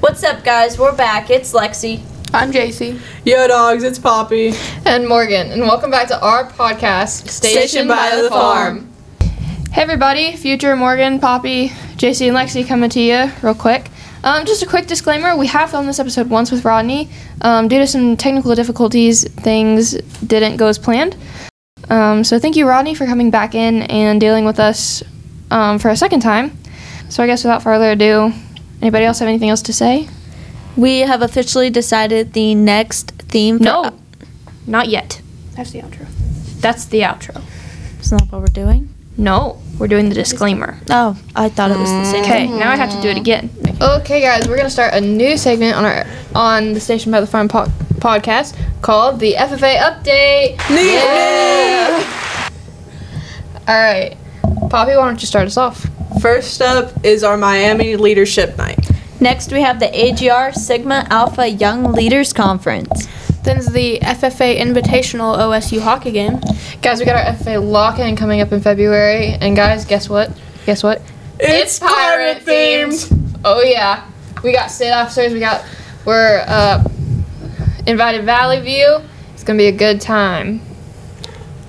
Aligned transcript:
What's 0.00 0.22
up, 0.22 0.44
guys? 0.44 0.78
We're 0.78 0.94
back. 0.94 1.30
It's 1.30 1.54
Lexi. 1.54 2.02
I'm 2.34 2.52
JC. 2.52 3.00
Yo, 3.24 3.48
dogs, 3.48 3.82
it's 3.82 3.98
Poppy. 3.98 4.52
And 4.84 5.08
Morgan. 5.08 5.50
And 5.50 5.62
welcome 5.62 5.90
back 5.90 6.08
to 6.08 6.20
our 6.20 6.48
podcast, 6.50 7.28
Station 7.28 7.88
by 7.88 8.20
the 8.22 8.28
Farm. 8.28 8.92
Hey, 9.72 9.82
everybody. 9.82 10.36
Future 10.36 10.76
Morgan, 10.76 11.18
Poppy, 11.18 11.70
JC, 11.96 12.28
and 12.28 12.36
Lexi 12.36 12.66
coming 12.66 12.90
to 12.90 13.00
you 13.00 13.32
real 13.42 13.54
quick. 13.54 13.90
Um, 14.22 14.44
just 14.44 14.62
a 14.62 14.66
quick 14.66 14.86
disclaimer 14.86 15.34
we 15.34 15.46
have 15.46 15.70
filmed 15.70 15.88
this 15.88 15.98
episode 15.98 16.28
once 16.28 16.52
with 16.52 16.64
Rodney. 16.64 17.08
Um, 17.40 17.66
due 17.66 17.78
to 17.78 17.86
some 17.86 18.18
technical 18.18 18.54
difficulties, 18.54 19.26
things 19.26 19.92
didn't 20.20 20.58
go 20.58 20.66
as 20.66 20.78
planned. 20.78 21.16
Um, 21.88 22.22
so 22.22 22.38
thank 22.38 22.54
you, 22.54 22.68
Rodney, 22.68 22.94
for 22.94 23.06
coming 23.06 23.30
back 23.30 23.54
in 23.54 23.82
and 23.84 24.20
dealing 24.20 24.44
with 24.44 24.60
us 24.60 25.02
um, 25.50 25.78
for 25.78 25.88
a 25.88 25.96
second 25.96 26.20
time. 26.20 26.56
So 27.08 27.22
I 27.22 27.26
guess 27.26 27.44
without 27.44 27.62
further 27.62 27.92
ado, 27.92 28.32
anybody 28.82 29.04
else 29.04 29.18
have 29.20 29.28
anything 29.28 29.50
else 29.50 29.62
to 29.62 29.72
say? 29.72 30.08
We 30.76 31.00
have 31.00 31.22
officially 31.22 31.70
decided 31.70 32.32
the 32.34 32.54
next 32.54 33.12
theme. 33.12 33.58
For 33.58 33.64
No, 33.64 33.98
not 34.66 34.88
yet. 34.88 35.20
That's 35.54 35.70
the 35.70 35.80
outro. 35.80 36.06
That's 36.60 36.84
the 36.84 37.00
outro. 37.00 37.42
It's 37.98 38.12
not 38.12 38.30
what 38.30 38.40
we're 38.40 38.46
doing. 38.48 38.92
No, 39.16 39.58
we're 39.78 39.88
doing 39.88 40.10
the 40.10 40.14
disclaimer. 40.14 40.78
Oh, 40.90 41.18
I 41.34 41.48
thought 41.48 41.70
it 41.70 41.78
was 41.78 41.88
the 41.90 42.04
same 42.04 42.22
Okay, 42.24 42.46
now 42.46 42.70
I 42.70 42.76
have 42.76 42.90
to 42.90 43.00
do 43.00 43.08
it 43.08 43.16
again. 43.16 43.48
Okay, 43.80 44.20
guys, 44.20 44.46
we're 44.46 44.58
gonna 44.58 44.68
start 44.68 44.92
a 44.92 45.00
new 45.00 45.38
segment 45.38 45.74
on 45.74 45.84
our 45.86 46.04
on 46.34 46.74
the 46.74 46.80
Station 46.80 47.10
by 47.12 47.20
the 47.22 47.26
Farm 47.26 47.48
po- 47.48 47.72
podcast 47.98 48.54
called 48.82 49.18
the 49.20 49.34
FFA 49.34 49.76
Update. 49.78 50.58
Yeah. 50.68 52.10
All 53.66 53.74
right, 53.74 54.16
Poppy, 54.70 54.94
why 54.96 55.06
don't 55.06 55.20
you 55.20 55.26
start 55.26 55.46
us 55.46 55.56
off? 55.56 55.86
First 56.20 56.62
up 56.62 57.04
is 57.04 57.22
our 57.22 57.36
Miami 57.36 57.96
Leadership 57.96 58.56
Night. 58.56 58.78
Next, 59.20 59.52
we 59.52 59.60
have 59.60 59.78
the 59.80 59.90
AGR 59.92 60.52
Sigma 60.52 61.06
Alpha 61.10 61.48
Young 61.48 61.92
Leaders 61.92 62.32
Conference. 62.32 63.06
Then's 63.42 63.70
the 63.70 63.98
FFA 64.00 64.58
Invitational 64.58 65.36
OSU 65.36 65.80
hockey 65.80 66.10
game. 66.12 66.40
Guys, 66.80 67.00
we 67.00 67.04
got 67.04 67.16
our 67.16 67.34
FFA 67.34 67.62
lock-in 67.62 68.16
coming 68.16 68.40
up 68.40 68.50
in 68.52 68.60
February, 68.60 69.36
and 69.40 69.54
guys, 69.54 69.84
guess 69.84 70.08
what? 70.08 70.30
Guess 70.64 70.82
what? 70.82 71.02
It's, 71.38 71.78
pirate 71.78 72.44
themed. 72.44 73.40
Oh 73.44 73.62
yeah, 73.62 74.10
we 74.42 74.52
got 74.52 74.70
state 74.70 74.92
officers. 74.92 75.32
We 75.32 75.40
got 75.40 75.64
we're 76.06 76.44
uh, 76.46 76.82
invited 77.86 78.24
Valley 78.24 78.60
View. 78.60 79.00
It's 79.34 79.44
gonna 79.44 79.58
be 79.58 79.66
a 79.66 79.72
good 79.72 80.00
time. 80.00 80.62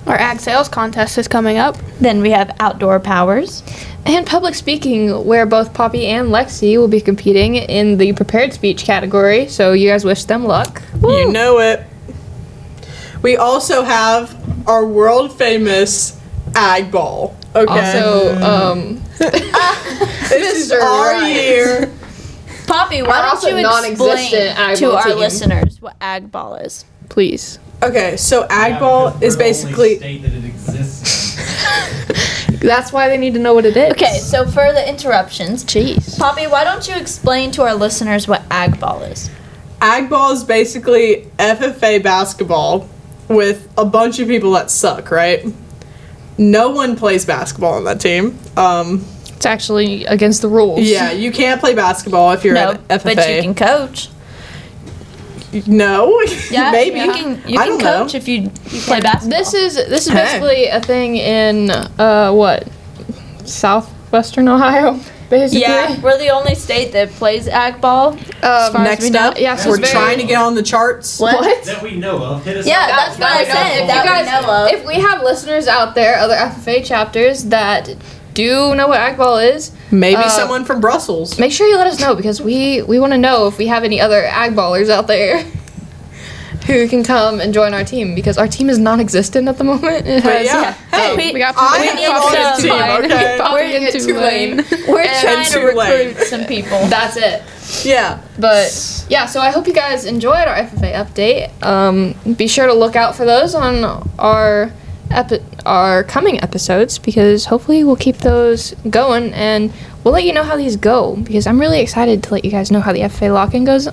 Our 0.06 0.16
ag 0.16 0.40
sales 0.40 0.68
contest 0.70 1.18
is 1.18 1.28
coming 1.28 1.58
up. 1.58 1.76
Then 2.00 2.22
we 2.22 2.30
have 2.30 2.56
Outdoor 2.60 2.98
Powers. 2.98 3.62
And 4.06 4.26
public 4.26 4.54
speaking, 4.54 5.26
where 5.26 5.44
both 5.44 5.74
Poppy 5.74 6.06
and 6.06 6.28
Lexi 6.28 6.78
will 6.78 6.88
be 6.88 7.00
competing 7.00 7.56
in 7.56 7.98
the 7.98 8.12
prepared 8.14 8.54
speech 8.54 8.84
category. 8.84 9.48
So 9.48 9.72
you 9.72 9.88
guys 9.88 10.04
wish 10.04 10.24
them 10.24 10.44
luck. 10.44 10.82
You 11.02 11.30
know 11.30 11.58
it. 11.58 11.84
We 13.22 13.36
also 13.36 13.82
have 13.82 14.34
our 14.68 14.86
world 14.86 15.36
famous 15.36 16.18
Ag 16.54 16.90
Ball. 16.90 17.36
Okay. 17.54 17.70
Also, 17.70 18.40
um, 18.42 19.02
this 19.18 20.66
is 20.66 20.72
Mr. 20.72 20.80
our 20.80 21.12
Ryan. 21.12 21.34
year. 21.34 21.90
Poppy, 22.66 23.02
why 23.02 23.20
don't 23.22 23.30
also 23.30 23.48
you 23.48 23.56
explain 23.58 24.76
to 24.76 24.92
our 24.94 25.02
team. 25.04 25.18
listeners 25.18 25.80
what 25.82 25.96
Ag 26.00 26.30
Ball 26.30 26.54
is? 26.56 26.84
please. 27.08 27.58
Okay, 27.82 28.16
so 28.16 28.44
Ag 28.50 28.72
Yeah, 28.72 28.78
Ball 28.80 29.08
is 29.08 29.14
we're 29.14 29.20
the 29.20 29.26
only 29.26 29.38
basically 29.38 29.98
state 32.60 32.68
that 32.68 32.72
it 32.72 32.78
exists. 32.78 32.78
That's 32.78 32.92
why 32.92 33.08
they 33.08 33.16
need 33.16 33.34
to 33.34 33.40
know 33.40 33.54
what 33.54 33.64
it 33.64 33.76
is. 33.76 33.92
Okay, 33.92 34.18
so 34.18 34.44
for 34.46 34.72
the 34.72 34.88
interruptions, 34.88 35.64
Jeez. 35.64 36.18
Poppy, 36.18 36.46
why 36.46 36.64
don't 36.64 36.86
you 36.88 36.96
explain 36.96 37.50
to 37.52 37.62
our 37.62 37.74
listeners 37.74 38.28
what 38.28 38.42
Ag 38.50 38.78
Ball 38.80 39.02
is? 39.02 39.30
Ag 39.80 40.10
Ball 40.10 40.32
is 40.32 40.44
basically 40.44 41.28
FFA 41.38 42.02
basketball 42.02 42.88
with 43.28 43.68
a 43.76 43.84
bunch 43.84 44.18
of 44.18 44.28
people 44.28 44.52
that 44.52 44.70
suck, 44.70 45.10
right? 45.10 45.44
No 46.36 46.70
one 46.70 46.96
plays 46.96 47.24
basketball 47.24 47.74
on 47.74 47.84
that 47.84 48.00
team. 48.00 48.38
Um, 48.56 49.04
It's 49.36 49.46
actually 49.46 50.04
against 50.06 50.42
the 50.42 50.48
rules. 50.48 50.80
yeah, 50.80 51.12
you 51.12 51.30
can't 51.32 51.60
play 51.60 51.74
basketball 51.74 52.32
if 52.32 52.44
you're 52.44 52.54
no, 52.54 52.72
at 52.72 52.88
FFA. 52.88 53.14
but 53.16 53.28
you 53.36 53.42
can 53.42 53.54
coach. 53.54 54.08
No, 55.66 56.20
Yeah, 56.50 56.70
maybe 56.72 57.00
you 57.00 57.12
can. 57.12 57.42
You 57.48 57.58
I 57.58 57.66
can 57.68 57.78
don't 57.78 57.80
coach 57.80 58.12
know. 58.14 58.18
if 58.18 58.28
you, 58.28 58.42
you 58.70 58.80
play 58.82 59.00
basketball. 59.00 59.38
This 59.38 59.54
is 59.54 59.74
this 59.76 60.06
is 60.06 60.12
Hey. 60.12 60.22
basically 60.24 60.66
a 60.66 60.80
thing 60.80 61.16
in 61.16 61.70
uh 61.70 62.32
what 62.32 62.68
southwestern 63.44 64.48
Ohio, 64.48 64.98
basically. 65.30 65.60
yeah, 65.60 65.98
we're 66.00 66.18
the 66.18 66.28
only 66.28 66.54
state 66.54 66.92
that 66.92 67.10
plays 67.10 67.48
Ag 67.48 67.80
Ball. 67.80 68.08
Um, 68.12 68.18
far 68.42 68.50
as 68.52 68.72
we 68.74 68.82
Next 68.84 69.10
know. 69.10 69.20
up, 69.30 69.38
Yeah, 69.40 69.56
so 69.56 69.70
we're 69.70 69.76
very- 69.78 69.88
trying 69.90 70.18
to 70.18 70.24
get 70.26 70.36
on 70.40 70.54
the 70.54 70.62
charts. 70.62 71.18
What? 71.18 71.64
that 71.64 71.82
we 71.82 71.96
know 71.96 72.22
of. 72.22 72.44
Hit 72.44 72.58
us 72.58 72.66
Yeah, 72.66 72.80
up. 72.82 72.88
that's 72.90 73.18
what 73.18 73.30
I 73.32 73.44
said. 73.44 73.72
If 73.76 73.80
you 73.82 73.86
That 73.86 74.04
we 74.26 74.30
know 74.46 74.64
of. 74.66 74.72
If 74.72 74.86
we 74.86 74.94
have 74.94 75.22
listeners 75.22 75.66
out 75.66 75.94
there, 75.94 76.18
other 76.18 76.34
FFA 76.36 76.84
chapters 76.84 77.44
that 77.44 77.88
do 78.38 78.44
you 78.44 78.74
know 78.76 78.86
what 78.86 79.00
Agball 79.00 79.36
is, 79.54 79.72
Maybe 79.90 80.14
Uh, 80.22 80.28
someone 80.28 80.64
from 80.64 80.80
Brussels. 80.80 81.40
make 81.40 81.50
sure 81.50 81.66
you 81.66 81.76
let 81.76 81.88
us 81.88 81.98
know 81.98 82.14
because 82.14 82.40
we 82.40 82.82
we 82.82 83.00
want 83.00 83.12
to 83.12 83.18
know 83.18 83.48
if 83.48 83.58
we 83.58 83.66
have 83.66 83.82
any 83.82 84.00
other 84.00 84.22
Agballers 84.22 84.88
out 84.90 85.08
there 85.08 85.42
who 86.68 86.86
can 86.86 87.02
come 87.02 87.40
and 87.40 87.52
join 87.52 87.74
our 87.74 87.82
team 87.82 88.14
because 88.14 88.38
our 88.38 88.46
team 88.46 88.68
is 88.70 88.78
non-existent 88.78 89.48
at 89.48 89.58
the 89.58 89.64
moment. 89.64 90.06
It 90.06 90.22
But 90.22 90.32
has- 90.32 90.46
yeah, 90.46 90.72
hey, 90.92 91.16
we- 91.16 91.32
We 91.32 91.40
got 91.40 91.54
I 91.58 91.80
we 91.80 91.86
have 91.88 91.96
need 91.96 92.06
on 92.06 92.22
some- 92.22 92.32
this 92.32 92.62
team, 92.62 92.72
okay? 93.10 93.36
Poppy 93.40 93.54
We're 93.54 93.76
and 93.76 93.84
in 93.88 94.00
Tulane. 94.06 94.56
We're 94.86 95.00
And 95.00 95.20
trying 95.20 95.44
to 95.46 95.70
Tulane. 95.72 96.08
recruit 96.08 96.26
some 96.28 96.44
people. 96.44 96.78
That's 96.86 97.16
it. 97.16 97.42
Yeah. 97.84 98.18
But 98.38 98.70
yeah, 99.08 99.26
so 99.26 99.40
I 99.40 99.50
hope 99.50 99.66
you 99.66 99.72
guys 99.74 100.04
enjoyed 100.04 100.46
our 100.46 100.54
FFA 100.54 100.92
update. 101.02 101.50
Um, 101.66 102.14
be 102.36 102.46
sure 102.46 102.66
to 102.68 102.74
look 102.74 102.94
out 102.94 103.16
for 103.16 103.24
those 103.24 103.54
on 103.56 103.74
our 104.18 104.70
epi- 105.10 105.42
our 105.66 106.04
coming 106.04 106.42
episodes 106.42 106.98
because 106.98 107.46
hopefully 107.46 107.84
we'll 107.84 107.96
keep 107.96 108.18
those 108.18 108.72
going 108.90 109.32
and 109.34 109.72
we'll 110.04 110.14
let 110.14 110.24
you 110.24 110.32
know 110.32 110.42
how 110.44 110.56
these 110.56 110.76
go 110.76 111.16
because 111.16 111.46
I'm 111.46 111.60
really 111.60 111.80
excited 111.80 112.22
to 112.24 112.32
let 112.34 112.44
you 112.44 112.50
guys 112.50 112.70
know 112.70 112.80
how 112.80 112.92
the 112.92 113.00
FFA 113.00 113.32
lock-in 113.32 113.64
goes 113.64 113.88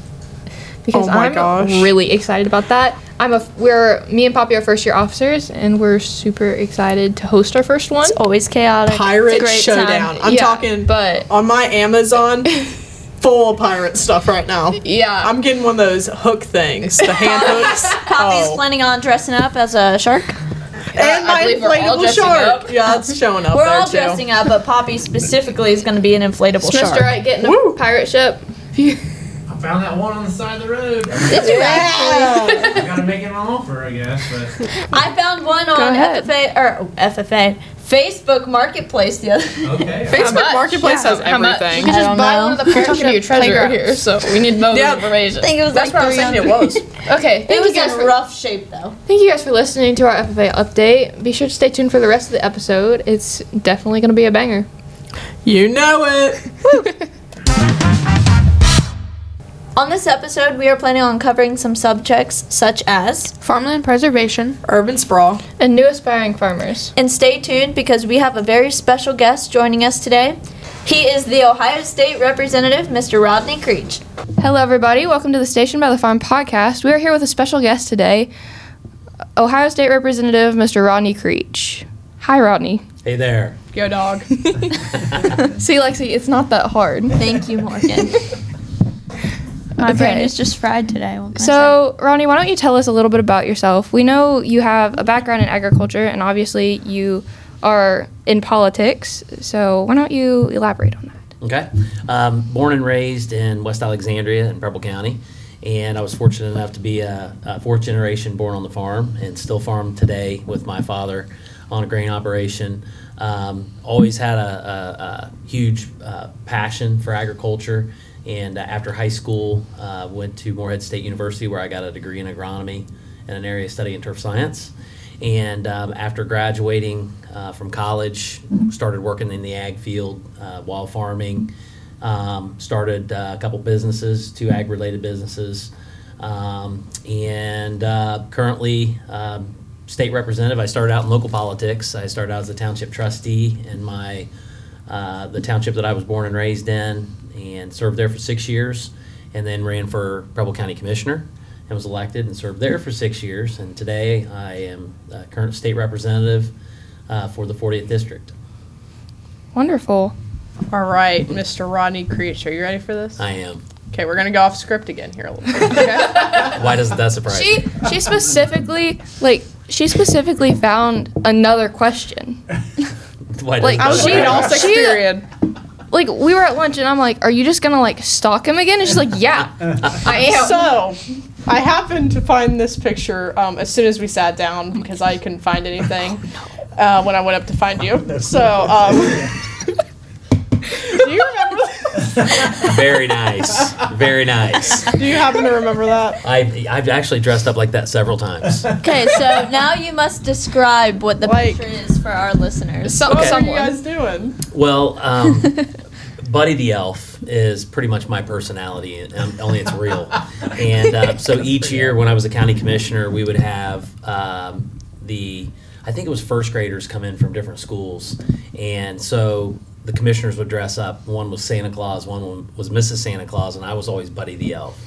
because 0.86 1.08
Oh 1.08 1.12
my 1.12 1.26
I'm 1.28 1.34
gosh. 1.34 1.70
really 1.82 2.12
excited 2.12 2.46
about 2.48 2.68
that. 2.70 2.96
I'm 3.20 3.32
a 3.34 3.48
we're 3.58 4.06
me 4.08 4.26
and 4.26 4.36
Poppy 4.36 4.56
are 4.56 4.62
first 4.62 4.86
year 4.86 4.94
officers 4.94 5.50
and 5.50 5.80
we're 5.80 6.00
super 6.00 6.50
excited 6.50 7.16
to 7.18 7.28
host 7.28 7.56
our 7.56 7.64
first 7.64 7.90
one. 7.90 8.04
It's 8.04 8.12
always 8.12 8.48
chaotic. 8.50 8.96
Pirate 8.96 9.36
It's 9.36 9.42
a 9.42 9.46
great 9.46 9.62
Showdown. 9.62 10.16
time. 10.16 10.20
I'm 10.22 10.34
Yeah, 10.34 10.42
talking 10.42 10.86
but 10.86 11.30
on 11.32 11.46
my 11.48 11.64
Amazon, 11.64 12.44
full 13.22 13.56
pirate 13.56 13.96
stuff 13.98 14.28
right 14.28 14.46
now. 14.46 14.74
yeah, 14.84 15.24
I'm 15.26 15.40
getting 15.42 15.64
one 15.64 15.72
of 15.80 15.88
those 15.90 16.08
hook 16.12 16.44
things, 16.44 16.98
the 16.98 17.14
hand 17.14 17.42
hooks. 17.48 17.88
Poppy's 18.06 18.48
Oh. 18.50 18.56
planning 18.56 18.82
on 18.84 19.00
dressing 19.00 19.34
up 19.34 19.56
as 19.56 19.74
a 19.76 19.98
shark. 19.98 20.24
And 20.98 21.26
my 21.28 21.42
believe 21.44 21.62
we're 21.62 21.68
all 21.70 21.98
inflatable 21.98 22.14
shark. 22.16 22.64
up. 22.64 22.72
Yeah, 22.72 22.98
it's 22.98 23.16
showing 23.18 23.46
up 23.46 23.56
We're 23.56 23.66
there 23.66 23.80
all 23.80 23.86
too. 23.86 23.92
dressing 23.98 24.32
up, 24.32 24.48
but 24.48 24.64
Poppy 24.66 24.98
specifically 24.98 25.72
is 25.72 25.84
going 25.84 25.96
to 25.96 26.02
be 26.02 26.16
an 26.16 26.22
inflatable 26.22 26.70
Mr. 26.70 26.80
shark. 26.82 27.00
Right 27.02 27.24
getting 27.24 27.46
a 27.46 27.50
Woo. 27.50 27.76
pirate 27.78 28.08
ship. 28.08 28.40
I 28.78 29.58
found 29.60 29.84
that 29.84 29.98
one 29.98 30.14
on 30.18 30.26
the 30.26 30.30
side 30.32 30.62
of 30.62 30.68
the 30.68 30.74
road. 30.74 31.06
Yeah. 31.48 32.48
I 32.76 32.84
gotta 32.86 33.04
make 33.04 33.22
it 33.22 33.26
an 33.28 33.34
offer, 33.36 33.84
I 33.86 33.92
guess. 33.92 34.22
But 34.60 34.70
I 34.94 35.16
found 35.16 35.46
one 35.46 35.68
on 35.70 35.94
ahead. 35.94 36.24
FFA 36.26 36.56
or 36.56 36.86
FFA 36.98 37.58
Facebook 37.96 38.48
Marketplace 38.48 39.18
the 39.20 39.32
other. 39.32 39.44
okay. 39.76 40.06
Facebook 40.12 40.34
much? 40.36 40.54
Marketplace 40.54 41.04
Yeah, 41.04 41.10
has 41.12 41.20
how 41.22 41.38
much? 41.38 41.62
everything. 41.62 41.80
You 41.80 41.86
can 41.86 41.94
I 41.94 41.98
just 41.98 42.08
don't 42.10 42.18
buy 42.18 42.36
know. 42.36 42.44
one 42.44 42.52
of 42.54 42.58
the 42.66 42.74
parachute 42.74 43.00
your 43.14 43.22
treasure 43.22 43.42
Playgrounds. 43.42 43.76
here, 43.76 43.96
so 43.96 44.20
we 44.34 44.40
need 44.40 44.56
those 44.60 44.78
Yeah. 44.78 44.96
information. 44.96 45.40
I 45.40 45.42
think 45.42 45.60
it 45.60 45.64
was 45.64 45.74
That's 45.74 45.94
like 45.94 46.04
what 46.04 46.04
I 46.04 46.08
was 46.08 46.16
300. 46.16 46.44
thinking 46.44 46.52
it 46.52 47.08
was. 47.08 47.18
Okay, 47.20 47.38
thank 47.46 47.50
It 47.52 47.56
you 47.56 47.62
was 47.62 47.74
guys 47.74 47.94
in 47.94 48.00
for 48.00 48.06
rough 48.06 48.36
shape 48.36 48.70
though. 48.70 48.94
thank 49.08 49.22
you 49.22 49.30
guys 49.30 49.44
for 49.44 49.52
listening 49.52 49.96
to 49.96 50.08
our 50.08 50.16
FFA 50.26 50.52
update. 50.54 51.24
Be 51.24 51.32
sure 51.32 51.48
to 51.48 51.54
stay 51.54 51.70
tuned 51.70 51.92
for 51.92 52.00
the 52.00 52.08
rest 52.08 52.28
of 52.28 52.34
the 52.34 52.44
episode. 52.44 53.04
It's 53.06 53.40
definitely 53.40 54.02
going 54.02 54.10
to 54.10 54.16
be 54.16 54.26
a 54.26 54.32
banger. 54.32 54.66
You 55.46 55.70
know 55.70 56.06
it. 56.08 57.10
On 59.78 59.90
this 59.90 60.08
episode, 60.08 60.58
we 60.58 60.70
are 60.70 60.78
planning 60.78 61.02
on 61.02 61.20
covering 61.20 61.58
some 61.58 61.76
subjects 61.76 62.46
such 62.48 62.82
as, 62.88 63.34
Farmland 63.34 63.84
preservation. 63.84 64.58
Urban 64.70 64.98
sprawl. 64.98 65.42
And 65.60 65.76
new 65.76 65.86
aspiring 65.86 66.34
farmers. 66.34 66.94
and 66.96 67.12
stay 67.12 67.42
tuned 67.42 67.76
because 67.76 68.06
we 68.08 68.18
have 68.20 68.38
a 68.38 68.42
very 68.42 68.72
special 68.72 69.14
guest 69.14 69.52
joining 69.52 69.84
us 69.84 70.02
today. 70.02 70.40
He 70.86 71.02
is 71.04 71.26
the 71.26 71.44
Ohio 71.44 71.84
State 71.84 72.22
Representative, 72.22 72.88
Mr. 72.88 73.22
Rodney 73.22 73.60
Creech. 73.60 74.00
Hello, 74.40 74.62
everybody. 74.62 75.06
Welcome 75.08 75.34
to 75.34 75.40
the 75.40 75.46
Station 75.46 75.82
by 75.82 75.90
the 75.90 75.98
Farm 75.98 76.20
podcast. 76.20 76.86
We 76.86 76.94
are 76.94 76.98
here 76.98 77.12
with 77.12 77.24
a 77.24 77.28
special 77.28 77.60
guest 77.60 77.90
today, 77.90 78.30
Ohio 79.38 79.68
State 79.68 79.90
Representative 79.90 80.56
Mr. 80.56 80.86
Rodney 80.86 81.14
Creech. 81.14 81.86
Hi, 82.20 82.40
Rodney. 82.40 82.82
Hey 83.04 83.18
there. 83.18 83.58
Go 83.74 83.90
dog. 83.90 84.22
See, 84.24 84.38
Lexi, 85.76 86.12
it's 86.12 86.30
not 86.30 86.50
that 86.50 86.68
hard. 86.72 87.04
Thank 87.10 87.50
you, 87.50 87.58
Morgan. 87.58 88.10
My 89.78 89.90
Okay. 89.90 89.98
brain 89.98 90.18
is 90.20 90.36
just 90.36 90.58
fried 90.58 90.88
today. 90.88 91.20
What 91.20 91.36
can 91.36 91.44
So, 91.44 91.96
Ronnie, 92.00 92.26
why 92.28 92.36
don't 92.36 92.48
you 92.48 92.56
tell 92.56 92.76
us 92.78 92.88
a 92.88 92.92
little 92.92 93.10
bit 93.10 93.20
about 93.20 93.46
yourself? 93.48 93.92
We 93.92 94.04
know 94.04 94.40
you 94.42 94.62
have 94.62 94.96
a 94.98 95.04
background 95.04 95.42
in 95.42 95.50
agriculture, 95.50 96.06
and 96.06 96.24
obviously 96.24 96.76
you 96.86 97.24
are 97.62 98.08
in 98.26 98.42
politics. 98.42 99.24
So, 99.42 99.84
why 99.84 99.96
don't 99.96 100.12
you 100.12 100.48
elaborate 100.50 100.96
on 100.96 101.04
that? 101.04 101.46
Okay. 101.46 101.70
Um, 102.08 102.42
born 102.54 102.74
and 102.74 102.86
raised 102.86 103.34
in 103.34 103.64
West 103.64 103.84
Alexandria 103.84 104.50
in 104.50 104.60
Preble 104.60 104.80
County. 104.80 105.20
And 105.64 105.98
I 105.98 106.02
was 106.02 106.14
fortunate 106.14 106.52
enough 106.52 106.74
to 106.74 106.80
be 106.80 107.00
a, 107.00 107.36
a 107.44 107.60
fourth 107.60 107.82
generation 107.82 108.38
born 108.38 108.56
on 108.56 108.64
the 108.64 108.70
farm 108.70 109.18
and 109.22 109.38
still 109.38 109.60
farm 109.60 109.96
today 109.96 110.44
with 110.46 110.66
my 110.66 110.82
father 110.82 111.28
on 111.72 111.84
a 111.84 111.88
grain 111.88 112.10
operation. 112.10 112.84
Um, 113.18 113.72
always 113.84 114.18
had 114.18 114.38
a, 114.38 114.42
a, 114.42 115.04
a 115.04 115.32
huge 115.48 115.88
uh, 116.04 116.28
passion 116.46 117.00
for 117.00 117.14
agriculture. 117.14 117.92
And 118.26 118.58
uh, 118.58 118.62
after 118.62 118.92
high 118.92 119.10
school, 119.10 119.66
uh, 119.80 120.08
went 120.12 120.38
to 120.40 120.54
Morehead 120.54 120.82
State 120.82 121.04
University 121.04 121.48
where 121.48 121.60
I 121.60 121.68
got 121.68 121.84
a 121.84 121.92
degree 121.92 122.20
in 122.20 122.28
agronomy 122.28 122.88
and 123.28 123.38
an 123.38 123.46
area 123.46 123.70
study 123.70 123.94
in 123.94 124.02
turf 124.02 124.20
science. 124.20 124.72
And 125.22 125.68
um, 125.68 125.94
after 125.94 126.24
graduating 126.24 127.14
uh, 127.34 127.52
from 127.54 127.72
college, 127.72 128.42
started 128.72 129.02
working 129.02 129.32
in 129.32 129.42
the 129.42 129.54
ag 129.54 129.78
field 129.78 130.22
uh, 130.40 130.62
while 130.62 130.88
farming. 130.88 131.54
Um, 132.02 132.60
started 132.60 133.12
uh, 133.12 133.36
a 133.38 133.42
couple 133.42 133.58
businesses, 133.60 134.32
two 134.32 134.50
ag 134.50 134.70
related 134.70 135.02
businesses. 135.02 135.72
Um, 136.20 136.88
and 137.08 137.84
uh, 137.84 138.26
currently, 138.30 139.00
um, 139.08 139.56
state 139.88 140.12
representative. 140.12 140.60
I 140.60 140.66
started 140.66 140.94
out 140.94 141.04
in 141.04 141.10
local 141.10 141.30
politics. 141.30 141.96
I 141.96 142.08
started 142.08 142.34
out 142.34 142.42
as 142.42 142.50
a 142.50 142.56
township 142.56 142.92
trustee 142.92 143.58
in 143.68 143.84
my 143.84 144.28
uh, 144.88 145.28
the 145.28 145.42
township 145.42 145.76
that 145.76 145.86
I 145.86 145.94
was 145.94 146.04
born 146.04 146.28
and 146.28 146.36
raised 146.36 146.70
in, 146.70 147.08
and 147.36 147.74
served 147.74 147.98
there 147.98 148.10
for 148.10 148.18
six 148.20 148.48
years, 148.50 148.92
and 149.34 149.46
then 149.46 149.64
ran 149.64 149.88
for 149.88 150.26
Preble 150.34 150.54
County 150.54 150.76
Commissioner 150.76 151.26
and 151.68 151.76
was 151.76 151.86
elected 151.86 152.26
and 152.28 152.36
served 152.38 152.60
there 152.60 152.78
for 152.80 152.92
six 152.92 153.22
years. 153.24 153.60
And 153.60 153.76
today 153.76 154.26
I 154.28 154.54
am 154.54 154.94
a 155.12 155.24
current 155.26 155.54
state 155.56 155.74
representative 155.74 156.52
uh, 157.10 157.28
for 157.30 157.46
the 157.46 157.54
40th 157.54 157.88
district. 157.88 158.32
Wonderful. 159.56 160.14
All 160.72 160.84
right, 160.86 161.26
Mr. 161.28 161.72
Rodney 161.72 162.06
Creech, 162.06 162.46
are 162.46 162.52
you 162.52 162.62
ready 162.62 162.80
for 162.80 162.94
this? 162.94 163.20
I 163.20 163.32
am. 163.32 163.62
Okay, 163.90 164.06
we're 164.06 164.16
gonna 164.16 164.32
go 164.32 164.42
off 164.42 164.56
script 164.58 164.90
again 164.90 165.12
here 165.14 165.26
a 165.28 165.32
little 165.32 165.46
bit. 165.46 165.72
Okay? 165.72 165.86
Why 166.62 166.76
doesn't 166.76 166.98
that 166.98 167.12
surprise 167.14 167.42
She 167.42 167.62
you? 167.62 167.70
she 167.90 168.00
specifically 168.02 169.00
like 169.22 169.44
she 169.70 169.88
specifically 169.88 170.54
found 170.54 171.12
another 171.24 171.70
question. 171.70 172.36
Why 173.42 173.60
like, 173.60 173.78
doesn't 173.78 173.80
I 173.80 173.84
that 173.84 173.88
was 173.90 174.02
She- 174.04 174.08
reading 174.10 174.26
all 174.26 174.42
surprise 174.44 174.62
sixth 174.62 174.68
she- 174.68 174.76
period. 174.76 175.28
Like 175.96 176.10
we 176.10 176.34
were 176.34 176.44
at 176.44 176.58
lunch 176.58 176.78
and 176.78 176.86
I'm 176.86 176.98
like, 176.98 177.24
"Are 177.24 177.32
you 177.32 177.46
just 177.46 177.62
gonna 177.62 177.80
like 177.80 178.00
stalk 178.04 178.46
him 178.50 178.58
again?" 178.58 178.80
And 178.82 178.88
she's 178.88 178.98
like, 178.98 179.14
"Yeah, 179.16 179.50
I 180.06 180.26
am." 180.34 180.46
So, 180.46 180.94
I 181.48 181.60
happened 181.62 182.12
to 182.12 182.22
find 182.22 182.60
this 182.60 182.78
picture 182.78 183.34
um, 183.40 183.58
as 183.58 183.74
soon 183.74 183.86
as 183.86 183.98
we 184.02 184.08
sat 184.08 184.36
down 184.36 184.72
because 184.72 185.02
I 185.02 185.18
couldn't 185.18 185.40
find 185.40 185.66
anything 185.66 186.20
uh, 186.78 187.02
when 187.04 187.16
I 187.16 187.22
went 187.22 187.38
up 187.42 187.48
to 187.48 187.56
find 187.56 187.82
you. 187.82 188.20
So, 188.20 188.42
um, 188.70 188.94
do 189.66 191.12
you 191.12 191.24
remember? 191.24 191.56
you? 191.56 191.66
Very 192.76 193.08
nice. 193.08 193.74
Very 193.94 194.26
nice. 194.26 194.90
Do 194.92 195.06
you 195.06 195.16
happen 195.16 195.44
to 195.44 195.52
remember 195.52 195.86
that? 195.86 196.26
I, 196.26 196.66
I've 196.70 196.90
actually 196.90 197.20
dressed 197.20 197.48
up 197.48 197.56
like 197.56 197.72
that 197.72 197.88
several 197.90 198.18
times. 198.18 198.66
Okay, 198.66 199.06
so 199.18 199.48
now 199.50 199.74
you 199.76 199.94
must 199.94 200.24
describe 200.24 201.04
what 201.04 201.20
the 201.22 201.28
Like- 201.28 201.58
picture 201.58 201.72
is 201.72 201.98
for 202.00 202.10
our 202.10 202.34
listeners. 202.34 202.94
So, 202.94 203.10
What 203.14 203.28
someone. 203.28 203.58
are 203.58 203.66
you 203.66 203.70
guys 203.72 203.82
doing? 203.82 204.36
Well, 204.54 204.98
um, 205.02 205.42
Buddy 206.36 206.54
the 206.54 206.74
Elf 206.74 207.24
is 207.28 207.64
pretty 207.64 207.88
much 207.88 208.10
my 208.10 208.22
personality, 208.22 209.02
um, 209.14 209.40
only 209.40 209.60
it's 209.60 209.72
real. 209.72 210.12
And 210.60 210.94
uh, 210.94 211.16
so 211.18 211.42
each 211.42 211.72
year 211.72 211.96
when 211.96 212.10
I 212.10 212.14
was 212.14 212.26
a 212.26 212.30
county 212.30 212.54
commissioner, 212.54 213.10
we 213.10 213.24
would 213.24 213.38
have 213.38 213.90
um, 214.06 214.70
the, 215.02 215.48
I 215.86 215.94
think 215.94 216.08
it 216.08 216.10
was 216.10 216.22
first 216.22 216.52
graders 216.52 216.90
come 216.90 217.06
in 217.06 217.16
from 217.16 217.32
different 217.32 217.60
schools. 217.60 218.22
And 218.60 219.02
so 219.02 219.58
the 219.86 219.94
commissioners 219.94 220.36
would 220.38 220.50
dress 220.50 220.78
up. 220.78 221.08
One 221.08 221.32
was 221.32 221.42
Santa 221.42 221.70
Claus, 221.70 222.06
one 222.06 222.54
was 222.58 222.70
Mrs. 222.70 222.98
Santa 222.98 223.26
Claus, 223.26 223.56
and 223.56 223.64
I 223.64 223.74
was 223.74 223.88
always 223.88 224.10
Buddy 224.10 224.36
the 224.36 224.56
Elf. 224.56 224.78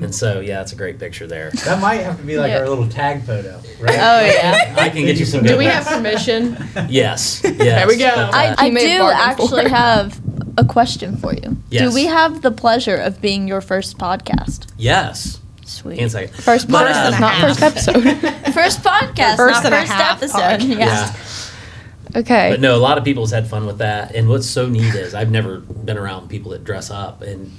And 0.00 0.14
so, 0.14 0.38
yeah, 0.38 0.62
it's 0.62 0.72
a 0.72 0.76
great 0.76 1.00
picture 1.00 1.26
there. 1.26 1.50
That 1.64 1.80
might 1.80 1.96
have 2.02 2.16
to 2.18 2.22
be 2.22 2.38
like 2.38 2.50
Yeah. 2.50 2.60
our 2.60 2.68
little 2.68 2.88
tag 2.88 3.24
photo, 3.24 3.60
right? 3.80 3.98
Oh 3.98 4.24
yeah. 4.24 4.76
I 4.78 4.88
can 4.88 5.04
get 5.04 5.18
you 5.18 5.24
some 5.24 5.40
good. 5.40 5.48
Do 5.48 5.52
good 5.54 5.58
we 5.58 5.64
ones. 5.66 5.84
have 5.84 5.96
permission? 5.96 6.56
Yes. 6.88 7.40
yes. 7.42 7.56
There 7.58 7.88
we 7.88 7.96
go. 7.96 8.14
But, 8.14 8.34
I, 8.34 8.48
uh, 8.50 8.54
I 8.58 8.70
He 8.70 8.76
do 8.76 9.10
actually 9.10 9.68
have 9.68 10.21
a 10.58 10.64
question 10.64 11.16
for 11.16 11.34
you. 11.34 11.56
Yes. 11.70 11.88
Do 11.88 11.94
we 11.94 12.06
have 12.06 12.42
the 12.42 12.50
pleasure 12.50 12.96
of 12.96 13.20
being 13.20 13.48
your 13.48 13.60
first 13.60 13.98
podcast? 13.98 14.66
yes. 14.76 15.38
Sweet. 15.64 15.98
Hand 16.00 16.10
second. 16.10 16.34
First 16.34 16.68
podcast, 16.68 17.12
uh, 17.14 17.18
not 17.18 17.40
first 17.40 17.62
episode. 17.62 18.02
First 18.52 18.80
podcast, 18.82 19.36
First 19.36 19.62
not 19.64 19.72
first 19.72 19.92
episode. 19.92 20.60
podcast. 20.60 20.68
Yeah. 20.68 21.16
Yeah. 22.14 22.20
okay. 22.20 22.50
But 22.50 22.60
no, 22.60 22.76
a 22.76 22.82
lot 22.82 22.98
of 22.98 23.04
people's 23.04 23.30
had 23.30 23.46
fun 23.48 23.64
with 23.64 23.78
that. 23.78 24.14
And 24.14 24.28
what's 24.28 24.46
so 24.46 24.68
neat 24.68 24.94
is 24.94 25.14
I've 25.14 25.30
never 25.30 25.60
been 25.60 25.96
around 25.96 26.28
people 26.28 26.50
that 26.50 26.64
dress 26.64 26.90
up, 26.90 27.22
and 27.22 27.50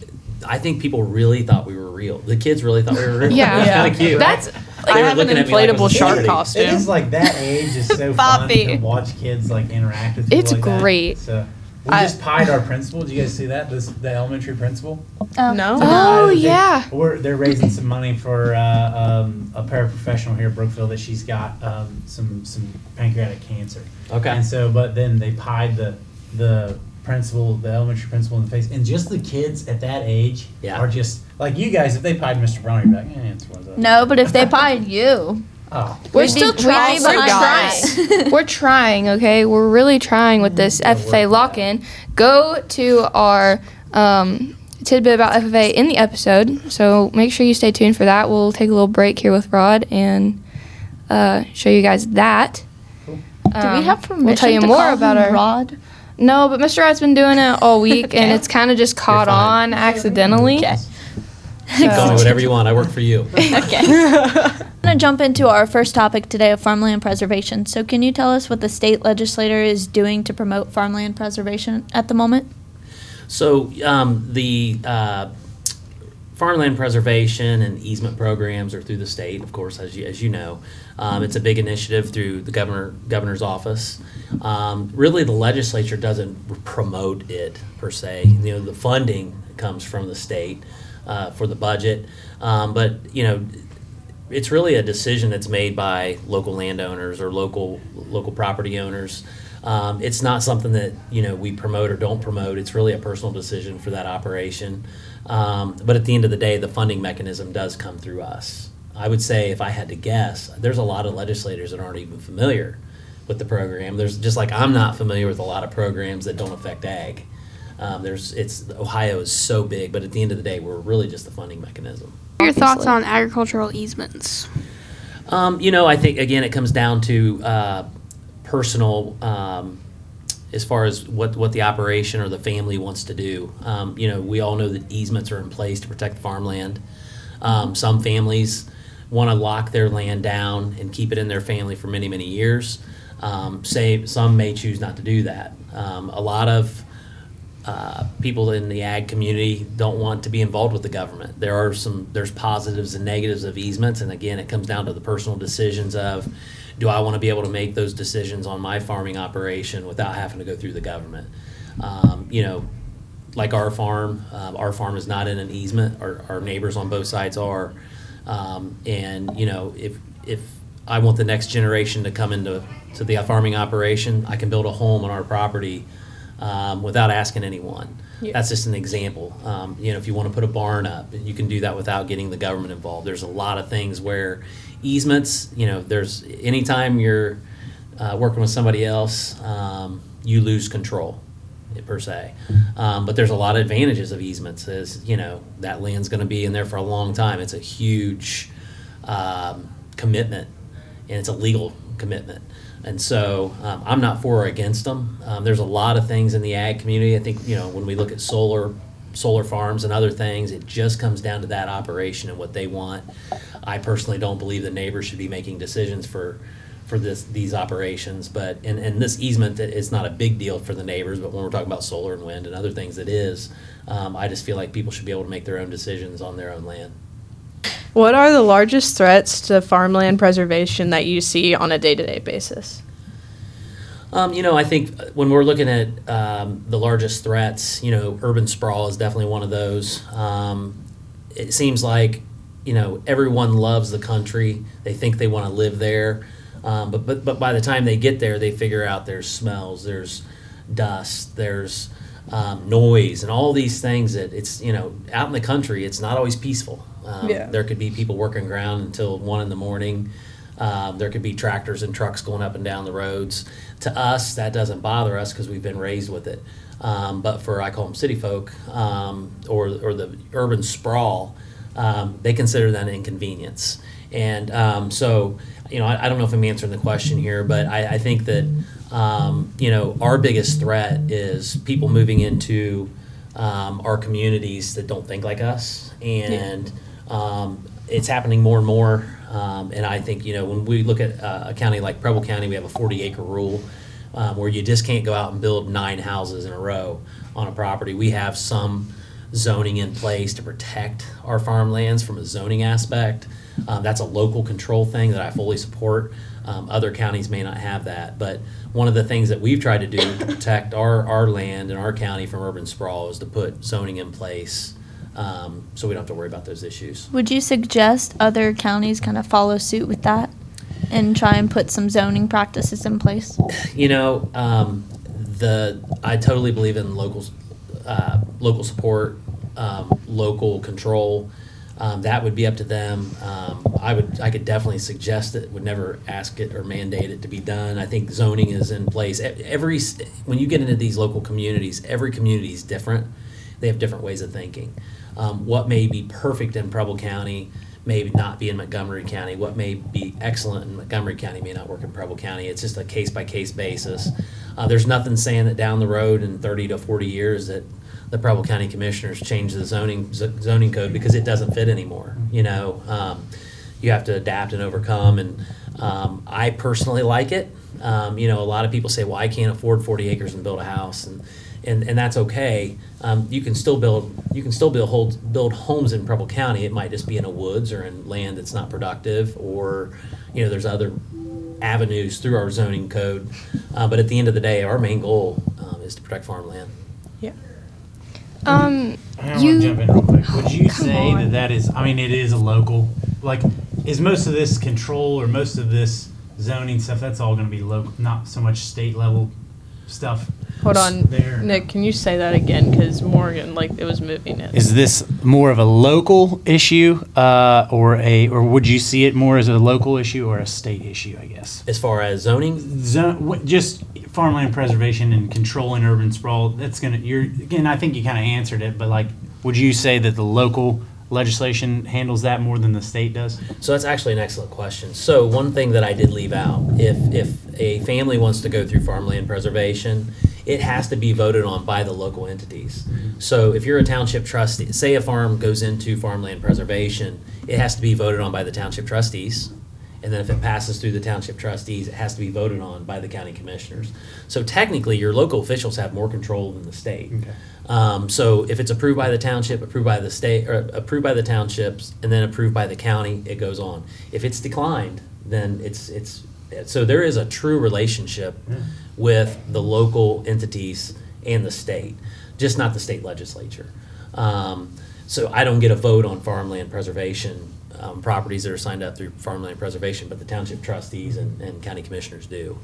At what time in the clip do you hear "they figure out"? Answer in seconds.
248.37-249.05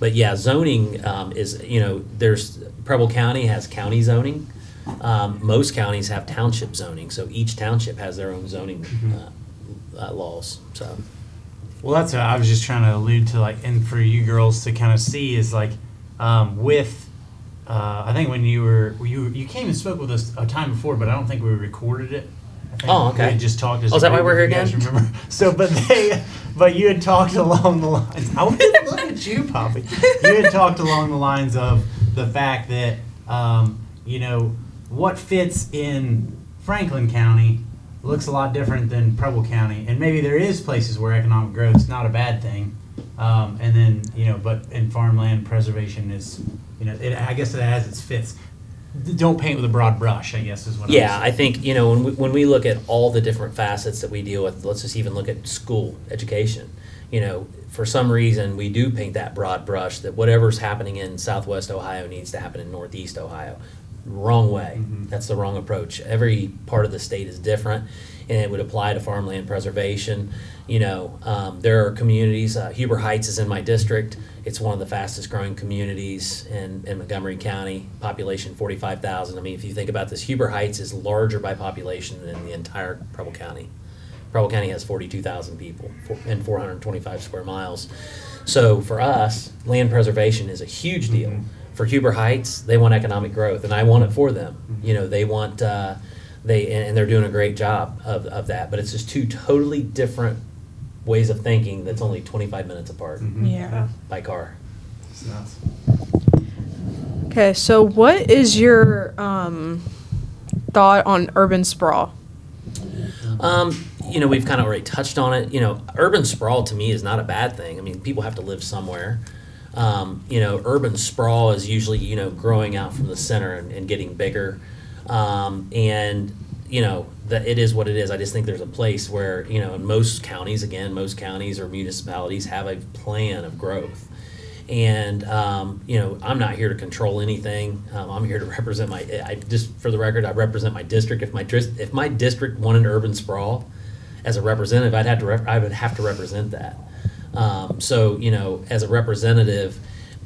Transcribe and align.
But 0.00 0.12
yeah, 0.14 0.34
zoning, 0.36 1.04
um, 1.04 1.32
is, 1.32 1.62
you 1.62 1.80
know, 1.80 2.04
there's, 2.18 2.58
Preble 2.84 3.08
County 3.08 3.46
has 3.46 3.66
county 3.66 4.02
zoning. 4.02 4.48
Um, 5.00 5.38
most 5.42 5.74
counties 5.74 6.08
have 6.08 6.26
township 6.26 6.74
zoning, 6.76 7.10
so 7.10 7.28
each 7.30 7.56
township 7.56 7.96
has 7.98 8.16
their 8.16 8.32
own 8.32 8.48
zoning, 8.48 8.84
uh, 9.14 9.30
uh, 9.98 10.12
laws, 10.12 10.58
so. 10.74 10.96
Well, 11.84 11.92
that's 11.92 12.14
what 12.14 12.22
I 12.22 12.38
was 12.38 12.48
just 12.48 12.64
trying 12.64 12.82
to 12.84 12.96
allude 12.96 13.28
to, 13.28 13.40
like, 13.40 13.56
and 13.62 13.86
for 13.86 14.00
you 14.00 14.24
girls 14.24 14.64
to 14.64 14.72
kind 14.72 14.94
of 14.94 14.98
see 14.98 15.36
is 15.36 15.52
like, 15.52 15.72
um, 16.18 16.56
with, 16.56 17.10
uh, 17.66 18.04
I 18.06 18.14
think 18.14 18.30
when 18.30 18.42
you 18.42 18.62
were, 18.62 18.96
you 19.04 19.28
you 19.28 19.46
came 19.46 19.66
and 19.66 19.76
spoke 19.76 20.00
with 20.00 20.10
us 20.10 20.32
a 20.38 20.46
time 20.46 20.70
before, 20.70 20.96
but 20.96 21.10
I 21.10 21.12
don't 21.12 21.26
think 21.26 21.42
we 21.42 21.50
recorded 21.50 22.14
it. 22.14 22.30
Oh, 22.88 23.08
okay. 23.08 23.26
We 23.26 23.32
had 23.32 23.40
just 23.40 23.58
talked 23.58 23.84
as. 23.84 23.92
Oh, 23.92 23.96
is 23.96 24.02
that 24.02 24.12
why 24.12 24.22
we're 24.22 24.34
here 24.34 24.46
again? 24.46 24.66
Remember? 24.70 25.10
So, 25.28 25.52
but 25.52 25.68
they, 25.88 26.24
but 26.56 26.74
you 26.74 26.88
had 26.88 27.02
talked 27.02 27.34
along 27.34 27.82
the 27.82 27.88
lines. 27.88 28.34
I 28.34 28.48
to 28.48 28.84
look 28.86 29.00
at 29.00 29.26
you, 29.26 29.44
Poppy. 29.44 29.84
You 30.22 30.42
had 30.42 30.52
talked 30.52 30.78
along 30.78 31.10
the 31.10 31.16
lines 31.16 31.54
of 31.54 31.84
the 32.14 32.26
fact 32.26 32.70
that, 32.70 32.98
um, 33.28 33.84
you 34.06 34.20
know, 34.20 34.56
what 34.88 35.18
fits 35.18 35.68
in 35.72 36.34
Franklin 36.60 37.10
County 37.10 37.63
looks 38.04 38.26
a 38.26 38.30
lot 38.32 38.52
different 38.52 38.90
than 38.90 39.16
Preble 39.16 39.44
County, 39.44 39.86
and 39.88 39.98
maybe 39.98 40.20
there 40.20 40.36
is 40.36 40.60
places 40.60 40.98
where 40.98 41.12
economic 41.12 41.52
growth 41.54 41.76
is 41.76 41.88
not 41.88 42.06
a 42.06 42.10
bad 42.10 42.42
thing. 42.42 42.76
Um, 43.18 43.58
and 43.60 43.74
then 43.74 44.02
you 44.14 44.26
know, 44.26 44.38
but 44.38 44.66
in 44.70 44.90
farmland 44.90 45.46
preservation 45.46 46.10
is, 46.10 46.40
you 46.78 46.86
know, 46.86 46.94
it, 46.94 47.16
I 47.16 47.34
guess 47.34 47.54
it 47.54 47.62
has 47.62 47.86
its 47.88 48.00
fits. 48.00 48.36
D- 49.04 49.14
Don't 49.14 49.40
paint 49.40 49.56
with 49.56 49.64
a 49.64 49.68
broad 49.68 49.98
brush. 49.98 50.34
I 50.34 50.40
guess 50.40 50.66
is 50.66 50.78
what. 50.78 50.88
I'm 50.88 50.94
Yeah, 50.94 51.18
I 51.18 51.30
think, 51.30 51.64
you 51.64 51.74
know, 51.74 51.90
when 51.90 52.04
we, 52.04 52.12
when 52.12 52.32
we 52.32 52.44
look 52.44 52.66
at 52.66 52.78
all 52.86 53.10
the 53.10 53.20
different 53.20 53.54
facets 53.54 54.00
that 54.02 54.10
we 54.10 54.22
deal 54.22 54.44
with, 54.44 54.64
let's 54.64 54.82
just 54.82 54.96
even 54.96 55.14
look 55.14 55.28
at 55.28 55.46
school, 55.46 55.96
education. 56.10 56.70
You 57.10 57.20
know, 57.20 57.46
for 57.68 57.84
some 57.86 58.10
reason, 58.10 58.56
we 58.56 58.68
do 58.68 58.90
paint 58.90 59.14
that 59.14 59.34
broad 59.34 59.64
brush 59.66 60.00
that 60.00 60.14
whatever's 60.14 60.58
happening 60.58 60.96
in 60.96 61.18
southwest 61.18 61.70
Ohio 61.70 62.06
needs 62.06 62.30
to 62.32 62.38
happen 62.40 62.60
in 62.60 62.70
northeast 62.72 63.18
Ohio. 63.18 63.58
Wrong 64.06 64.50
way. 64.50 64.82
That's 65.08 65.26
the 65.28 65.36
wrong 65.36 65.56
approach. 65.56 66.00
Every 66.00 66.50
part 66.66 66.84
of 66.84 66.92
the 66.92 66.98
state 66.98 67.26
is 67.26 67.38
different, 67.38 67.88
and 68.28 68.38
it 68.38 68.50
would 68.50 68.60
apply 68.60 68.94
to 68.94 69.00
farmland 69.00 69.46
preservation. 69.46 70.30
You 70.66 70.80
know, 70.80 71.18
um, 71.22 71.60
there 71.62 71.86
are 71.86 71.92
communities, 71.92 72.56
uh, 72.56 72.70
Huber 72.70 72.98
Heights 72.98 73.28
is 73.28 73.38
in 73.38 73.48
my 73.48 73.62
district. 73.62 74.16
It's 74.44 74.60
one 74.60 74.74
of 74.74 74.78
the 74.78 74.86
fastest 74.86 75.30
growing 75.30 75.54
communities 75.54 76.44
in, 76.46 76.84
in 76.86 76.98
Montgomery 76.98 77.36
County, 77.36 77.86
population 78.00 78.54
45,000. 78.54 79.38
I 79.38 79.40
mean, 79.40 79.54
if 79.54 79.64
you 79.64 79.72
think 79.72 79.88
about 79.88 80.10
this, 80.10 80.22
Huber 80.22 80.48
Heights 80.48 80.80
is 80.80 80.92
larger 80.92 81.38
by 81.38 81.54
population 81.54 82.24
than 82.26 82.44
the 82.44 82.52
entire 82.52 83.00
Preble 83.14 83.32
County. 83.32 83.70
Preble 84.32 84.50
County 84.50 84.68
has 84.68 84.84
42,000 84.84 85.58
people 85.58 85.90
four- 86.06 86.18
and 86.26 86.44
425 86.44 87.22
square 87.22 87.44
miles. 87.44 87.88
So 88.44 88.80
for 88.82 89.00
us, 89.00 89.52
land 89.64 89.90
preservation 89.90 90.50
is 90.50 90.60
a 90.60 90.66
huge 90.66 91.08
deal. 91.10 91.40
For 91.74 91.84
Huber 91.84 92.12
Heights, 92.12 92.60
they 92.62 92.76
want 92.76 92.94
economic 92.94 93.32
growth, 93.34 93.64
and 93.64 93.72
I 93.74 93.82
want 93.82 94.04
it 94.04 94.12
for 94.12 94.30
them. 94.32 94.56
You 94.82 94.94
know, 94.94 95.08
they 95.08 95.24
want, 95.24 95.60
uh, 95.60 95.96
they, 96.44 96.72
and 96.72 96.88
and 96.88 96.96
they're 96.96 97.06
doing 97.06 97.24
a 97.24 97.28
great 97.28 97.56
job 97.56 98.00
of, 98.04 98.26
of 98.26 98.46
that, 98.46 98.70
but 98.70 98.78
it's 98.78 98.92
just 98.92 99.08
two 99.10 99.26
totally 99.26 99.82
different 99.82 100.38
ways 101.04 101.30
of 101.30 101.40
thinking 101.40 101.84
that's 101.84 102.00
only 102.00 102.20
25 102.20 102.66
minutes 102.66 102.90
apart 102.90 103.20
Yeah. 103.42 103.88
by 104.08 104.20
car. 104.20 104.56
It's. 105.10 105.28
Okay, 107.26 107.52
so 107.52 107.82
what 107.82 108.30
is 108.30 108.58
your 108.58 109.12
um, 109.20 109.82
thought 110.72 111.04
on 111.06 111.30
urban 111.34 111.64
sprawl? 111.64 112.14
Um, 113.40 113.84
you 114.08 114.20
know, 114.20 114.28
we've 114.28 114.46
kind 114.46 114.60
of 114.60 114.66
already 114.66 114.82
touched 114.82 115.18
on 115.18 115.34
it. 115.34 115.52
You 115.52 115.60
know, 115.60 115.82
urban 115.96 116.24
sprawl 116.24 116.62
to 116.64 116.74
me 116.74 116.92
is 116.92 117.02
not 117.02 117.18
a 117.18 117.24
bad 117.24 117.56
thing. 117.56 117.78
I 117.78 117.82
mean, 117.82 118.00
people 118.00 118.22
have 118.22 118.36
to 118.36 118.40
live 118.42 118.62
somewhere. 118.62 119.18
Um, 119.74 120.24
you 120.28 120.40
know, 120.40 120.62
urban 120.64 120.96
sprawl 120.96 121.50
is 121.50 121.68
usually, 121.68 121.98
you 121.98 122.16
know, 122.16 122.30
growing 122.30 122.76
out 122.76 122.92
from 122.94 123.08
the 123.08 123.16
center 123.16 123.54
and, 123.54 123.72
and 123.72 123.88
getting 123.88 124.14
bigger. 124.14 124.60
Um, 125.08 125.68
and, 125.74 126.34
you 126.68 126.80
know, 126.80 127.06
that 127.26 127.46
it 127.46 127.58
is 127.58 127.74
what 127.74 127.88
it 127.88 127.96
is. 127.96 128.10
I 128.10 128.16
just 128.16 128.32
think 128.32 128.46
there's 128.46 128.60
a 128.60 128.66
place 128.66 129.08
where, 129.10 129.46
you 129.50 129.60
know, 129.60 129.74
in 129.74 129.84
most 129.84 130.22
counties, 130.22 130.62
again, 130.62 130.92
most 130.92 131.18
counties 131.18 131.58
or 131.58 131.68
municipalities 131.68 132.46
have 132.46 132.66
a 132.66 132.76
plan 132.76 133.44
of 133.44 133.58
growth. 133.58 134.08
And 134.68 135.24
um, 135.24 135.82
you 135.86 135.98
know, 135.98 136.18
I'm 136.22 136.38
not 136.38 136.54
here 136.54 136.70
to 136.70 136.74
control 136.74 137.20
anything. 137.20 137.82
Um, 137.92 138.10
I'm 138.10 138.24
here 138.24 138.38
to 138.38 138.44
represent 138.58 138.90
my. 138.90 139.00
I 139.24 139.34
just, 139.34 139.74
for 139.76 139.90
the 139.90 139.98
record, 139.98 140.24
I 140.24 140.30
represent 140.30 140.72
my 140.72 140.82
district. 140.82 141.22
If 141.22 141.34
my 141.34 141.44
if 141.50 141.92
my 141.92 142.08
district 142.08 142.58
wanted 142.58 142.86
urban 142.86 143.14
sprawl, 143.14 143.68
as 144.24 144.36
a 144.36 144.42
representative, 144.42 144.94
I'd 144.94 145.06
have 145.06 145.18
to. 145.18 145.26
Rep- 145.26 145.46
I 145.46 145.58
would 145.58 145.72
have 145.72 145.96
to 145.96 146.02
represent 146.02 146.50
that. 146.52 146.76
Um, 147.36 147.80
so 147.80 148.16
you 148.18 148.30
know, 148.30 148.64
as 148.70 148.82
a 148.82 148.88
representative, 148.88 149.78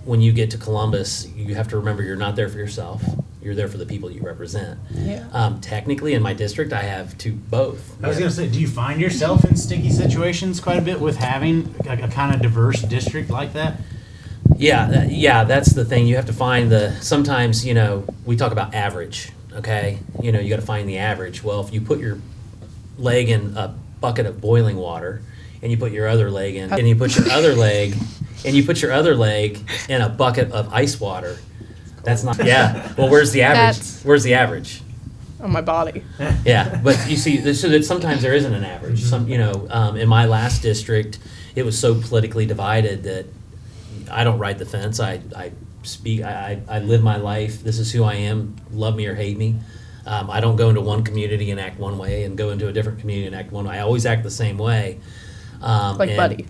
when 0.04 0.20
you 0.20 0.32
get 0.32 0.50
to 0.52 0.58
Columbus, 0.58 1.26
you 1.34 1.54
have 1.54 1.68
to 1.68 1.76
remember 1.76 2.02
you're 2.02 2.16
not 2.16 2.36
there 2.36 2.48
for 2.48 2.58
yourself. 2.58 3.02
You're 3.42 3.54
there 3.54 3.68
for 3.68 3.78
the 3.78 3.86
people 3.86 4.10
you 4.10 4.20
represent. 4.22 4.78
Yeah. 4.92 5.26
Um, 5.32 5.60
technically, 5.60 6.12
in 6.14 6.22
my 6.22 6.34
district, 6.34 6.72
I 6.72 6.82
have 6.82 7.16
two 7.18 7.32
both. 7.32 7.96
I 8.04 8.08
was 8.08 8.18
gonna 8.18 8.30
say, 8.30 8.48
do 8.48 8.60
you 8.60 8.68
find 8.68 9.00
yourself 9.00 9.44
in 9.44 9.56
sticky 9.56 9.90
situations 9.90 10.60
quite 10.60 10.78
a 10.78 10.82
bit 10.82 11.00
with 11.00 11.16
having 11.16 11.74
a, 11.88 11.92
a 12.04 12.08
kind 12.08 12.34
of 12.34 12.42
diverse 12.42 12.82
district 12.82 13.30
like 13.30 13.52
that? 13.54 13.80
Yeah, 14.56 14.86
that- 14.88 15.10
yeah, 15.12 15.44
that's 15.44 15.72
the 15.72 15.84
thing. 15.84 16.06
You 16.06 16.16
have 16.16 16.26
to 16.26 16.32
find 16.32 16.70
the. 16.70 16.92
Sometimes 17.00 17.64
you 17.64 17.74
know 17.74 18.04
we 18.26 18.36
talk 18.36 18.52
about 18.52 18.74
average. 18.74 19.30
Okay, 19.54 19.98
you 20.22 20.30
know 20.32 20.40
you 20.40 20.50
got 20.50 20.56
to 20.60 20.66
find 20.66 20.88
the 20.88 20.98
average. 20.98 21.42
Well, 21.42 21.60
if 21.60 21.72
you 21.72 21.80
put 21.80 22.00
your 22.00 22.18
leg 22.98 23.28
in 23.30 23.56
a 23.56 23.74
bucket 24.00 24.26
of 24.26 24.40
boiling 24.40 24.76
water, 24.76 25.22
and 25.62 25.70
you 25.70 25.76
put 25.78 25.92
your 25.92 26.08
other 26.08 26.30
leg 26.30 26.54
in, 26.56 26.72
and 26.72 26.88
you 26.88 26.96
put 26.96 27.16
your 27.16 27.30
other 27.30 27.54
leg, 27.54 27.94
and 28.44 28.54
you 28.56 28.64
put 28.64 28.80
your 28.82 28.92
other 28.92 29.14
leg 29.14 29.58
in 29.88 30.00
a 30.00 30.08
bucket 30.08 30.50
of 30.52 30.72
ice 30.72 31.00
water, 31.00 31.36
that's 32.04 32.22
not. 32.24 32.44
Yeah. 32.44 32.92
Well, 32.96 33.08
where's 33.10 33.32
the 33.32 33.42
average? 33.42 33.76
That's- 33.76 34.04
Where's 34.04 34.22
the 34.22 34.34
average? 34.34 34.82
On 35.40 35.50
my 35.52 35.60
body. 35.60 36.02
Yeah, 36.44 36.80
but 36.82 36.96
you 37.08 37.16
see, 37.16 37.52
so 37.54 37.68
that 37.68 37.84
sometimes 37.84 38.22
there 38.22 38.34
isn't 38.34 38.52
an 38.54 38.64
average. 38.64 39.02
Some, 39.04 39.28
you 39.28 39.38
know, 39.38 39.66
um, 39.70 39.96
in 39.96 40.08
my 40.08 40.24
last 40.26 40.62
district, 40.62 41.18
it 41.54 41.64
was 41.64 41.78
so 41.78 42.00
politically 42.00 42.46
divided 42.46 43.02
that 43.04 43.26
I 44.10 44.24
don't 44.24 44.38
ride 44.38 44.58
the 44.58 44.64
fence. 44.66 44.98
I, 44.98 45.20
I 45.36 45.52
speak, 45.82 46.22
I, 46.22 46.60
I 46.68 46.76
I 46.76 46.78
live 46.80 47.02
my 47.02 47.16
life. 47.16 47.62
This 47.62 47.78
is 47.78 47.92
who 47.92 48.02
I 48.04 48.14
am. 48.14 48.56
Love 48.72 48.96
me 48.96 49.06
or 49.06 49.14
hate 49.14 49.36
me. 49.36 49.56
Um, 50.06 50.30
I 50.30 50.40
don't 50.40 50.56
go 50.56 50.70
into 50.70 50.80
one 50.80 51.04
community 51.04 51.50
and 51.50 51.60
act 51.60 51.78
one 51.78 51.98
way 51.98 52.24
and 52.24 52.36
go 52.38 52.50
into 52.50 52.66
a 52.68 52.72
different 52.72 53.00
community 53.00 53.26
and 53.26 53.36
act 53.36 53.52
one 53.52 53.66
way. 53.66 53.76
I 53.76 53.80
always 53.82 54.06
act 54.06 54.22
the 54.22 54.30
same 54.30 54.56
way. 54.58 54.98
Um, 55.62 55.98
Like 55.98 56.10
and- 56.10 56.16
Buddy. 56.16 56.46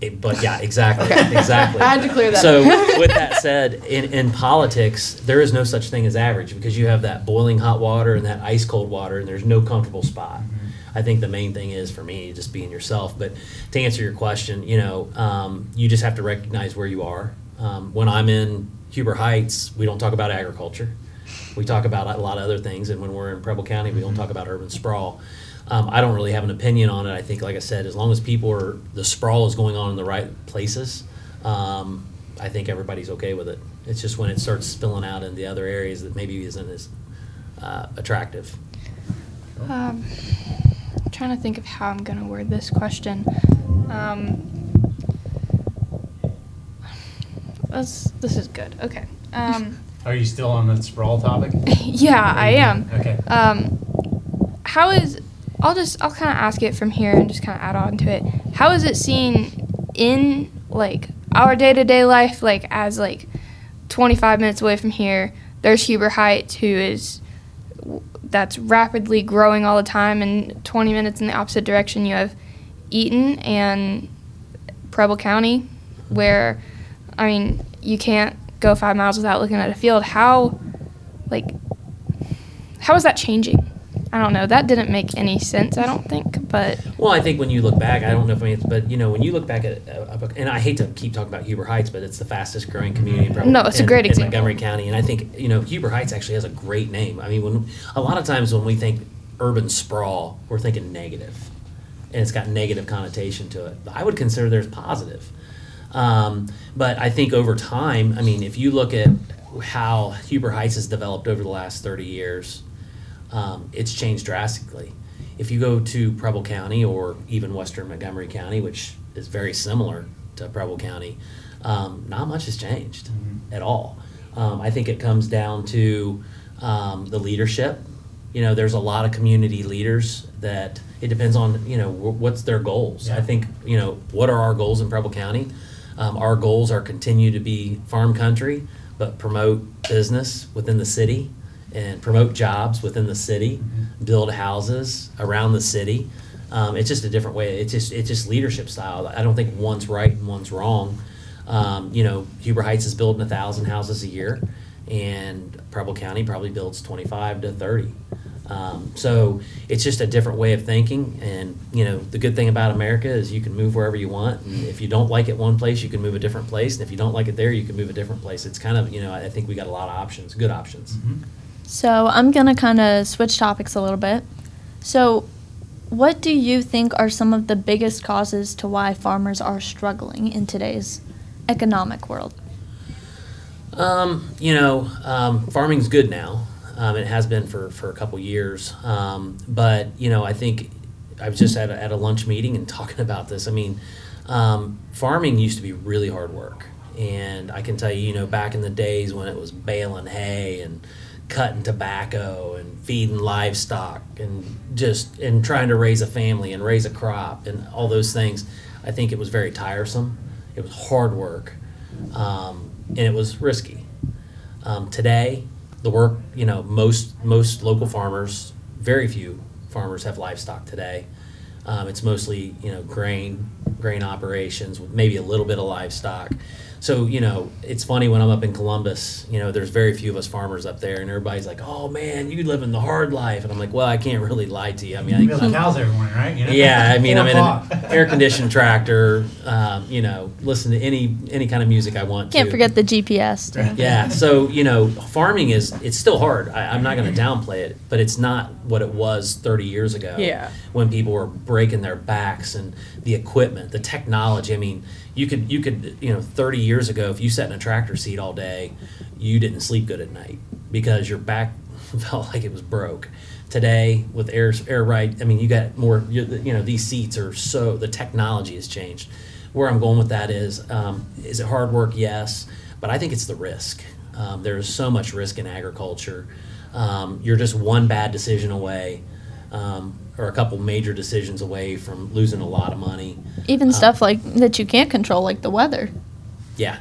it- 0.00 0.20
but 0.20 0.42
yeah, 0.42 0.58
exactly, 0.60 1.06
exactly. 1.36 1.80
I 1.80 1.94
had 1.94 2.02
to 2.02 2.08
clear 2.08 2.30
that 2.32 2.40
So 2.42 2.62
with 2.98 3.10
that 3.14 3.40
said, 3.40 3.74
in, 3.84 4.12
in 4.12 4.30
politics, 4.30 5.14
there 5.26 5.40
is 5.40 5.52
no 5.52 5.64
such 5.64 5.90
thing 5.90 6.06
as 6.06 6.16
average 6.16 6.54
because 6.54 6.76
you 6.76 6.86
have 6.88 7.02
that 7.02 7.24
boiling 7.24 7.58
hot 7.58 7.78
water 7.80 8.14
and 8.14 8.26
that 8.26 8.40
ice 8.42 8.64
cold 8.64 8.90
water, 8.90 9.18
and 9.18 9.28
there's 9.28 9.44
no 9.44 9.60
comfortable 9.60 10.02
spot. 10.02 10.40
I 10.94 11.00
think 11.02 11.20
the 11.20 11.28
main 11.28 11.54
thing 11.54 11.70
is 11.70 11.90
for 11.90 12.04
me 12.04 12.32
just 12.34 12.52
being 12.52 12.70
yourself. 12.70 13.18
But 13.18 13.32
to 13.70 13.80
answer 13.80 14.02
your 14.02 14.12
question, 14.12 14.62
you 14.68 14.76
know, 14.76 15.08
um, 15.14 15.70
you 15.74 15.88
just 15.88 16.02
have 16.02 16.16
to 16.16 16.22
recognize 16.22 16.76
where 16.76 16.86
you 16.86 17.02
are. 17.04 17.32
Um, 17.58 17.94
when 17.94 18.08
I'm 18.10 18.28
in 18.28 18.70
Huber 18.90 19.14
Heights, 19.14 19.70
we 19.76 19.86
don't 19.86 19.98
talk 19.98 20.12
about 20.12 20.30
agriculture. 20.30 20.90
We 21.56 21.64
talk 21.64 21.86
about 21.86 22.14
a 22.14 22.18
lot 22.20 22.36
of 22.36 22.44
other 22.44 22.58
things, 22.58 22.90
and 22.90 23.00
when 23.00 23.14
we're 23.14 23.32
in 23.32 23.40
Preble 23.40 23.64
County, 23.64 23.90
we 23.90 24.00
don't 24.00 24.14
talk 24.14 24.30
about 24.30 24.48
urban 24.48 24.68
sprawl. 24.68 25.20
Um, 25.72 25.88
I 25.90 26.02
don't 26.02 26.14
really 26.14 26.32
have 26.32 26.44
an 26.44 26.50
opinion 26.50 26.90
on 26.90 27.06
it. 27.06 27.14
I 27.14 27.22
think, 27.22 27.40
like 27.40 27.56
I 27.56 27.60
said, 27.60 27.86
as 27.86 27.96
long 27.96 28.12
as 28.12 28.20
people 28.20 28.52
are 28.52 28.76
the 28.92 29.02
sprawl 29.02 29.46
is 29.46 29.54
going 29.54 29.74
on 29.74 29.88
in 29.88 29.96
the 29.96 30.04
right 30.04 30.28
places, 30.44 31.02
um, 31.44 32.04
I 32.38 32.50
think 32.50 32.68
everybody's 32.68 33.08
okay 33.08 33.32
with 33.32 33.48
it. 33.48 33.58
It's 33.86 34.02
just 34.02 34.18
when 34.18 34.28
it 34.28 34.38
starts 34.38 34.66
spilling 34.66 35.02
out 35.02 35.22
in 35.22 35.34
the 35.34 35.46
other 35.46 35.64
areas 35.64 36.02
that 36.02 36.14
maybe 36.14 36.44
isn't 36.44 36.68
as 36.68 36.90
uh, 37.62 37.86
attractive. 37.96 38.54
Um, 39.62 40.04
I'm 41.04 41.10
trying 41.10 41.34
to 41.34 41.42
think 41.42 41.56
of 41.56 41.64
how 41.64 41.88
I'm 41.88 42.04
gonna 42.04 42.26
word 42.26 42.50
this 42.50 42.68
question. 42.68 43.24
Um, 43.88 44.84
this 47.70 48.12
this 48.20 48.36
is 48.36 48.46
good. 48.48 48.76
Okay. 48.82 49.06
Um, 49.32 49.78
Are 50.04 50.14
you 50.14 50.26
still 50.26 50.50
on 50.50 50.66
the 50.66 50.82
sprawl 50.82 51.18
topic? 51.18 51.52
yeah, 51.80 52.34
I 52.36 52.50
am. 52.50 52.90
Okay. 52.92 53.16
Um, 53.26 53.78
how 54.64 54.90
is? 54.90 55.18
I'll 55.62 55.76
just 55.76 56.02
I'll 56.02 56.10
kind 56.10 56.30
of 56.30 56.36
ask 56.36 56.60
it 56.62 56.74
from 56.74 56.90
here 56.90 57.12
and 57.12 57.28
just 57.28 57.42
kind 57.42 57.56
of 57.56 57.62
add 57.62 57.76
on 57.76 57.96
to 57.98 58.10
it. 58.10 58.24
How 58.54 58.72
is 58.72 58.82
it 58.82 58.96
seen 58.96 59.88
in 59.94 60.50
like 60.68 61.08
our 61.32 61.54
day 61.54 61.72
to 61.72 61.84
day 61.84 62.04
life, 62.04 62.42
like 62.42 62.66
as 62.70 62.98
like 62.98 63.28
25 63.88 64.40
minutes 64.40 64.60
away 64.60 64.76
from 64.76 64.90
here, 64.90 65.32
there's 65.62 65.86
Huber 65.86 66.10
Heights, 66.10 66.56
who 66.56 66.66
is 66.66 67.20
that's 68.24 68.58
rapidly 68.58 69.22
growing 69.22 69.64
all 69.64 69.76
the 69.76 69.82
time. 69.84 70.20
And 70.20 70.64
20 70.64 70.92
minutes 70.92 71.20
in 71.20 71.28
the 71.28 71.32
opposite 71.32 71.64
direction, 71.64 72.06
you 72.06 72.14
have 72.14 72.34
Eaton 72.90 73.38
and 73.38 74.08
Preble 74.90 75.16
County, 75.16 75.68
where 76.08 76.60
I 77.16 77.26
mean 77.28 77.64
you 77.80 77.98
can't 77.98 78.36
go 78.58 78.74
five 78.74 78.96
miles 78.96 79.16
without 79.16 79.40
looking 79.40 79.56
at 79.56 79.70
a 79.70 79.74
field. 79.74 80.02
How 80.02 80.58
like 81.30 81.54
how 82.80 82.96
is 82.96 83.04
that 83.04 83.16
changing? 83.16 83.71
I 84.14 84.18
don't 84.22 84.34
know. 84.34 84.46
That 84.46 84.66
didn't 84.66 84.90
make 84.90 85.16
any 85.16 85.38
sense. 85.38 85.78
I 85.78 85.86
don't 85.86 86.06
think, 86.06 86.48
but 86.50 86.78
Well, 86.98 87.12
I 87.12 87.20
think 87.20 87.40
when 87.40 87.48
you 87.48 87.62
look 87.62 87.78
back, 87.78 88.02
I 88.02 88.10
don't 88.10 88.26
know 88.26 88.34
if 88.34 88.42
I 88.42 88.46
mean, 88.46 88.60
but 88.68 88.90
you 88.90 88.98
know, 88.98 89.10
when 89.10 89.22
you 89.22 89.32
look 89.32 89.46
back 89.46 89.64
at, 89.64 89.88
uh, 89.88 90.28
and 90.36 90.50
I 90.50 90.58
hate 90.58 90.76
to 90.76 90.86
keep 90.88 91.14
talking 91.14 91.32
about 91.32 91.44
Huber 91.44 91.64
Heights, 91.64 91.88
but 91.88 92.02
it's 92.02 92.18
the 92.18 92.26
fastest 92.26 92.68
growing 92.70 92.92
community. 92.92 93.26
in 93.28 93.32
Preble- 93.34 93.50
No, 93.50 93.62
it's 93.62 93.78
a 93.78 93.82
in- 93.82 93.86
great 93.86 94.04
in. 94.04 94.20
Montgomery 94.20 94.54
County, 94.54 94.86
and 94.86 94.94
I 94.94 95.00
think 95.00 95.38
you 95.38 95.48
know 95.48 95.62
Huber 95.62 95.88
Heights 95.88 96.12
actually 96.12 96.34
has 96.34 96.44
a 96.44 96.50
great 96.50 96.90
name. 96.90 97.20
I 97.20 97.28
mean, 97.30 97.42
when 97.42 97.66
a 97.96 98.02
lot 98.02 98.18
of 98.18 98.24
times 98.26 98.52
when 98.52 98.66
we 98.66 98.74
think 98.74 99.00
urban 99.40 99.70
sprawl, 99.70 100.38
we're 100.50 100.58
thinking 100.58 100.92
negative, 100.92 101.34
and 102.12 102.20
it's 102.20 102.32
got 102.32 102.48
negative 102.48 102.86
connotation 102.86 103.48
to 103.50 103.64
it. 103.64 103.76
I 103.90 104.04
would 104.04 104.16
consider 104.16 104.50
there's 104.50 104.66
positive. 104.66 105.30
Um, 105.92 106.48
but 106.76 106.98
I 106.98 107.08
think 107.08 107.32
over 107.32 107.54
time, 107.56 108.14
I 108.18 108.22
mean, 108.22 108.42
if 108.42 108.58
you 108.58 108.72
look 108.72 108.92
at 108.92 109.08
how 109.62 110.10
Huber 110.10 110.50
Heights 110.50 110.74
has 110.74 110.86
developed 110.86 111.28
over 111.28 111.42
the 111.42 111.48
last 111.48 111.82
30 111.82 112.04
years, 112.04 112.62
um, 113.32 113.70
it's 113.72 113.92
changed 113.92 114.26
drastically. 114.26 114.92
If 115.38 115.50
you 115.50 115.58
go 115.58 115.80
to 115.80 116.12
Preble 116.12 116.42
County 116.42 116.84
or 116.84 117.16
even 117.28 117.54
Western 117.54 117.88
Montgomery 117.88 118.28
County, 118.28 118.60
which 118.60 118.94
is 119.14 119.28
very 119.28 119.54
similar 119.54 120.04
to 120.36 120.48
Preble 120.48 120.78
County, 120.78 121.18
um, 121.62 122.04
not 122.08 122.28
much 122.28 122.44
has 122.46 122.56
changed 122.56 123.08
at 123.50 123.62
all. 123.62 123.98
Um, 124.36 124.60
I 124.60 124.70
think 124.70 124.88
it 124.88 125.00
comes 125.00 125.26
down 125.28 125.64
to 125.66 126.22
um, 126.60 127.06
the 127.06 127.18
leadership. 127.18 127.80
You 128.32 128.42
know, 128.42 128.54
there's 128.54 128.72
a 128.72 128.78
lot 128.78 129.04
of 129.04 129.12
community 129.12 129.62
leaders 129.62 130.26
that 130.40 130.80
it 131.00 131.08
depends 131.08 131.36
on, 131.36 131.66
you 131.66 131.76
know, 131.76 131.90
wh- 131.90 132.18
what's 132.20 132.42
their 132.42 132.58
goals. 132.58 133.10
I 133.10 133.20
think, 133.20 133.46
you 133.64 133.76
know, 133.76 134.00
what 134.10 134.30
are 134.30 134.38
our 134.38 134.54
goals 134.54 134.80
in 134.80 134.88
Preble 134.88 135.10
County? 135.10 135.48
Um, 135.98 136.16
our 136.16 136.36
goals 136.36 136.70
are 136.70 136.80
continue 136.80 137.30
to 137.32 137.40
be 137.40 137.80
farm 137.86 138.14
country, 138.14 138.66
but 138.96 139.18
promote 139.18 139.82
business 139.88 140.46
within 140.54 140.78
the 140.78 140.86
city 140.86 141.30
and 141.74 142.02
promote 142.02 142.32
jobs 142.34 142.82
within 142.82 143.06
the 143.06 143.14
city, 143.14 143.62
build 144.02 144.32
houses 144.32 145.10
around 145.18 145.52
the 145.52 145.60
city. 145.60 146.08
Um, 146.50 146.76
it's 146.76 146.88
just 146.88 147.04
a 147.04 147.08
different 147.08 147.36
way. 147.36 147.60
It's 147.60 147.72
just 147.72 147.92
it's 147.92 148.08
just 148.08 148.28
leadership 148.28 148.68
style. 148.68 149.06
I 149.06 149.22
don't 149.22 149.34
think 149.34 149.58
one's 149.58 149.88
right 149.88 150.12
and 150.12 150.26
one's 150.26 150.52
wrong. 150.52 150.98
Um, 151.46 151.92
you 151.92 152.04
know, 152.04 152.26
Huber 152.40 152.62
Heights 152.62 152.84
is 152.84 152.94
building 152.94 153.22
a 153.22 153.28
thousand 153.28 153.64
houses 153.64 154.02
a 154.02 154.08
year, 154.08 154.40
and 154.86 155.60
Preble 155.70 155.94
County 155.94 156.24
probably 156.24 156.50
builds 156.50 156.82
twenty 156.82 157.04
five 157.04 157.40
to 157.40 157.52
thirty. 157.52 157.92
Um, 158.48 158.92
so 158.96 159.40
it's 159.68 159.82
just 159.82 160.00
a 160.00 160.06
different 160.06 160.38
way 160.38 160.52
of 160.52 160.64
thinking, 160.64 161.18
and 161.22 161.58
you 161.72 161.84
know 161.84 161.98
the 161.98 162.18
good 162.18 162.36
thing 162.36 162.48
about 162.48 162.72
America 162.72 163.08
is 163.08 163.32
you 163.32 163.40
can 163.40 163.54
move 163.54 163.74
wherever 163.74 163.96
you 163.96 164.08
want. 164.08 164.42
And 164.42 164.66
if 164.66 164.80
you 164.80 164.88
don't 164.88 165.08
like 165.08 165.28
it 165.28 165.36
one 165.38 165.58
place, 165.58 165.82
you 165.82 165.88
can 165.88 166.02
move 166.02 166.14
a 166.14 166.18
different 166.18 166.48
place, 166.48 166.74
and 166.74 166.82
if 166.82 166.90
you 166.90 166.98
don't 166.98 167.12
like 167.12 167.28
it 167.28 167.36
there, 167.36 167.50
you 167.50 167.64
can 167.64 167.76
move 167.76 167.88
a 167.88 167.94
different 167.94 168.20
place. 168.20 168.44
It's 168.44 168.58
kind 168.58 168.76
of 168.76 168.92
you 168.92 169.00
know 169.00 169.12
I 169.12 169.28
think 169.30 169.48
we 169.48 169.54
got 169.54 169.68
a 169.68 169.70
lot 169.70 169.88
of 169.88 169.96
options, 169.96 170.34
good 170.34 170.50
options. 170.50 170.98
So 171.64 172.06
I'm 172.06 172.30
gonna 172.30 172.54
kind 172.54 172.80
of 172.80 173.06
switch 173.06 173.38
topics 173.38 173.74
a 173.74 173.80
little 173.80 173.96
bit. 173.96 174.24
So, 174.80 175.28
what 175.88 176.20
do 176.20 176.34
you 176.34 176.62
think 176.62 176.92
are 176.98 177.10
some 177.10 177.32
of 177.32 177.46
the 177.46 177.56
biggest 177.56 178.02
causes 178.02 178.54
to 178.56 178.68
why 178.68 178.94
farmers 178.94 179.40
are 179.40 179.60
struggling 179.60 180.32
in 180.32 180.46
today's 180.46 181.00
economic 181.48 182.08
world? 182.08 182.34
Um, 183.74 184.28
you 184.38 184.54
know, 184.54 184.88
um, 185.04 185.46
farming's 185.48 185.88
good 185.88 186.10
now. 186.10 186.46
Um, 186.76 186.96
it 186.96 187.06
has 187.06 187.26
been 187.26 187.46
for, 187.46 187.70
for 187.70 187.90
a 187.90 187.94
couple 187.94 188.18
years. 188.18 188.74
Um, 188.82 189.38
but, 189.46 189.88
you 189.98 190.10
know, 190.10 190.24
I 190.24 190.32
think 190.32 190.70
I 191.20 191.28
was 191.28 191.38
just 191.38 191.56
at 191.56 191.70
a, 191.70 191.80
at 191.80 191.92
a 191.92 191.96
lunch 191.96 192.26
meeting 192.26 192.56
and 192.56 192.68
talking 192.68 193.00
about 193.00 193.28
this. 193.28 193.46
I 193.46 193.50
mean, 193.50 193.80
um, 194.26 194.78
farming 194.92 195.38
used 195.38 195.56
to 195.58 195.62
be 195.62 195.72
really 195.72 196.08
hard 196.08 196.32
work. 196.32 196.66
And 196.98 197.50
I 197.50 197.62
can 197.62 197.76
tell 197.76 197.90
you, 197.90 198.00
you 198.00 198.14
know, 198.14 198.26
back 198.26 198.54
in 198.54 198.60
the 198.60 198.70
days 198.70 199.14
when 199.14 199.28
it 199.28 199.36
was 199.36 199.50
baling 199.50 200.06
hay 200.06 200.60
and 200.60 200.86
cutting 201.28 201.62
tobacco 201.62 202.54
and 202.54 202.78
feeding 202.80 203.18
livestock 203.18 204.02
and 204.18 204.44
just 204.74 205.18
and 205.18 205.44
trying 205.44 205.68
to 205.68 205.76
raise 205.76 206.02
a 206.02 206.06
family 206.06 206.52
and 206.52 206.62
raise 206.62 206.84
a 206.84 206.90
crop 206.90 207.46
and 207.46 207.66
all 207.68 207.88
those 207.88 208.12
things, 208.12 208.44
I 208.84 208.90
think 208.90 209.12
it 209.12 209.18
was 209.18 209.28
very 209.28 209.50
tiresome. 209.50 210.18
It 210.54 210.62
was 210.62 210.88
hard 210.88 211.14
work 211.14 211.54
um, 212.14 212.70
and 212.88 212.98
it 212.98 213.14
was 213.14 213.40
risky. 213.40 213.86
Um, 214.64 214.90
today, 214.90 215.44
the 215.82 215.90
work, 215.90 216.18
you 216.34 216.46
know, 216.46 216.62
most 216.62 217.22
most 217.24 217.62
local 217.62 217.86
farmers, 217.86 218.52
very 218.78 219.08
few 219.08 219.42
farmers 219.70 220.04
have 220.04 220.18
livestock 220.18 220.66
today. 220.66 221.06
Um, 221.64 221.88
it's 221.88 222.02
mostly 222.02 222.54
you 222.62 222.72
know 222.72 222.82
grain 222.82 223.50
grain 223.80 224.02
operations 224.02 224.80
with 224.80 224.90
maybe 224.92 225.16
a 225.16 225.22
little 225.22 225.46
bit 225.46 225.58
of 225.58 225.64
livestock. 225.64 226.32
So 226.82 227.06
you 227.06 227.20
know, 227.20 227.48
it's 227.62 227.84
funny 227.84 228.08
when 228.08 228.20
I'm 228.20 228.28
up 228.28 228.42
in 228.42 228.52
Columbus. 228.52 229.24
You 229.30 229.38
know, 229.38 229.52
there's 229.52 229.70
very 229.70 229.94
few 229.94 230.10
of 230.10 230.16
us 230.16 230.26
farmers 230.26 230.66
up 230.66 230.80
there, 230.80 231.00
and 231.00 231.08
everybody's 231.08 231.46
like, 231.46 231.60
"Oh 231.62 231.88
man, 231.88 232.28
you 232.32 232.42
live 232.42 232.64
in 232.64 232.72
the 232.72 232.80
hard 232.80 233.12
life," 233.12 233.44
and 233.44 233.52
I'm 233.52 233.58
like, 233.60 233.72
"Well, 233.72 233.86
I 233.86 233.96
can't 233.96 234.20
really 234.20 234.46
lie 234.46 234.72
to 234.72 234.84
you. 234.84 234.96
I 234.96 235.02
mean, 235.02 235.14
You 235.20 235.32
I, 235.32 235.38
milk 235.38 235.52
cows 235.52 235.76
every 235.76 235.92
morning, 235.94 236.12
right? 236.16 236.36
You 236.36 236.46
know? 236.46 236.50
yeah, 236.50 236.92
I 236.92 236.98
mean, 236.98 237.18
I'm 237.18 237.28
in 237.28 237.36
an 237.36 237.84
air 237.92 238.06
conditioned 238.06 238.50
tractor. 238.50 239.24
Um, 239.44 239.86
you 239.88 240.02
know, 240.02 240.32
listen 240.40 240.72
to 240.72 240.78
any 240.80 241.16
any 241.30 241.46
kind 241.46 241.62
of 241.62 241.68
music 241.68 241.94
I 241.94 242.02
want. 242.02 242.32
Can't 242.32 242.46
to. 242.46 242.50
forget 242.50 242.74
the 242.74 242.82
GPS. 242.82 243.52
too. 243.52 243.80
Yeah, 243.80 244.08
so 244.08 244.48
you 244.58 244.64
know, 244.64 244.88
farming 244.88 245.50
is 245.50 245.70
it's 245.82 245.96
still 245.96 246.18
hard. 246.18 246.48
I, 246.48 246.74
I'm 246.74 246.82
not 246.82 246.96
going 246.96 247.14
to 247.14 247.20
downplay 247.20 247.58
it, 247.58 247.76
but 247.90 248.00
it's 248.00 248.18
not 248.18 248.50
what 248.64 248.82
it 248.82 248.92
was 248.92 249.36
30 249.36 249.64
years 249.66 249.94
ago. 249.94 250.16
Yeah. 250.18 250.50
when 250.72 250.88
people 250.88 251.12
were 251.12 251.26
breaking 251.26 251.82
their 251.82 251.94
backs 251.96 252.56
and 252.56 252.74
the 253.02 253.14
equipment, 253.14 253.70
the 253.70 253.78
technology. 253.78 254.52
I 254.52 254.56
mean, 254.56 254.82
you 255.14 255.26
could 255.26 255.50
you 255.50 255.60
could 255.60 255.98
you 256.00 256.12
know 256.12 256.20
30 256.20 256.58
years 256.58 256.88
ago, 256.88 257.10
if 257.10 257.20
you 257.20 257.30
sat 257.30 257.46
in 257.46 257.52
a 257.52 257.58
tractor 257.58 257.96
seat 257.96 258.18
all 258.18 258.32
day, 258.32 258.72
you 259.18 259.38
didn't 259.38 259.60
sleep 259.60 259.86
good 259.86 260.00
at 260.00 260.10
night 260.10 260.38
because 260.70 261.08
your 261.08 261.18
back 261.18 261.52
felt 261.98 262.28
like 262.28 262.44
it 262.44 262.52
was 262.52 262.62
broke. 262.62 263.08
Today, 263.50 264.06
with 264.14 264.30
air 264.30 264.52
air 264.66 264.82
ride, 264.82 265.20
I 265.20 265.26
mean, 265.26 265.38
you 265.38 265.46
got 265.46 265.76
more. 265.76 266.02
You 266.08 266.24
know, 266.54 266.62
these 266.62 266.84
seats 266.84 267.18
are 267.18 267.34
so 267.34 267.76
the 267.76 267.88
technology 267.88 268.54
has 268.54 268.66
changed. 268.66 269.10
Where 269.52 269.68
I'm 269.68 269.80
going 269.80 269.98
with 269.98 270.08
that 270.08 270.30
is, 270.30 270.70
um, 270.70 271.04
is 271.22 271.38
it 271.38 271.46
hard 271.46 271.72
work? 271.72 271.92
Yes, 271.94 272.46
but 272.80 272.88
I 272.88 272.98
think 272.98 273.12
it's 273.12 273.26
the 273.26 273.34
risk. 273.34 273.82
Um, 274.16 274.42
there 274.42 274.56
is 274.56 274.72
so 274.72 274.90
much 274.90 275.12
risk 275.12 275.38
in 275.38 275.46
agriculture. 275.46 276.26
Um, 276.72 277.20
you're 277.22 277.36
just 277.36 277.54
one 277.54 277.86
bad 277.86 278.12
decision 278.12 278.50
away, 278.50 279.02
um, 279.50 279.98
or 280.18 280.28
a 280.28 280.32
couple 280.32 280.58
major 280.58 280.92
decisions 280.92 281.40
away 281.42 281.76
from 281.76 282.12
losing 282.12 282.40
a 282.40 282.48
lot 282.48 282.72
of 282.72 282.78
money. 282.78 283.18
Even 283.48 283.68
Uh, 283.68 283.72
stuff 283.72 284.02
like 284.02 284.22
that 284.34 284.58
you 284.58 284.66
can't 284.66 284.90
control, 284.90 285.22
like 285.22 285.42
the 285.42 285.50
weather. 285.50 285.90
Yeah. 286.56 286.78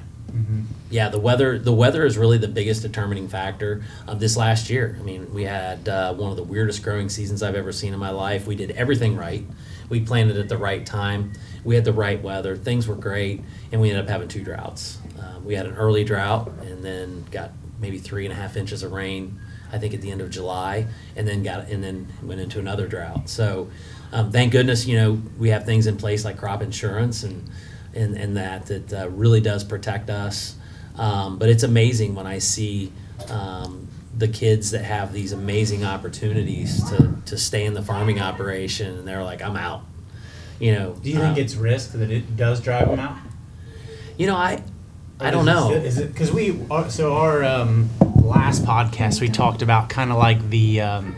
Yeah, 0.89 1.07
the 1.07 1.19
weather. 1.19 1.57
The 1.57 1.71
weather 1.71 2.05
is 2.05 2.17
really 2.17 2.37
the 2.37 2.49
biggest 2.49 2.81
determining 2.81 3.29
factor. 3.29 3.81
Um, 4.09 4.19
this 4.19 4.35
last 4.35 4.69
year, 4.69 4.97
I 4.99 5.03
mean, 5.03 5.33
we 5.33 5.43
had 5.43 5.87
uh, 5.87 6.13
one 6.13 6.31
of 6.31 6.35
the 6.35 6.43
weirdest 6.43 6.83
growing 6.83 7.07
seasons 7.07 7.41
I've 7.41 7.55
ever 7.55 7.71
seen 7.71 7.93
in 7.93 7.99
my 7.99 8.09
life. 8.09 8.45
We 8.45 8.55
did 8.55 8.71
everything 8.71 9.15
right. 9.15 9.45
We 9.87 10.01
planted 10.01 10.37
at 10.37 10.49
the 10.49 10.57
right 10.57 10.85
time. 10.85 11.31
We 11.63 11.75
had 11.75 11.85
the 11.85 11.93
right 11.93 12.21
weather. 12.21 12.57
Things 12.57 12.87
were 12.87 12.95
great, 12.95 13.41
and 13.71 13.79
we 13.79 13.89
ended 13.89 14.03
up 14.03 14.09
having 14.09 14.27
two 14.27 14.43
droughts. 14.43 14.97
Um, 15.17 15.45
we 15.45 15.55
had 15.55 15.65
an 15.65 15.75
early 15.75 16.03
drought, 16.03 16.51
and 16.61 16.83
then 16.83 17.23
got 17.31 17.51
maybe 17.79 17.97
three 17.97 18.25
and 18.25 18.33
a 18.33 18.35
half 18.35 18.57
inches 18.57 18.83
of 18.83 18.91
rain. 18.91 19.39
I 19.71 19.77
think 19.77 19.93
at 19.93 20.01
the 20.01 20.11
end 20.11 20.21
of 20.21 20.29
July, 20.29 20.87
and 21.15 21.27
then 21.27 21.43
got 21.43 21.69
and 21.69 21.83
then 21.83 22.07
went 22.21 22.41
into 22.41 22.59
another 22.59 22.87
drought. 22.87 23.29
So, 23.29 23.69
um, 24.11 24.31
thank 24.31 24.51
goodness, 24.51 24.85
you 24.85 24.97
know, 24.97 25.21
we 25.37 25.49
have 25.49 25.65
things 25.65 25.87
in 25.87 25.97
place 25.97 26.25
like 26.25 26.37
crop 26.37 26.61
insurance 26.61 27.23
and 27.23 27.49
and, 27.93 28.15
and 28.15 28.37
that 28.37 28.65
that 28.67 28.93
uh, 28.93 29.09
really 29.09 29.41
does 29.41 29.63
protect 29.63 30.09
us. 30.09 30.55
Um, 30.97 31.37
but 31.37 31.49
it's 31.49 31.63
amazing 31.63 32.15
when 32.15 32.27
I 32.27 32.39
see 32.39 32.91
um, 33.29 33.87
the 34.17 34.27
kids 34.27 34.71
that 34.71 34.83
have 34.83 35.13
these 35.13 35.31
amazing 35.31 35.83
opportunities 35.83 36.83
to, 36.89 37.15
to 37.25 37.37
stay 37.37 37.65
in 37.65 37.73
the 37.73 37.81
farming 37.81 38.19
operation, 38.19 38.97
and 38.97 39.07
they're 39.07 39.23
like, 39.23 39.41
"I'm 39.41 39.55
out." 39.55 39.83
You 40.59 40.73
know. 40.73 40.93
Do 41.01 41.09
you 41.09 41.19
think 41.19 41.37
uh, 41.37 41.41
it's 41.41 41.55
risk 41.55 41.93
that 41.93 42.11
it 42.11 42.35
does 42.35 42.61
drive 42.61 42.89
them 42.89 42.99
out? 42.99 43.17
You 44.17 44.27
know, 44.27 44.35
I 44.35 44.63
I 45.21 45.31
don't 45.31 45.45
know. 45.45 45.69
still- 45.69 45.83
Is 45.83 45.97
it 45.97 46.11
because 46.13 46.31
we 46.31 46.59
are, 46.69 46.89
so 46.89 47.13
our 47.15 47.43
um, 47.43 47.89
last 48.23 48.63
podcast 48.65 49.21
we 49.21 49.29
talked 49.29 49.61
about 49.61 49.89
kind 49.89 50.11
of 50.11 50.17
like 50.17 50.49
the 50.49 50.81
um, 50.81 51.15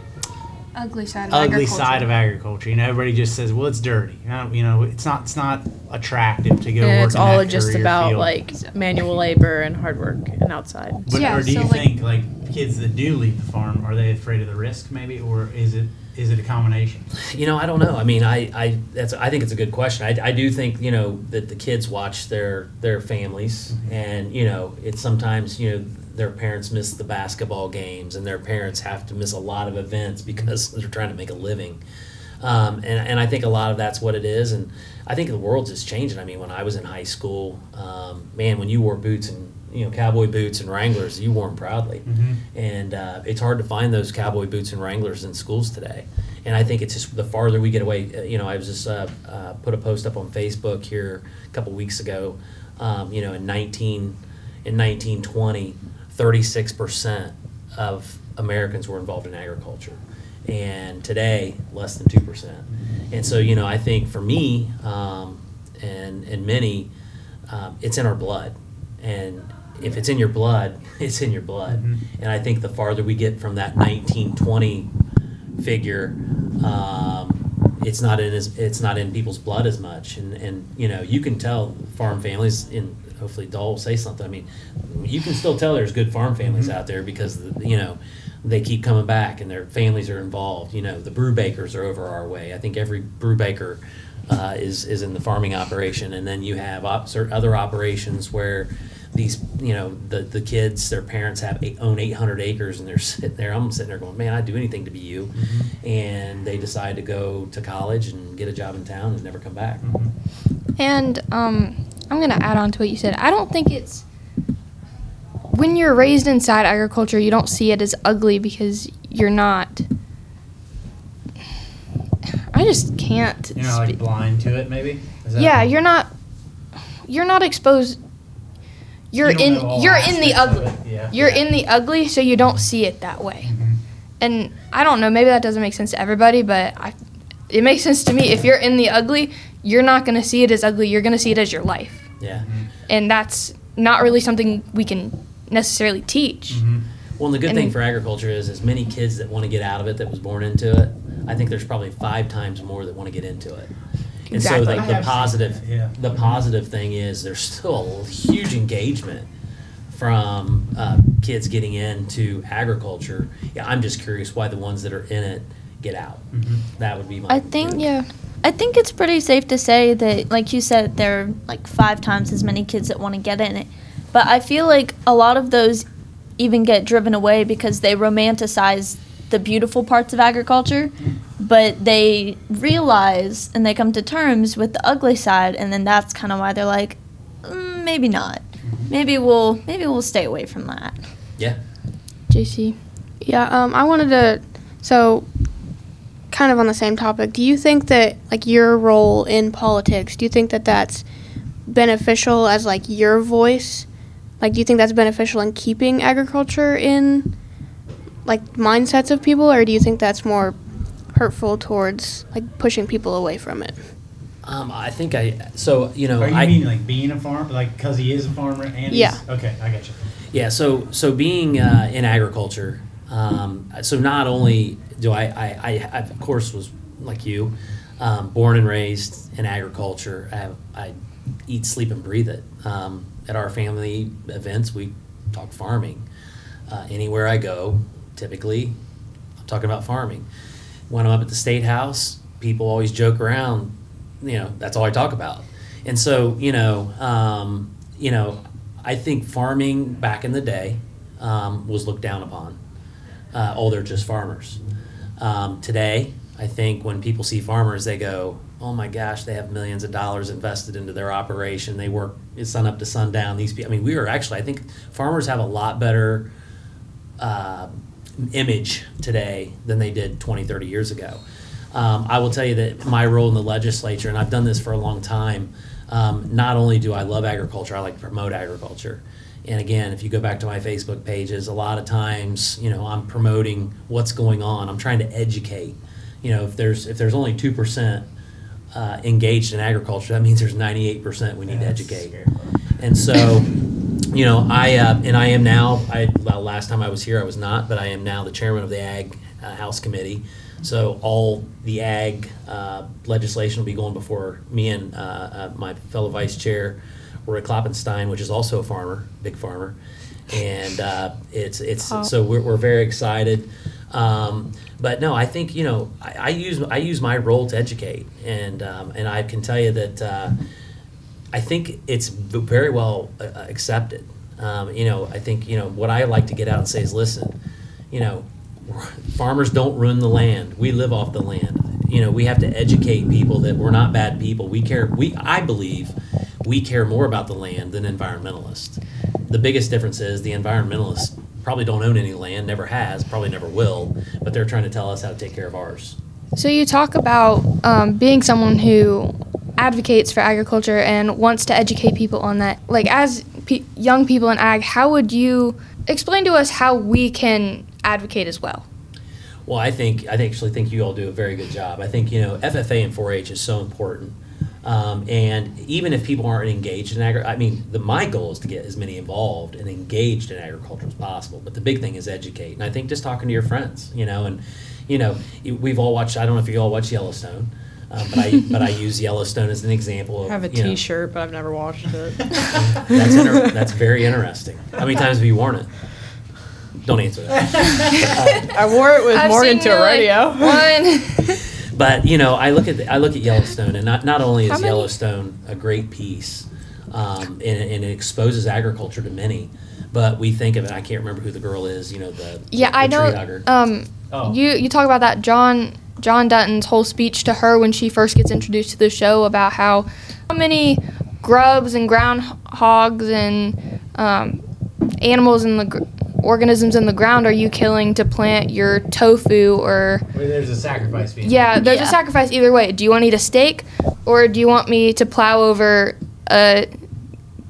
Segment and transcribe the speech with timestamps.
[0.75, 1.83] ugly side of ugly agriculture.
[1.83, 2.69] side of agriculture.
[2.69, 5.21] You know, everybody just says, "Well, it's dirty." You know, you know, it's not.
[5.21, 5.61] It's not
[5.91, 8.19] attractive to go And work it's in all that just about field.
[8.19, 10.91] like manual labor and hard work and outside.
[11.11, 13.83] But Yeah, or do so, you like- think like kids that do leave the farm
[13.85, 17.03] are they afraid of the risk maybe, or is it is it a combination?
[17.31, 17.95] You know, I don't know.
[17.95, 20.05] I mean, I, I that's I think it's a good question.
[20.05, 24.45] I, I do think you know that the kids watch their their families, and you
[24.45, 29.05] know, it's sometimes you know their parents miss the basketball games and their parents have
[29.07, 31.81] to miss a lot of events because they're trying to make a living.
[32.41, 34.51] Um, and, and I think a lot of that's what it is.
[34.51, 34.69] And
[35.07, 36.19] I think the world's just changing.
[36.19, 39.51] I mean, when I was in high school, um, man, when you wore boots and
[39.73, 42.01] you know cowboy boots and Wranglers, you wore them proudly.
[42.55, 46.05] And uh, it's hard to find those cowboy boots and Wranglers in schools today.
[46.45, 48.09] And I think it's just the farther we get away.
[48.15, 51.21] uh, You know, I was just uh, uh, put a post up on Facebook here
[51.45, 52.37] a couple weeks ago.
[52.79, 54.15] Um, you know, in 19
[54.65, 55.75] in 1920,
[56.11, 57.33] 36 percent
[57.77, 59.97] of Americans were involved in agriculture,
[60.47, 62.57] and today less than two percent.
[63.11, 65.39] And so, you know, I think for me um,
[65.81, 66.89] and and many,
[67.51, 68.55] um, it's in our blood,
[69.01, 69.41] and
[69.81, 71.83] if it's in your blood, it's in your blood.
[72.19, 74.89] And I think the farther we get from that 1920
[75.63, 76.15] figure,
[76.63, 80.17] um, it's not in as, it's not in people's blood as much.
[80.17, 82.69] And and you know, you can tell farm families.
[82.69, 84.25] In hopefully, Dole will say something.
[84.25, 84.47] I mean,
[85.03, 87.97] you can still tell there's good farm families out there because you know
[88.45, 90.73] they keep coming back and their families are involved.
[90.73, 92.53] You know, the Brubakers are over our way.
[92.53, 93.79] I think every Brubaker
[94.29, 98.67] uh, is is in the farming operation, and then you have op- other operations where
[99.15, 102.97] these you know the the kids their parents have eight, own 800 acres and they're
[103.13, 105.31] sitting there i'm sitting there going man i'd do anything to be you
[105.83, 109.37] and they decide to go to college and get a job in town and never
[109.39, 109.79] come back
[110.79, 113.13] And um, I'm gonna add on to what you said.
[113.17, 114.03] I don't think it's
[115.51, 119.81] when you're raised inside agriculture, you don't see it as ugly because you're not.
[122.55, 123.51] I just can't.
[123.55, 124.99] You're not like blind to it, maybe.
[125.25, 126.07] Is that- yeah, you're not.
[127.07, 127.99] You're not exposed.
[129.13, 129.81] You're You in.
[129.81, 130.71] You're in the ugly.
[130.91, 131.09] yeah.
[131.13, 133.47] You're in the ugly, so you don't see it that way.
[133.47, 133.75] Mhm.
[134.19, 135.09] And I don't know.
[135.11, 136.93] Maybe that doesn't make sense to everybody, but I.
[137.49, 138.29] It makes sense to me.
[138.29, 139.29] If you're in the ugly,
[139.61, 140.87] you're not gonna see it as ugly.
[140.87, 142.41] You're gonna see it as your life, yeah
[142.89, 145.11] and that's not really something we can
[145.51, 146.53] necessarily teach.
[146.55, 146.81] Mhm.
[147.19, 149.49] well and the good And- thing for agriculture is as many kids that want to
[149.49, 150.89] get out of it that was born into it
[151.27, 153.69] i think there's probably five times more that want to get into it
[154.33, 154.65] and so Exactly.
[154.75, 155.89] the, I the have seen positive that, yeah.
[155.99, 159.27] the positive thing is there's still a huge engagement
[159.97, 163.29] from uh, kids getting into agriculture.
[163.55, 165.41] Yeah, I'm just curious why the ones that are in it
[165.81, 166.19] get out.
[166.33, 166.57] Mhm.
[166.79, 167.29] That would be my.
[167.29, 168.03] I think Yeah.
[168.45, 172.01] I think it's pretty safe to say that, like you said, there are like five
[172.01, 173.67] times as many kids that want to get in it.
[174.11, 175.85] But I feel like a lot of those
[176.37, 178.97] even get driven away because they romanticize
[179.29, 180.91] the beautiful parts of agriculture,
[181.53, 186.11] but they realize and they come to terms with the ugly side, and then that's
[186.11, 186.97] kind of why they're like,
[187.43, 188.41] mm, maybe not.
[188.89, 190.97] Maybe we'll maybe we'll stay away from that.
[191.37, 191.59] Yeah.
[192.29, 192.75] JC.
[193.21, 194.41] Yeah, um, I wanted to.
[194.81, 195.25] So,
[196.31, 200.15] kind of on the same topic, do you think that, like, your role in politics,
[200.15, 201.05] do you think that that's
[201.67, 203.85] beneficial as, like, your voice?
[204.41, 207.37] Like, do you think that's beneficial in keeping agriculture in,
[208.25, 210.55] like, mindsets of people, or do you think that's more
[211.23, 213.73] hurtful towards, like, pushing people away from it?
[214.45, 215.51] Um, I think I.
[215.55, 218.25] So you know, Are you I mean like being a farmer, like because he is
[218.25, 219.17] a farmer and he's- Yeah.
[219.35, 219.93] Okay, I got you.
[220.33, 225.89] Yeah, so so being uh, in agriculture, um, so not only do I, I, I,
[225.93, 227.53] I of course was like you,
[228.01, 230.27] um, born and raised in agriculture.
[230.33, 230.93] I, have, I
[231.47, 232.43] eat, sleep, and breathe it.
[232.65, 234.91] Um, at our family events, we
[235.31, 236.01] talk farming.
[236.69, 237.79] Uh, anywhere I go,
[238.17, 238.73] typically,
[239.39, 240.25] I'm talking about farming.
[240.93, 243.75] When I'm up at the state house, people always joke around.
[244.21, 245.41] You know, that's all I talk about.
[245.87, 248.43] And so, you know, um, you know,
[248.85, 250.77] I think farming back in the day
[251.19, 252.59] um, was looked down upon.
[253.33, 254.59] Uh, oh, they're just farmers.
[255.19, 259.51] Um, today, I think when people see farmers, they go, "Oh my gosh, they have
[259.51, 261.75] millions of dollars invested into their operation.
[261.75, 263.71] They work sun up to sundown." These people.
[263.71, 264.41] I mean, we are actually.
[264.41, 266.31] I think farmers have a lot better
[267.19, 267.69] uh,
[268.33, 271.19] image today than they did 20, 30 years ago.
[271.73, 274.59] Um, I will tell you that my role in the legislature, and I've done this
[274.59, 275.53] for a long time,
[275.89, 279.01] um, not only do I love agriculture, I like to promote agriculture.
[279.45, 282.69] And again, if you go back to my Facebook pages, a lot of times, you
[282.69, 284.69] know, I'm promoting what's going on.
[284.69, 285.75] I'm trying to educate.
[286.21, 288.05] You know, if there's if there's only two percent
[288.73, 292.09] uh, engaged in agriculture, that means there's 98 percent we need to educate.
[292.09, 292.25] scary.
[292.79, 293.43] And so,
[294.13, 295.85] you know, I uh, and I am now.
[295.91, 298.31] I well, last time I was here, I was not, but I am now the
[298.31, 300.23] chairman of the Ag uh, House Committee.
[300.63, 305.73] So all the ag uh, legislation will be going before me and uh, uh, my
[305.73, 306.81] fellow vice chair,
[307.25, 309.75] Roy Klopfenstein, which is also a farmer, big farmer,
[310.33, 313.49] and uh, it's it's so we're, we're very excited.
[313.91, 317.57] Um, but no, I think you know I, I use I use my role to
[317.57, 320.01] educate, and um, and I can tell you that.
[321.33, 324.07] Uh, I think it's very well uh, accepted.
[324.39, 326.81] Um, you know, I think you know what I like to get out and say
[326.81, 327.39] is, listen,
[327.91, 328.25] you know,
[329.17, 330.57] farmers don't ruin the land.
[330.57, 331.85] We live off the land.
[331.87, 334.47] You know, we have to educate people that we're not bad people.
[334.47, 334.87] We care.
[334.87, 335.91] We I believe
[336.45, 338.83] we care more about the land than environmentalists.
[339.29, 343.47] The biggest difference is the environmentalists probably don't own any land, never has, probably never
[343.47, 345.97] will, but they're trying to tell us how to take care of ours.
[346.35, 349.13] So you talk about um, being someone who
[349.63, 352.59] advocates for agriculture and wants to educate people on that.
[352.67, 355.55] Like as pe- young people in ag, how would you
[355.87, 358.65] explain to us how we can advocate as well?
[359.45, 361.79] Well, I think I actually think you all do a very good job.
[361.79, 364.13] I think you know FFA and 4-H is so important,
[364.65, 368.39] um, and even if people aren't engaged in agri, I mean, the, my goal is
[368.39, 371.41] to get as many involved and engaged in agriculture as possible.
[371.43, 374.05] But the big thing is educate, and I think just talking to your friends, you
[374.05, 374.41] know, and
[374.87, 376.15] you know, we've all watched.
[376.15, 377.47] I don't know if you all watch Yellowstone,
[377.93, 380.63] um, but I but I use Yellowstone as an example of I have a you
[380.63, 382.17] know, T-shirt, but I've never watched it.
[382.17, 384.57] that's inter- that's very interesting.
[384.71, 385.65] How many times have you worn it?
[386.85, 388.53] Don't answer that.
[388.57, 390.29] I wore it with I've Morgan to a you, like, radio.
[391.29, 391.37] One.
[391.75, 394.47] But you know, I look at the, I look at Yellowstone, and not not only
[394.47, 396.45] How is many- Yellowstone a great piece,
[396.91, 399.49] um, and, and it exposes agriculture to many,
[399.91, 400.71] but we think of it.
[400.71, 401.91] I can't remember who the girl is.
[401.91, 403.41] You know, the Yeah, the I tree know.
[403.47, 404.31] Um, Oh.
[404.33, 408.15] you you talk about that John John Dutton's whole speech to her when she first
[408.17, 409.83] gets introduced to the show about how
[410.29, 410.77] how many
[411.21, 414.43] grubs and groundhogs and um,
[415.01, 415.79] animals in the gr-
[416.21, 420.55] organisms in the ground are you killing to plant your tofu or Where there's a
[420.55, 421.29] sacrifice being.
[421.29, 421.83] yeah there's Yeah.
[421.85, 423.63] a sacrifice either way do you want to eat a steak
[424.05, 425.97] or do you want me to plow over
[426.29, 426.67] a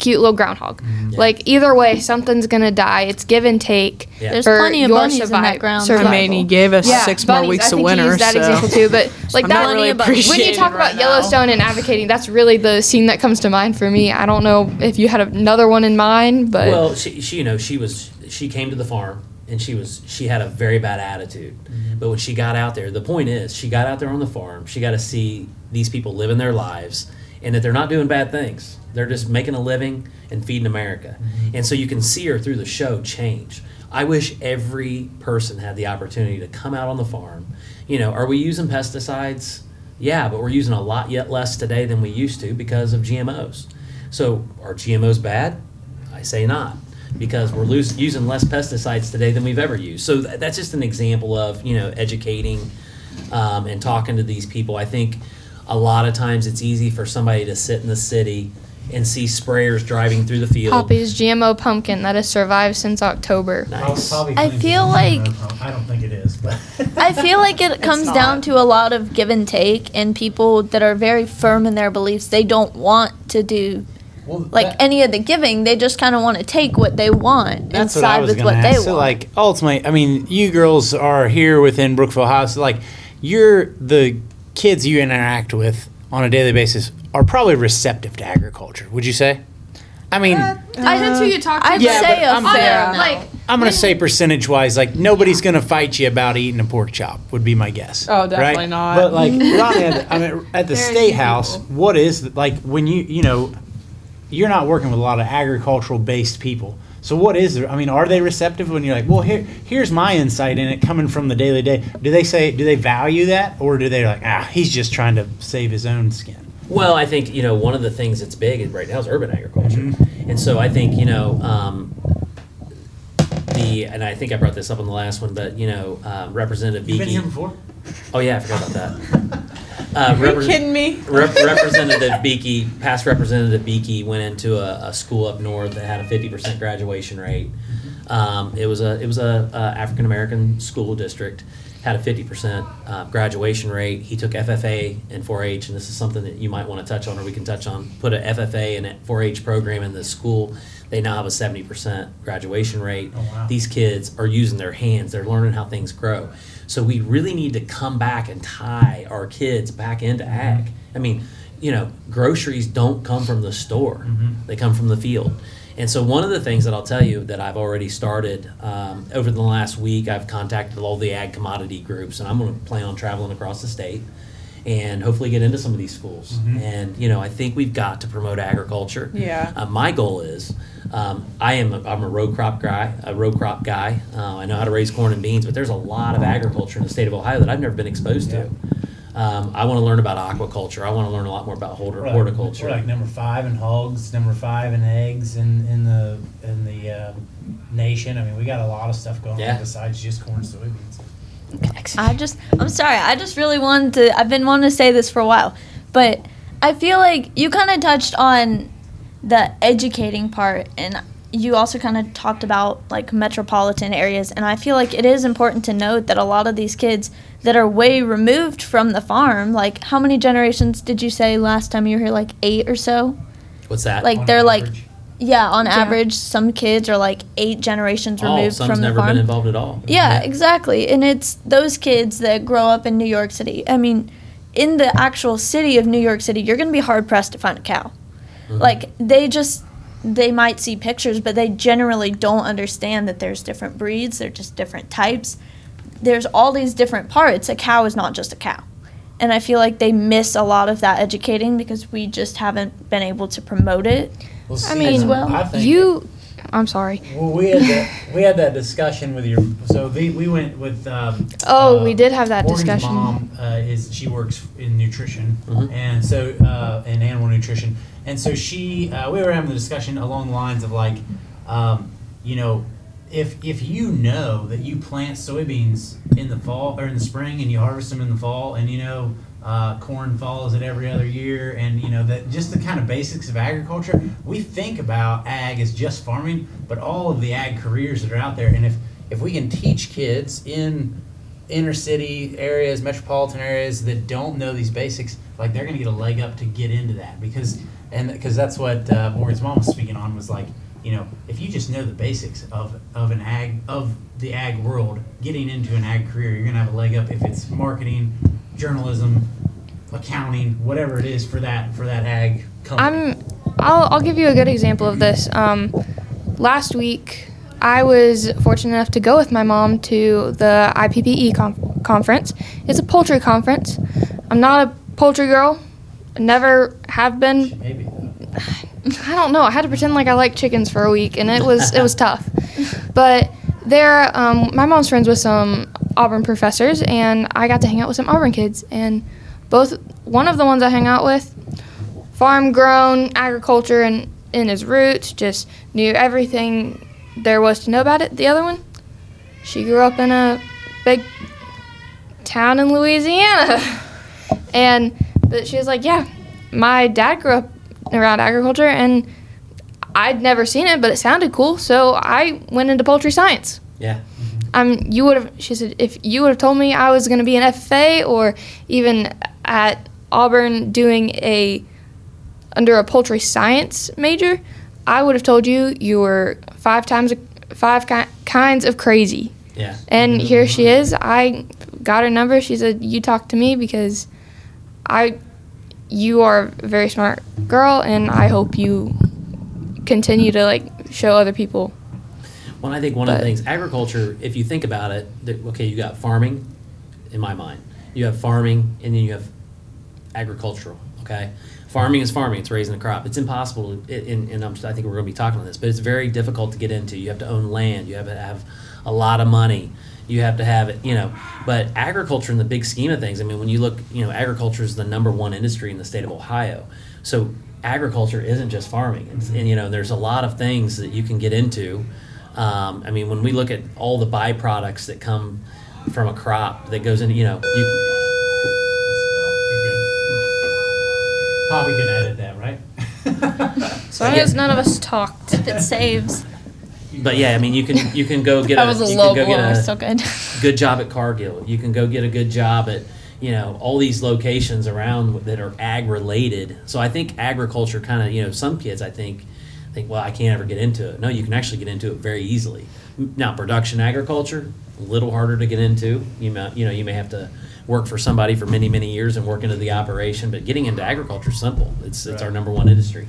[0.03, 1.11] cute little groundhog mm-hmm.
[1.11, 1.19] Yeah.
[1.19, 4.31] like either way something's gonna die it's give and take Yeah.
[4.33, 5.83] There's plenty of your bunnies in that ground.
[5.83, 6.11] I survival.
[6.11, 8.03] mean, he gave us Yeah, six more weeks I of think winter.
[8.03, 8.39] He used that so.
[8.39, 9.61] example too, but like I'm that.
[9.67, 10.29] really Plenty of bunnies.
[10.29, 11.01] when you talk it about now.
[11.01, 14.11] Yellowstone and advocating, that's really the scene that comes to mind for me.
[14.11, 17.43] I don't know if you had another one in mind, but Well, she, she, you
[17.43, 20.79] know, she was, she came to the farm and she was, she had a very
[20.79, 21.55] bad attitude.
[21.65, 21.99] Mm-hmm.
[21.99, 24.27] But when she got out there, the point is, she got out there on the
[24.27, 24.65] farm.
[24.65, 27.11] She got to see these people living their lives
[27.43, 28.77] and that they're not doing bad things.
[28.93, 31.17] They're just making a living and feeding America.
[31.53, 33.62] And so you can see her through the show change.
[33.91, 37.47] I wish every person had the opportunity to come out on the farm.
[37.88, 39.62] You know, are we using pesticides?
[39.99, 43.01] Yeah, but we're using a lot yet less today than we used to because of
[43.01, 43.67] GMOs.
[44.10, 45.62] So are GMOs bad?
[46.13, 46.77] I say not
[47.17, 50.06] because we're lose, using less pesticides today than we've ever used.
[50.06, 52.71] So th- that's just an example of you know educating
[53.32, 54.75] um, and talking to these people.
[54.75, 55.17] I think
[55.67, 58.52] a lot of times it's easy for somebody to sit in the city
[58.91, 60.73] and see sprayers driving through the field.
[60.73, 63.65] Poppy's GMO pumpkin that has survived since October.
[63.69, 64.10] Nice.
[64.10, 65.26] Probably I feel like-
[65.62, 66.54] I don't think it is, but.
[66.97, 70.63] I feel like it comes down to a lot of give and take, and people
[70.63, 73.86] that are very firm in their beliefs, they don't want to do
[74.28, 75.63] Well, like that- any of the giving.
[75.63, 78.36] They just kind of want to take what they want That's and what side was
[78.36, 78.67] with what ask.
[78.78, 78.97] they so, want.
[78.97, 82.58] like, ultimately, I mean, you girls are here within Brookville House.
[82.58, 82.82] Like,
[83.21, 84.17] you're the
[84.55, 88.87] kids you interact with on a daily basis are probably receptive to agriculture.
[88.91, 89.41] Would you say?
[90.11, 91.69] I mean, uh, I that's uh, who you talk to.
[91.69, 92.97] I'd Yeah, say but a I'm- fair Yeah, amount.
[92.97, 96.91] like I'm gonna say percentage wise, like nobody's gonna fight you about eating a pork
[96.91, 97.19] chop.
[97.31, 98.07] Would be my guess.
[98.07, 98.69] Oh, definitely right?
[98.69, 98.95] not.
[98.95, 102.57] But like Ronnie, at the- I mean, at the state house, what is the- like
[102.61, 103.53] when you you know,
[104.29, 106.77] you're not working with a lot of agricultural based people.
[107.03, 107.69] So what is there?
[107.69, 110.81] I mean, are they receptive when you're like, well, here here's my insight in it
[110.81, 111.83] coming from the daily day.
[112.01, 115.15] Do they say do they value that or do they like ah he's just trying
[115.15, 116.53] to save his own skin?
[116.69, 119.31] Well, I think you know one of the things that's big right now is urban
[119.31, 119.91] agriculture,
[120.27, 121.93] and so I think you know um,
[123.53, 125.99] the and I think I brought this up on the last one, but you know
[126.05, 127.53] um, Representative You been here before?
[128.13, 129.42] Oh yeah, I forgot about that.
[129.95, 130.95] Uh, Are you kidding me?
[131.08, 136.01] Rep- Representative Beaky, past Representative Beaky, went into a, a school up north that had
[136.01, 137.49] a fifty percent graduation rate.
[138.08, 141.43] Um, it was a it was a, a African American school district,
[141.84, 144.01] had a fifty percent uh, graduation rate.
[144.01, 147.08] He took FFA and 4-H, and this is something that you might want to touch
[147.08, 147.89] on, or we can touch on.
[147.99, 150.56] Put a FFA and 4-H program in the school.
[150.93, 153.13] They now have a seventy percent graduation rate.
[153.15, 153.48] Oh, wow.
[153.48, 155.12] These kids are using their hands.
[155.12, 156.29] They're learning how things grow.
[156.67, 160.71] So we really need to come back and tie our kids back into ag.
[160.94, 161.23] I mean,
[161.60, 164.06] you know, groceries don't come from the store;
[164.46, 165.33] they come from the field.
[165.77, 169.08] And so one of the things that I'll tell you that I've already started um,
[169.15, 172.65] over the last week, I've contacted all the ag commodity groups, and I'm going to
[172.65, 174.04] plan on traveling across the state
[174.65, 176.39] and hopefully get into some of these schools.
[176.45, 179.11] And you know, I think we've got to promote agriculture.
[179.13, 179.51] Yeah.
[179.55, 180.53] Uh, my goal is,
[180.93, 184.01] um, I am a, I'm a row crop guy, a row crop guy.
[184.15, 186.79] Uh, I know how to raise corn and beans, but there's a lot of agriculture
[186.79, 188.49] in the state of Ohio that I've never been exposed to.
[189.15, 190.81] Um, I want to learn about aquaculture.
[190.81, 192.65] I want to learn a lot more about horti- We're like- horticulture.
[192.65, 196.89] We're like number five in hogs, number five in eggs in, in the in the
[196.89, 197.13] uh,
[197.71, 198.17] nation.
[198.17, 199.53] I mean, we got a lot of stuff going Yeah.
[199.55, 200.99] on besides just corn and soybeans.
[201.97, 202.97] I just, I'm sorry.
[202.97, 204.17] I just really wanted to.
[204.17, 205.56] I've been wanting to say this for a while,
[205.91, 206.25] but
[206.62, 208.71] I feel like you kind of touched on
[209.23, 211.01] the educating part, and
[211.31, 214.31] you also kind of talked about like metropolitan areas.
[214.31, 217.10] And I feel like it is important to note that a lot of these kids
[217.41, 221.71] that are way removed from the farm, like how many generations did you say last
[221.71, 222.13] time you were here?
[222.13, 223.17] Like eight or so.
[223.67, 224.04] What's that?
[224.04, 224.83] Like On they're like, average.
[225.24, 228.96] Yeah, on average, some kids are like eight generations oh, removed some's from the farm.
[228.96, 229.10] never farm.
[229.10, 229.82] been involved at all.
[229.88, 230.90] Yeah, exactly.
[230.90, 233.67] And it's those kids that grow up in New York City.
[233.67, 234.12] I mean,
[234.54, 237.38] in the actual city of New York City, you're going to be hard pressed to
[237.38, 237.92] find a cow.
[238.50, 238.60] Mhm.
[238.60, 239.63] Like, they just,
[240.04, 244.58] they might see pictures, but they generally don't understand that there's different breeds, they're just
[244.58, 245.38] different types.
[246.02, 247.48] There's all these different parts.
[247.48, 248.62] A cow is not just a cow.
[249.21, 252.90] And I feel like they miss a lot of that educating because we just haven't
[252.90, 254.12] been able to promote it.
[254.48, 256.08] Well, I see, mean, well, I think You,
[256.52, 257.02] I'm sorry.
[257.15, 259.39] Well, we had that, we had that discussion with your.
[259.67, 260.85] So the, we went with.
[260.87, 262.94] Um, Oh, uh, we did have that Morgan's discussion.
[262.94, 265.71] Mom uh, is she works in nutrition Mhm.
[265.71, 267.75] and so uh, in animal nutrition,
[268.06, 270.98] and so she uh, we were having the discussion along the lines of like,
[271.48, 271.89] um,
[272.23, 272.65] you know,
[273.12, 277.41] if if you know that you plant soybeans in the fall or in the spring
[277.41, 279.15] and you harvest them in the fall, and you know.
[279.44, 282.87] Uh, corn falls at every other year, and you know that just the kind of
[282.87, 284.02] basics of agriculture.
[284.23, 288.17] We think about ag as just farming, but all of the ag careers that are
[288.17, 288.75] out there, and if
[289.10, 291.02] if we can teach kids in
[291.50, 295.91] inner city areas, metropolitan areas that don't know these basics, like they're going to get
[295.91, 299.58] a leg up to get into that because and because that's what uh, Morgan's mom
[299.58, 300.48] was speaking on was like
[300.83, 304.58] you know if you just know the basics of of an ag of the ag
[304.60, 307.50] world, getting into an ag career, you're going to have a leg up if it's
[307.50, 308.13] marketing,
[308.58, 309.27] journalism,
[309.91, 313.13] accounting, whatever it is for that for that ag company.
[313.13, 313.23] I'm.
[313.60, 313.87] I'll.
[313.93, 315.29] I'll give you a good example of this.
[315.33, 315.73] Um,
[316.37, 317.27] last week,
[317.62, 322.33] I was fortunate enough to go with my mom to the IPPE con- conference.
[322.67, 323.79] It's a poultry conference.
[324.29, 325.60] I'm not a poultry girl.
[326.17, 327.58] Never have been.
[327.60, 327.87] Maybe.
[329.06, 329.43] I don't know.
[329.43, 331.81] I had to pretend like I liked chickens for a week, and it was it
[331.81, 332.29] was tough.
[332.93, 333.31] But
[333.65, 337.87] there, um, my mom's friends with some Auburn professors, and I got to hang out
[337.87, 338.63] with some Auburn kids.
[338.71, 339.04] And
[339.50, 339.73] both
[340.06, 341.33] one of the ones I hang out with,
[342.13, 346.87] farm grown agriculture and in his roots, just knew everything
[347.17, 348.15] there was to know about it.
[348.15, 348.63] The other one,
[349.44, 350.41] she grew up in a
[350.83, 351.04] big
[352.23, 353.62] town in Louisiana,
[354.54, 354.96] and
[355.27, 356.08] but she was like, yeah,
[356.52, 357.50] my dad grew up
[357.91, 359.08] around agriculture and
[359.96, 363.60] I'd never seen it, but it sounded cool, so I went into poultry science.
[363.79, 364.02] Yeah.
[364.54, 365.31] Um, you would have.
[365.39, 368.08] She said, if you would have told me I was going to be an FFA
[368.08, 368.35] or
[368.67, 371.63] even at Auburn doing a
[372.56, 374.39] under a poultry science major,
[374.85, 377.13] I would have told you you were five times
[377.49, 379.31] five ki- kinds of crazy.
[379.56, 379.77] Yeah.
[379.87, 380.93] And here she is.
[380.93, 381.45] I
[381.81, 382.41] got her number.
[382.41, 384.08] She said, "You talk to me because
[384.87, 385.19] I,
[385.89, 388.95] you are a very smart girl, and I hope you
[389.85, 391.73] continue to like show other people."
[392.63, 395.45] Well, I think one of the But- things, agriculture, if you think about it, that,
[395.47, 396.45] okay, you got farming,
[397.11, 397.59] in my mind.
[397.93, 399.27] You have farming, and then you have
[400.15, 401.31] agricultural, okay?
[401.67, 403.05] Farming is farming, it's raising a crop.
[403.05, 405.67] It's impossible, to- and, and I'm, I think we're gonna be talking on this, but
[405.67, 406.97] it's very difficult to get into.
[406.97, 408.45] You have to own land, you have to have
[408.85, 409.69] a lot of money,
[410.07, 411.11] you have to have it, you know.
[411.45, 414.11] But agriculture in the big scheme of things, I mean, when you look, you know,
[414.11, 416.65] agriculture is the number one industry in the state of Ohio.
[417.01, 419.35] So agriculture isn't just farming, it's, mm-hmm.
[419.35, 421.83] and, you know, there's a lot of things that you can get into.
[422.36, 425.42] Um, I mean, when we look at all the byproducts that come
[425.92, 427.90] from a crop that goes into, you know, you,
[431.50, 432.60] Probably can edit that, right?
[433.90, 435.34] As long as none of us talked.
[435.34, 436.25] If it saves.
[437.04, 438.98] but yeah, I mean, you can you can go get That a, was a you
[438.98, 439.38] low can go blow.
[439.38, 440.02] get a So good.
[440.42, 441.44] good job at Cargill.
[441.46, 442.81] You can go get a good job at
[443.19, 446.58] you know all these locations around that are ag related.
[446.65, 449.23] So I think agriculture kind of you know some kids I think
[449.74, 451.00] think well I can't ever get into it.
[451.00, 452.65] No, you can actually get into it very easily.
[452.98, 456.04] Now production agriculture a little harder to get into.
[456.19, 457.30] You may you know you may have to
[457.67, 460.32] work for somebody for many many years and work into the operation.
[460.32, 461.74] But getting into agriculture is simple.
[461.84, 463.08] It's it's our number one industry.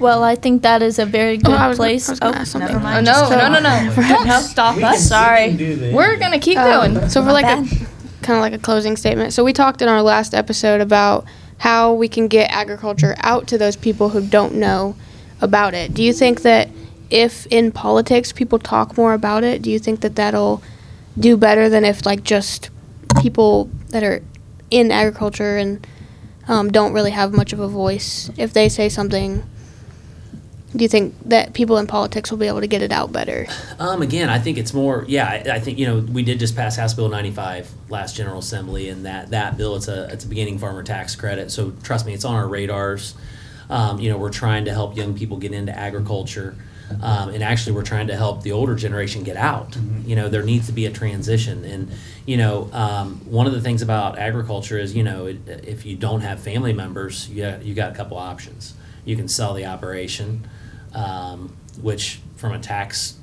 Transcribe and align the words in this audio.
Well, 0.00 0.24
I 0.24 0.34
think 0.34 0.62
that 0.62 0.82
is 0.82 0.98
a 0.98 1.06
very 1.06 1.36
good 1.36 1.52
Oh, 1.52 1.56
I 1.56 1.68
was- 1.68 1.76
place. 1.78 2.08
I 2.08 2.12
was 2.12 2.20
gonna 2.20 2.36
oh, 2.36 2.40
ask 2.40 2.50
something. 2.50 2.66
never 2.72 2.80
Oh, 2.80 2.82
mind. 2.82 3.06
no, 3.06 3.28
no, 3.30 3.48
no, 3.48 3.60
no! 3.60 3.94
Don't 4.08 4.26
No. 4.26 4.40
stop 4.40 4.74
We 4.74 4.82
can- 4.82 4.90
we 4.90 4.96
us. 4.96 5.08
Sorry. 5.08 5.48
can 5.48 5.56
do 5.56 5.76
the- 5.76 5.92
We're 5.92 6.16
gonna 6.16 6.40
keep 6.40 6.58
Um, 6.58 6.94
going. 6.94 7.08
So 7.08 7.20
for 7.20 7.26
My 7.26 7.32
like 7.32 7.44
bad. 7.44 7.64
a 7.66 7.68
kind 8.24 8.36
of 8.36 8.40
like 8.40 8.54
a 8.54 8.58
closing 8.58 8.96
statement. 8.96 9.32
So 9.32 9.44
we 9.44 9.52
talked 9.52 9.82
in 9.82 9.88
our 9.88 10.02
last 10.02 10.34
episode 10.34 10.80
about 10.80 11.26
how 11.58 11.92
we 11.92 12.08
can 12.08 12.26
get 12.26 12.50
agriculture 12.50 13.14
out 13.20 13.46
to 13.48 13.56
those 13.58 13.76
people 13.76 14.08
who 14.08 14.20
don't 14.26 14.54
know 14.56 14.96
about 15.40 15.74
it. 15.74 15.94
Do 15.94 16.02
you 16.02 16.12
think 16.12 16.42
that 16.42 16.68
if 17.10 17.46
in 17.46 17.72
politics 17.72 18.32
people 18.32 18.58
talk 18.58 18.96
more 18.96 19.14
about 19.14 19.44
it, 19.44 19.62
do 19.62 19.70
you 19.70 19.78
think 19.78 20.00
that 20.00 20.16
that'll 20.16 20.62
do 21.18 21.36
better 21.36 21.68
than 21.68 21.84
if 21.84 22.04
like 22.06 22.24
just 22.24 22.70
people 23.20 23.70
that 23.90 24.02
are 24.02 24.22
in 24.70 24.90
agriculture 24.90 25.56
and 25.56 25.86
um, 26.48 26.70
don't 26.70 26.92
really 26.92 27.12
have 27.12 27.32
much 27.32 27.52
of 27.52 27.60
a 27.60 27.68
voice, 27.68 28.30
if 28.36 28.52
they 28.52 28.68
say 28.68 28.88
something, 28.88 29.42
do 30.74 30.82
you 30.82 30.88
think 30.88 31.14
that 31.28 31.54
people 31.54 31.78
in 31.78 31.86
politics 31.86 32.30
will 32.30 32.38
be 32.38 32.48
able 32.48 32.60
to 32.60 32.66
get 32.66 32.82
it 32.82 32.90
out 32.90 33.12
better? 33.12 33.46
Um, 33.78 34.02
again, 34.02 34.28
I 34.28 34.40
think 34.40 34.58
it's 34.58 34.74
more. 34.74 35.04
Yeah, 35.06 35.28
I, 35.28 35.54
I 35.54 35.60
think 35.60 35.78
you 35.78 35.86
know 35.86 35.98
we 36.00 36.24
did 36.24 36.40
just 36.40 36.56
pass 36.56 36.76
House 36.76 36.94
Bill 36.94 37.08
95 37.08 37.70
last 37.88 38.16
General 38.16 38.40
Assembly, 38.40 38.88
and 38.88 39.06
that 39.06 39.30
that 39.30 39.56
bill 39.56 39.76
it's 39.76 39.86
a 39.86 40.08
it's 40.10 40.24
a 40.24 40.28
beginning 40.28 40.58
farmer 40.58 40.82
tax 40.82 41.14
credit. 41.14 41.52
So 41.52 41.72
trust 41.82 42.06
me, 42.06 42.12
it's 42.12 42.24
on 42.24 42.34
our 42.34 42.48
radars. 42.48 43.14
Um, 43.70 43.98
you 44.00 44.10
know, 44.10 44.18
we're 44.18 44.30
trying 44.30 44.64
to 44.66 44.72
help 44.72 44.96
young 44.96 45.14
people 45.14 45.36
get 45.36 45.52
into 45.52 45.76
agriculture, 45.76 46.54
um, 47.02 47.30
and 47.30 47.42
actually, 47.42 47.72
we're 47.72 47.82
trying 47.82 48.08
to 48.08 48.16
help 48.16 48.42
the 48.42 48.52
older 48.52 48.74
generation 48.74 49.22
get 49.24 49.36
out. 49.36 49.76
You 50.04 50.16
know, 50.16 50.28
there 50.28 50.42
needs 50.42 50.66
to 50.66 50.72
be 50.72 50.86
a 50.86 50.90
transition, 50.90 51.64
and 51.64 51.90
you 52.26 52.36
know, 52.36 52.68
um, 52.72 53.20
one 53.24 53.46
of 53.46 53.52
the 53.52 53.60
things 53.60 53.82
about 53.82 54.18
agriculture 54.18 54.78
is 54.78 54.94
you 54.94 55.02
know, 55.02 55.26
it, 55.26 55.38
if 55.66 55.86
you 55.86 55.96
don't 55.96 56.20
have 56.20 56.40
family 56.40 56.72
members, 56.72 57.28
you 57.30 57.42
got, 57.42 57.64
you 57.64 57.74
got 57.74 57.92
a 57.92 57.94
couple 57.94 58.18
options. 58.18 58.74
You 59.04 59.16
can 59.16 59.28
sell 59.28 59.54
the 59.54 59.66
operation, 59.66 60.46
um, 60.94 61.56
which 61.80 62.20
from 62.36 62.52
a 62.52 62.58
tax 62.58 63.16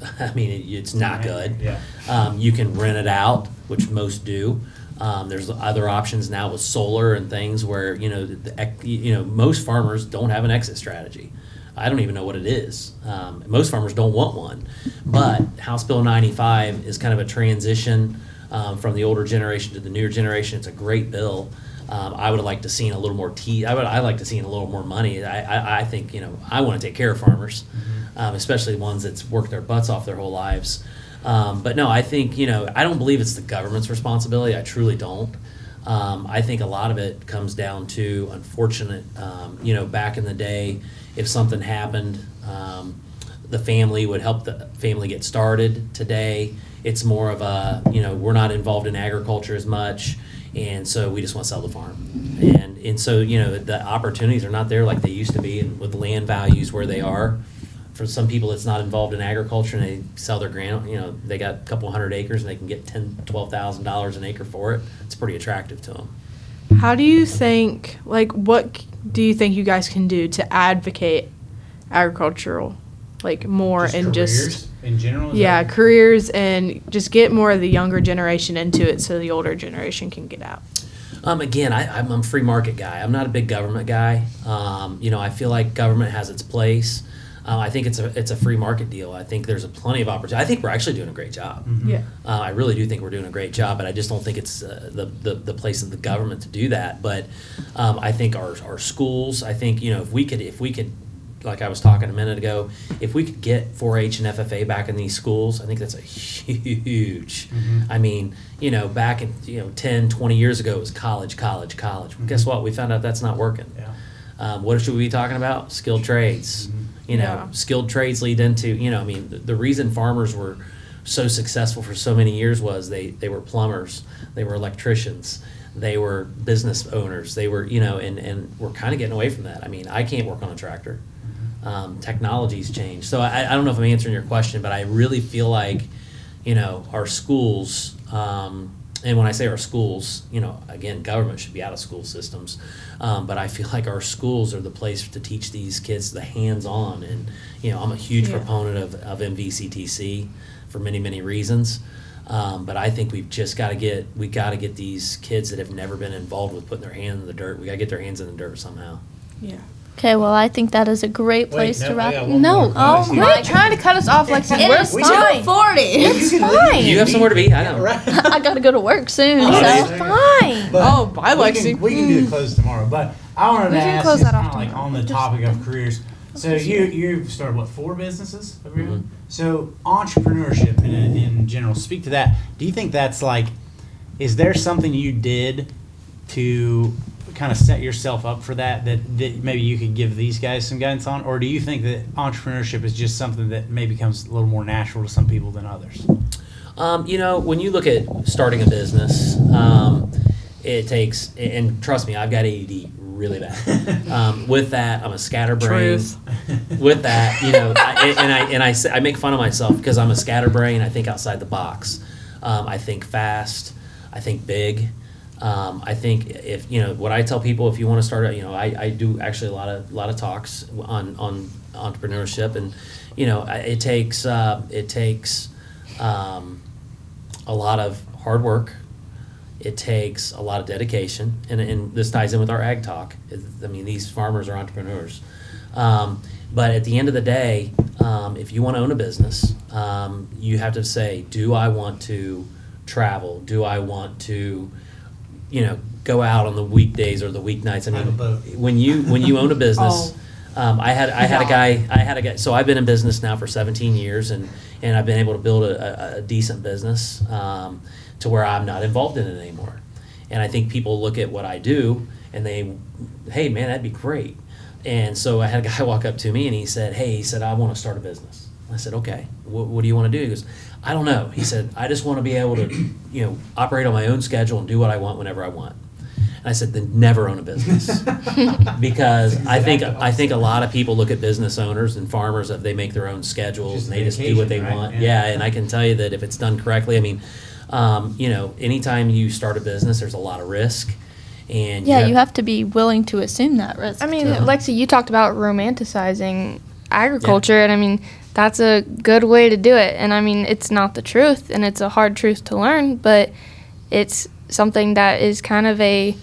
I 0.20 0.32
mean, 0.34 0.50
it, 0.50 0.64
it's 0.66 0.94
not 0.94 1.22
good. 1.22 1.60
Yeah. 1.60 1.80
Um, 2.08 2.38
you 2.38 2.52
can 2.52 2.74
rent 2.74 2.96
it 2.96 3.06
out, 3.06 3.46
which 3.68 3.88
most 3.88 4.24
do. 4.24 4.60
Um, 4.98 5.28
there's 5.28 5.50
other 5.50 5.88
options 5.88 6.30
now 6.30 6.50
with 6.50 6.60
solar 6.60 7.14
and 7.14 7.28
things 7.28 7.64
where 7.64 7.94
you 7.94 8.08
know 8.08 8.24
the, 8.24 8.70
you 8.82 9.12
know 9.14 9.24
most 9.24 9.64
farmers 9.64 10.04
don't 10.04 10.30
have 10.30 10.44
an 10.44 10.50
exit 10.50 10.78
strategy. 10.78 11.32
I 11.76 11.90
don't 11.90 12.00
even 12.00 12.14
know 12.14 12.24
what 12.24 12.36
it 12.36 12.46
is. 12.46 12.92
Um, 13.04 13.44
most 13.46 13.70
farmers 13.70 13.92
don't 13.92 14.14
want 14.14 14.34
one, 14.34 14.66
but 15.04 15.42
House 15.58 15.84
Bill 15.84 16.02
95 16.02 16.86
is 16.86 16.96
kind 16.96 17.12
of 17.12 17.20
a 17.20 17.24
transition 17.26 18.18
um, 18.50 18.78
from 18.78 18.94
the 18.94 19.04
older 19.04 19.24
generation 19.24 19.74
to 19.74 19.80
the 19.80 19.90
newer 19.90 20.08
generation. 20.08 20.58
It's 20.58 20.68
a 20.68 20.72
great 20.72 21.10
bill. 21.10 21.50
Um, 21.88 22.14
I 22.14 22.30
would 22.30 22.38
have 22.38 22.44
liked 22.46 22.62
to 22.62 22.68
seen 22.68 22.92
a 22.92 22.98
little 22.98 23.16
more 23.16 23.30
tea. 23.30 23.66
I 23.66 23.74
would. 23.74 23.84
I 23.84 24.00
like 24.00 24.18
to 24.18 24.24
see 24.24 24.38
a 24.38 24.48
little 24.48 24.66
more 24.66 24.82
money. 24.82 25.22
I, 25.22 25.42
I, 25.42 25.80
I 25.80 25.84
think 25.84 26.14
you 26.14 26.20
know 26.20 26.38
I 26.50 26.62
want 26.62 26.80
to 26.80 26.86
take 26.86 26.96
care 26.96 27.10
of 27.10 27.20
farmers, 27.20 27.64
um, 28.16 28.34
especially 28.34 28.74
ones 28.76 29.02
that's 29.04 29.28
worked 29.28 29.50
their 29.50 29.60
butts 29.60 29.88
off 29.88 30.06
their 30.06 30.16
whole 30.16 30.32
lives. 30.32 30.82
Um, 31.26 31.60
but 31.62 31.74
no, 31.74 31.88
I 31.90 32.02
think 32.02 32.38
you 32.38 32.46
know 32.46 32.68
I 32.74 32.84
don't 32.84 32.98
believe 32.98 33.20
it's 33.20 33.34
the 33.34 33.42
government's 33.42 33.90
responsibility. 33.90 34.56
I 34.56 34.62
truly 34.62 34.94
don't. 34.94 35.34
Um, 35.84 36.26
I 36.28 36.40
think 36.40 36.60
a 36.60 36.66
lot 36.66 36.90
of 36.90 36.98
it 36.98 37.26
comes 37.26 37.54
down 37.54 37.88
to 37.88 38.28
unfortunate. 38.32 39.04
Um, 39.18 39.58
you 39.62 39.74
know, 39.74 39.86
back 39.86 40.16
in 40.16 40.24
the 40.24 40.34
day, 40.34 40.80
if 41.16 41.28
something 41.28 41.60
happened, 41.60 42.24
um, 42.48 43.00
the 43.50 43.58
family 43.58 44.06
would 44.06 44.20
help 44.20 44.44
the 44.44 44.68
family 44.78 45.08
get 45.08 45.24
started. 45.24 45.92
Today, 45.94 46.54
it's 46.84 47.02
more 47.02 47.30
of 47.30 47.42
a 47.42 47.82
you 47.92 48.02
know 48.02 48.14
we're 48.14 48.32
not 48.32 48.52
involved 48.52 48.86
in 48.86 48.94
agriculture 48.94 49.56
as 49.56 49.66
much, 49.66 50.16
and 50.54 50.86
so 50.86 51.10
we 51.10 51.20
just 51.22 51.34
want 51.34 51.44
to 51.44 51.48
sell 51.48 51.60
the 51.60 51.68
farm. 51.68 51.96
And 52.40 52.78
and 52.78 53.00
so 53.00 53.18
you 53.18 53.40
know 53.40 53.58
the 53.58 53.84
opportunities 53.84 54.44
are 54.44 54.50
not 54.50 54.68
there 54.68 54.84
like 54.84 55.02
they 55.02 55.10
used 55.10 55.32
to 55.32 55.42
be, 55.42 55.58
and 55.58 55.80
with 55.80 55.92
land 55.92 56.28
values 56.28 56.72
where 56.72 56.86
they 56.86 57.00
are 57.00 57.40
for 57.96 58.06
some 58.06 58.28
people 58.28 58.50
that's 58.50 58.66
not 58.66 58.80
involved 58.80 59.14
in 59.14 59.20
agriculture 59.20 59.78
and 59.78 59.86
they 59.86 60.02
sell 60.16 60.38
their 60.38 60.50
ground, 60.50 60.88
you 60.88 60.96
know, 60.96 61.14
they 61.24 61.38
got 61.38 61.54
a 61.54 61.58
couple 61.58 61.90
hundred 61.90 62.12
acres 62.12 62.42
and 62.42 62.50
they 62.50 62.56
can 62.56 62.66
get 62.66 62.86
ten, 62.86 63.16
twelve 63.24 63.50
thousand 63.50 63.84
dollars 63.84 64.16
an 64.16 64.24
acre 64.24 64.44
for 64.44 64.74
it. 64.74 64.82
It's 65.04 65.14
pretty 65.14 65.34
attractive 65.34 65.80
to 65.82 65.94
them. 65.94 66.14
How 66.78 66.94
do 66.94 67.02
you 67.02 67.24
think, 67.24 67.98
like, 68.04 68.32
what 68.32 68.84
do 69.10 69.22
you 69.22 69.34
think 69.34 69.54
you 69.54 69.64
guys 69.64 69.88
can 69.88 70.08
do 70.08 70.28
to 70.28 70.52
advocate 70.52 71.28
agricultural, 71.90 72.76
like, 73.22 73.46
more 73.46 73.86
and 73.86 74.12
just, 74.12 74.68
in 74.82 74.98
general. 74.98 75.30
is 75.30 75.38
yeah, 75.38 75.64
careers 75.64 76.28
and 76.30 76.82
just 76.90 77.12
get 77.12 77.32
more 77.32 77.52
of 77.52 77.60
the 77.60 77.68
younger 77.68 78.00
generation 78.00 78.56
into 78.56 78.86
it 78.86 79.00
so 79.00 79.18
the 79.18 79.30
older 79.30 79.54
generation 79.54 80.10
can 80.10 80.26
get 80.26 80.42
out? 80.42 80.62
Um, 81.24 81.40
again, 81.40 81.72
I, 81.72 81.86
I'm, 81.98 82.12
I'm 82.12 82.20
a 82.20 82.22
free 82.22 82.42
market 82.42 82.76
guy. 82.76 83.00
I'm 83.00 83.12
not 83.12 83.26
a 83.26 83.30
big 83.30 83.48
government 83.48 83.86
guy. 83.86 84.26
Um, 84.44 84.98
you 85.00 85.10
know, 85.10 85.18
I 85.18 85.30
feel 85.30 85.50
like 85.50 85.72
government 85.72 86.10
has 86.10 86.30
its 86.30 86.42
place. 86.42 87.02
Uh, 87.46 87.58
I 87.58 87.70
think 87.70 87.86
it's 87.86 88.00
a 88.00 88.06
it's 88.18 88.32
a 88.32 88.36
free 88.36 88.56
market 88.56 88.90
deal. 88.90 89.12
I 89.12 89.22
think 89.22 89.46
there's 89.46 89.62
a 89.62 89.68
plenty 89.68 90.02
of 90.02 90.08
opportunity. 90.08 90.42
I 90.42 90.46
think 90.46 90.64
we're 90.64 90.70
actually 90.70 90.96
doing 90.96 91.08
a 91.08 91.12
great 91.12 91.32
job. 91.32 91.64
Yeah. 91.84 92.02
Uh, 92.24 92.40
I 92.40 92.48
really 92.50 92.74
do 92.74 92.84
think 92.86 93.02
we're 93.02 93.10
doing 93.10 93.24
a 93.24 93.30
great 93.30 93.52
job, 93.52 93.78
but 93.78 93.86
I 93.86 93.92
just 93.92 94.08
don't 94.08 94.24
think 94.24 94.36
it's 94.36 94.64
uh, 94.64 94.90
the, 94.92 95.04
the 95.06 95.34
the 95.34 95.54
place 95.54 95.82
of 95.82 95.90
the 95.90 95.96
government 95.96 96.42
to 96.42 96.48
do 96.48 96.68
that. 96.70 97.02
But 97.02 97.26
um, 97.76 98.00
I 98.00 98.10
think 98.10 98.34
our 98.34 98.56
our 98.64 98.78
schools. 98.78 99.44
I 99.44 99.54
think 99.54 99.80
you 99.80 99.94
know 99.94 100.02
if 100.02 100.10
we 100.10 100.24
could 100.24 100.40
if 100.40 100.60
we 100.60 100.72
could. 100.72 100.90
Like 101.44 101.62
I 101.62 101.68
was 101.68 101.80
talking 101.80 102.10
a 102.10 102.12
minute 102.12 102.38
ago, 102.38 102.70
if 102.98 103.14
we 103.14 103.22
could 103.22 103.40
get 103.40 103.72
4-H 103.72 104.18
and 104.18 104.26
FFA 104.26 104.66
back 104.66 104.88
in 104.88 104.96
these 104.96 105.14
schools, 105.14 105.60
I 105.60 105.66
think 105.66 105.78
that's 105.78 105.94
a 105.94 106.00
huge. 106.00 107.48
I 107.88 107.98
mean, 107.98 108.34
you 108.58 108.72
know, 108.72 108.88
back 108.88 109.22
in 109.22 109.32
you 109.44 109.60
know 109.60 109.70
10, 109.76 110.08
20 110.08 110.34
years 110.36 110.58
ago, 110.58 110.72
it 110.72 110.80
was 110.80 110.90
college, 110.90 111.36
college, 111.36 111.76
college. 111.76 112.18
Well, 112.18 112.26
guess 112.26 112.44
what? 112.44 112.64
We 112.64 112.72
found 112.72 112.92
out 112.92 113.00
that's 113.00 113.22
not 113.22 113.36
working. 113.36 113.66
Yeah. 113.78 113.94
Um, 114.40 114.64
what 114.64 114.80
should 114.80 114.94
we 114.94 115.04
be 115.04 115.08
talking 115.08 115.36
about? 115.36 115.70
Skilled 115.70 116.02
trades. 116.02 116.68
You 117.06 117.18
know, 117.18 117.22
Yeah. 117.24 117.50
skilled 117.52 117.88
trades 117.88 118.20
lead 118.22 118.40
into, 118.40 118.68
you 118.68 118.90
know, 118.90 119.00
I 119.00 119.04
mean, 119.04 119.28
the, 119.28 119.38
the 119.38 119.56
reason 119.56 119.90
farmers 119.90 120.34
were 120.34 120.56
so 121.04 121.28
successful 121.28 121.82
for 121.82 121.94
so 121.94 122.14
many 122.14 122.36
years 122.36 122.60
was 122.60 122.88
they, 122.90 123.10
they 123.10 123.28
were 123.28 123.40
plumbers, 123.40 124.02
they 124.34 124.42
were 124.42 124.54
electricians, 124.54 125.40
they 125.76 125.96
were 125.98 126.24
business 126.24 126.86
owners, 126.88 127.34
they 127.36 127.46
were, 127.46 127.64
you 127.64 127.78
know, 127.80 127.98
and, 127.98 128.18
and 128.18 128.50
we're 128.58 128.70
kind 128.70 128.92
of 128.92 128.98
getting 128.98 129.12
away 129.14 129.30
from 129.30 129.44
that. 129.44 129.62
I 129.62 129.68
mean, 129.68 129.86
I 129.86 130.02
can't 130.02 130.26
work 130.26 130.42
on 130.42 130.50
a 130.50 130.56
tractor. 130.56 130.98
Um, 131.62 131.98
technology's 132.00 132.70
changed. 132.70 133.06
So 133.08 133.20
I, 133.20 133.46
I 133.50 133.54
don't 133.54 133.64
know 133.64 133.70
if 133.72 133.78
I'm 133.78 133.84
answering 133.84 134.14
your 134.14 134.22
question, 134.22 134.62
but 134.62 134.72
I 134.72 134.82
really 134.82 135.20
feel 135.20 135.48
like, 135.48 135.82
you 136.44 136.54
know, 136.54 136.84
our 136.92 137.06
schools, 137.06 137.94
um, 138.12 138.70
and 139.06 139.16
when 139.16 139.26
I 139.26 139.32
say 139.32 139.46
our 139.46 139.56
schools, 139.56 140.22
you 140.32 140.40
know, 140.40 140.60
again, 140.68 141.02
government 141.02 141.38
should 141.40 141.54
be 141.54 141.62
out 141.62 141.72
of 141.72 141.78
school 141.78 142.04
systems. 142.04 142.58
Um, 143.00 143.26
but 143.26 143.38
I 143.38 143.48
feel 143.48 143.68
like 143.72 143.86
our 143.86 144.00
schools 144.00 144.52
are 144.52 144.60
the 144.60 144.70
place 144.70 145.06
to 145.08 145.20
teach 145.20 145.52
these 145.52 145.80
kids 145.80 146.12
the 146.12 146.20
hands-on. 146.20 147.02
And 147.04 147.30
you 147.62 147.70
know, 147.70 147.80
I'm 147.80 147.92
a 147.92 147.96
huge 147.96 148.28
Yeah. 148.28 148.38
proponent 148.38 148.76
of, 148.78 148.94
of 148.96 149.20
MVCTC 149.20 150.28
for 150.68 150.78
many, 150.80 150.98
many 150.98 151.22
reasons. 151.22 151.80
Um, 152.28 152.64
but 152.66 152.76
I 152.76 152.90
think 152.90 153.12
we've 153.12 153.30
just 153.30 153.56
got 153.56 153.68
to 153.68 153.76
get 153.76 154.04
we 154.16 154.26
got 154.26 154.50
to 154.50 154.56
get 154.56 154.74
these 154.74 155.16
kids 155.18 155.50
that 155.50 155.60
have 155.60 155.70
never 155.70 155.96
been 155.96 156.12
involved 156.12 156.54
with 156.54 156.66
putting 156.66 156.82
their 156.82 156.92
hand 156.92 157.20
in 157.20 157.26
the 157.26 157.32
dirt. 157.32 157.58
We 157.60 157.66
got 157.66 157.72
to 157.72 157.78
get 157.78 157.88
their 157.88 158.00
hands 158.00 158.20
in 158.20 158.26
the 158.26 158.32
dirt 158.32 158.58
somehow. 158.58 158.98
Yeah. 159.40 159.60
Okay, 159.98 160.14
well, 160.14 160.32
I 160.34 160.48
think 160.48 160.72
that 160.72 160.88
is 160.88 161.02
a 161.02 161.08
great 161.08 161.50
place 161.50 161.80
no, 161.80 161.86
to 161.88 161.92
I 161.94 161.96
wrap. 161.96 162.12
got 162.12 162.28
one 162.28 162.42
No, 162.42 162.58
more 162.60 162.72
oh 162.76 162.94
question. 162.96 163.16
my! 163.16 163.42
trying 163.42 163.74
to 163.74 163.82
cut 163.82 163.96
us 163.96 164.08
off, 164.08 164.28
Lexi. 164.28 164.58
It 164.60 164.68
We're 164.68 164.82
is 164.82 164.90
fine. 164.92 165.42
2:40. 165.42 165.76
It's 165.78 166.38
fine. 166.38 166.84
You 166.84 166.98
have 166.98 167.08
somewhere 167.08 167.30
to 167.30 167.34
be. 167.34 167.50
I 167.52 167.64
know. 167.64 167.82
Right. 167.82 167.98
I 168.26 168.38
got 168.40 168.54
to 168.54 168.60
go 168.60 168.70
to 168.70 168.78
work 168.80 169.08
soon. 169.08 169.40
Oh, 169.40 169.50
so. 169.52 169.58
It's 169.62 169.98
fine. 169.98 170.70
But 170.70 170.82
Oh, 170.84 171.06
bye, 171.06 171.34
we 171.34 171.40
Lexi. 171.44 171.70
Can, 171.72 171.80
we 171.80 171.94
can 171.94 172.08
do 172.08 172.20
the 172.20 172.28
close 172.28 172.54
tomorrow, 172.54 172.86
but 172.86 173.14
I 173.38 173.50
wanted 173.50 173.70
We 173.72 173.76
to 173.76 173.80
can 173.80 173.88
ask 173.88 174.04
close 174.04 174.20
just 174.20 174.24
that 174.24 174.32
kind 174.34 174.46
off 174.48 174.52
of 174.52 174.58
like 174.60 174.68
tomorrow. 174.68 174.86
on 174.86 174.92
the 174.92 175.02
topic 175.04 175.44
of 175.46 175.64
careers. 175.64 176.00
So 176.34 176.54
you 176.54 176.82
you've 176.84 177.32
started 177.32 177.56
what 177.56 177.66
four 177.68 177.94
businesses? 177.94 178.58
Over 178.66 178.76
here? 178.78 178.86
Mhm. 178.88 179.04
So 179.28 179.72
entrepreneurship 179.86 180.84
in, 180.84 181.16
in 181.16 181.46
general. 181.48 181.74
Speak 181.74 182.02
to 182.04 182.10
that. 182.10 182.36
Do 182.58 182.66
you 182.66 182.72
think 182.72 182.92
that's 182.92 183.22
like? 183.22 183.46
Is 184.18 184.36
there 184.36 184.52
something 184.52 184.92
you 184.92 185.12
did 185.12 185.72
to 186.28 186.92
kind 187.36 187.52
of 187.52 187.58
set 187.58 187.80
yourself 187.80 188.24
up 188.24 188.42
for 188.42 188.54
that, 188.54 188.84
that 188.84 189.18
that 189.18 189.42
maybe 189.44 189.60
you 189.60 189.78
could 189.78 189.94
give 189.94 190.16
these 190.16 190.38
guys 190.38 190.66
some 190.66 190.78
guidance 190.78 191.06
on, 191.06 191.24
or 191.24 191.38
do 191.38 191.46
you 191.46 191.60
think 191.60 191.82
that 191.82 192.06
entrepreneurship 192.14 192.82
is 192.84 192.94
just 192.94 193.16
something 193.18 193.48
that 193.50 193.68
maybe 193.70 193.96
comes 193.96 194.26
a 194.26 194.30
little 194.32 194.48
more 194.48 194.64
natural 194.64 195.04
to 195.04 195.10
some 195.10 195.26
people 195.28 195.50
than 195.50 195.66
others? 195.66 196.06
Um, 196.76 197.06
you 197.06 197.18
know, 197.18 197.38
when 197.38 197.60
you 197.60 197.70
look 197.70 197.86
at 197.86 198.04
starting 198.26 198.62
a 198.62 198.66
business, 198.68 199.38
um, 199.52 200.10
it 200.62 200.88
takes, 200.88 201.34
and 201.36 201.82
trust 201.82 202.06
me, 202.06 202.16
I've 202.16 202.30
got 202.30 202.44
ADD 202.44 202.90
really 202.98 203.40
bad. 203.40 203.56
Um, 204.10 204.46
with 204.46 204.70
that, 204.70 205.04
I'm 205.04 205.12
a 205.12 205.18
scatterbrain. 205.18 205.98
Truth. 205.98 206.16
With 206.80 207.02
that, 207.02 207.42
you 207.42 207.50
know, 207.50 207.72
I, 207.76 208.14
and 208.18 208.32
I 208.32 208.52
and 208.52 208.62
I, 208.62 208.70
say- 208.72 208.90
I 208.90 209.00
make 209.00 209.16
fun 209.16 209.32
of 209.34 209.40
myself 209.40 209.76
because 209.76 209.98
I'm 209.98 210.10
a 210.12 210.16
scatterbrain. 210.16 210.80
I 210.80 210.88
think 210.88 211.08
outside 211.08 211.40
the 211.40 211.44
box. 211.46 212.00
Um, 212.42 212.68
I 212.68 212.78
think 212.78 213.04
fast. 213.04 213.74
I 214.12 214.20
think 214.20 214.46
big. 214.46 214.88
Um, 215.40 215.82
I 215.84 215.94
think 215.94 216.30
if 216.30 216.70
you 216.70 216.82
know 216.82 216.94
what 216.94 217.12
I 217.12 217.22
tell 217.22 217.40
people, 217.40 217.68
if 217.68 217.78
you 217.78 217.86
want 217.86 218.00
to 218.00 218.06
start, 218.06 218.34
you 218.34 218.42
know, 218.42 218.54
I, 218.54 218.74
I 218.78 218.90
do 218.90 219.20
actually 219.20 219.48
a 219.48 219.54
lot 219.54 219.68
of 219.68 219.92
lot 219.92 220.08
of 220.08 220.16
talks 220.16 220.66
on 220.80 221.16
on 221.16 221.50
entrepreneurship, 221.74 222.54
and 222.54 222.74
you 223.16 223.26
know, 223.26 223.44
it 223.44 223.80
takes 223.80 224.24
uh, 224.24 224.62
it 224.70 224.88
takes 224.88 225.48
um, 226.00 226.62
a 227.46 227.54
lot 227.54 227.78
of 227.78 228.00
hard 228.22 228.42
work. 228.42 228.74
It 229.60 229.76
takes 229.76 230.32
a 230.32 230.40
lot 230.40 230.60
of 230.60 230.66
dedication, 230.66 231.34
and, 231.48 231.60
and 231.60 231.94
this 231.94 232.10
ties 232.10 232.32
in 232.32 232.40
with 232.40 232.50
our 232.50 232.62
ag 232.62 232.82
talk. 232.82 233.16
I 233.62 233.66
mean, 233.66 233.84
these 233.84 234.08
farmers 234.10 234.48
are 234.48 234.56
entrepreneurs. 234.56 235.20
Um, 235.74 236.22
but 236.52 236.70
at 236.70 236.84
the 236.84 236.98
end 236.98 237.08
of 237.08 237.14
the 237.14 237.20
day, 237.20 237.72
um, 238.00 238.36
if 238.36 238.52
you 238.52 238.62
want 238.62 238.76
to 238.76 238.80
own 238.82 238.92
a 238.92 238.94
business, 238.94 239.54
um, 239.70 240.28
you 240.38 240.58
have 240.58 240.74
to 240.74 240.84
say, 240.84 241.22
do 241.28 241.54
I 241.54 241.68
want 241.68 242.02
to 242.02 242.46
travel? 242.86 243.40
Do 243.40 243.64
I 243.64 243.80
want 243.80 244.20
to, 244.22 244.70
you 245.50 245.62
know, 245.62 245.78
go 246.04 246.22
out 246.22 246.46
on 246.46 246.56
the 246.56 246.64
weekdays 246.64 247.22
or 247.22 247.30
the 247.30 247.40
weeknights? 247.40 247.92
I 247.92 247.96
Have 247.96 248.06
a 248.06 248.10
mean, 248.10 248.16
boat. 248.16 248.40
when 248.56 248.78
you 248.78 249.02
when 249.02 249.22
you 249.22 249.38
own 249.38 249.50
a 249.52 249.54
business, 249.68 250.14
um, 250.56 250.80
I 250.80 250.92
had 250.92 251.10
I 251.10 251.22
had 251.22 251.42
a 251.42 251.48
guy 251.48 251.86
I 251.90 251.98
had 251.98 252.16
a 252.16 252.22
guy. 252.22 252.36
So 252.36 252.54
I've 252.54 252.66
been 252.66 252.78
in 252.78 252.84
business 252.84 253.22
now 253.22 253.36
for 253.36 253.46
17 253.46 253.94
years, 253.94 254.30
and 254.30 254.48
and 254.82 254.96
I've 254.96 255.06
been 255.06 255.18
able 255.18 255.32
to 255.32 255.38
build 255.38 255.64
a, 255.64 256.14
a, 256.14 256.18
a 256.18 256.22
decent 256.22 256.62
business 256.62 257.28
um, 257.30 257.80
to 258.20 258.28
where 258.28 258.44
I'm 258.44 258.66
not 258.66 258.82
involved 258.82 259.18
in 259.18 259.26
it 259.26 259.40
anymore. 259.40 259.80
And 260.30 260.42
I 260.42 260.48
think 260.48 260.70
people 260.70 261.00
look 261.00 261.18
at 261.18 261.30
what 261.30 261.44
I 261.44 261.58
do 261.58 262.06
and 262.32 262.44
they, 262.44 262.76
hey 263.30 263.48
man, 263.48 263.68
that'd 263.68 263.82
be 263.82 263.90
great. 263.90 264.36
And 264.84 265.16
so 265.16 265.40
I 265.40 265.46
had 265.46 265.64
a 265.64 265.68
guy 265.68 265.82
walk 265.84 266.04
up 266.04 266.18
to 266.18 266.32
me 266.32 266.46
and 266.46 266.54
he 266.54 266.66
said, 266.66 266.94
hey, 266.94 267.16
he 267.16 267.22
said, 267.22 267.42
I 267.42 267.54
want 267.54 267.74
to 267.74 267.80
start 267.80 267.96
a 267.96 268.00
business. 268.00 268.48
I 268.72 268.76
said, 268.76 268.94
okay, 268.94 269.28
what, 269.44 269.66
what 269.68 269.82
do 269.82 269.88
you 269.88 269.94
want 269.94 270.10
to 270.10 270.18
do? 270.18 270.22
He 270.24 270.28
goes, 270.28 270.44
I 270.86 270.92
don't 270.92 271.04
know. 271.04 271.28
He 271.34 271.42
said, 271.44 271.70
I 271.76 271.88
just 271.88 272.04
want 272.04 272.18
to 272.18 272.22
be 272.22 272.34
able 272.36 272.56
to, 272.56 272.68
you 273.12 273.24
know, 273.24 273.38
operate 273.56 273.86
on 273.86 273.92
my 273.92 274.06
own 274.06 274.22
schedule 274.22 274.58
and 274.60 274.68
do 274.68 274.78
what 274.78 274.90
I 274.90 274.96
want 274.98 275.18
whenever 275.18 275.42
I 275.44 275.48
want. 275.48 275.74
And 276.16 276.46
I 276.46 276.52
said, 276.52 276.72
then 276.72 276.98
never 277.00 277.28
own 277.28 277.38
a 277.40 277.42
business 277.42 278.02
because 278.80 279.44
I 279.46 279.60
think 279.60 279.82
I 279.82 280.12
think 280.12 280.30
a 280.32 280.36
lot 280.36 280.62
of 280.62 280.70
people 280.70 280.96
look 280.96 281.10
at 281.10 281.20
business 281.20 281.58
owners 281.58 281.96
and 281.96 282.08
farmers 282.08 282.48
that 282.48 282.62
they 282.62 282.72
make 282.72 282.92
their 282.92 283.08
own 283.08 283.22
schedules 283.24 283.74
Just 283.74 283.86
and 283.88 283.96
they 283.96 284.04
just 284.04 284.18
do 284.18 284.36
what 284.36 284.48
they 284.48 284.58
vacation, 284.60 284.76
right? 284.78 284.82
want. 284.92 284.94
Yeah. 284.94 285.26
Yeah. 285.26 285.32
and 285.34 285.42
I 285.42 285.50
can 285.50 285.66
tell 285.66 285.84
you 285.84 285.96
that 285.96 286.12
if 286.12 286.22
it's 286.22 286.36
done 286.36 286.58
correctly, 286.58 286.96
I 286.96 287.00
mean, 287.00 287.20
um, 287.70 288.14
you 288.16 288.28
know, 288.28 288.54
anytime 288.60 289.10
you 289.10 289.28
start 289.28 289.56
a 289.56 289.60
business, 289.60 289.98
there's 289.98 290.14
a 290.14 290.18
lot 290.18 290.40
of 290.40 290.48
risk, 290.48 290.94
and 291.48 291.84
Yeah, 291.84 292.06
you 292.06 292.14
have 292.14 292.32
to 292.34 292.42
be 292.42 292.62
willing 292.62 293.04
to 293.06 293.18
assume 293.18 293.56
that 293.56 293.76
risk. 293.76 294.02
I 294.02 294.06
mean, 294.06 294.26
So- 294.26 294.40
Lexi, 294.42 294.72
you 294.74 294.86
talked 294.86 295.08
about 295.08 295.34
romanticizing 295.34 296.60
agriculture, 296.92 297.58
and 297.60 297.72
I 297.72 297.76
mean, 297.76 298.00
that's 298.36 298.60
a 298.60 298.82
good 298.82 299.24
way 299.24 299.48
to 299.48 299.56
do 299.56 299.74
it. 299.76 299.94
And 299.96 300.12
I 300.12 300.20
mean, 300.20 300.44
it's 300.44 300.70
not 300.70 300.94
the 300.94 301.00
truth, 301.00 301.48
and 301.48 301.64
it's 301.64 301.80
a 301.80 301.88
hard 301.88 302.18
truth 302.18 302.44
to 302.44 302.56
learn, 302.58 302.96
but 302.96 303.32
it's 303.90 304.28
something 304.50 304.92
that 304.92 305.22
is 305.22 305.40
kind 305.40 305.66
of 305.66 305.80
a 305.80 306.14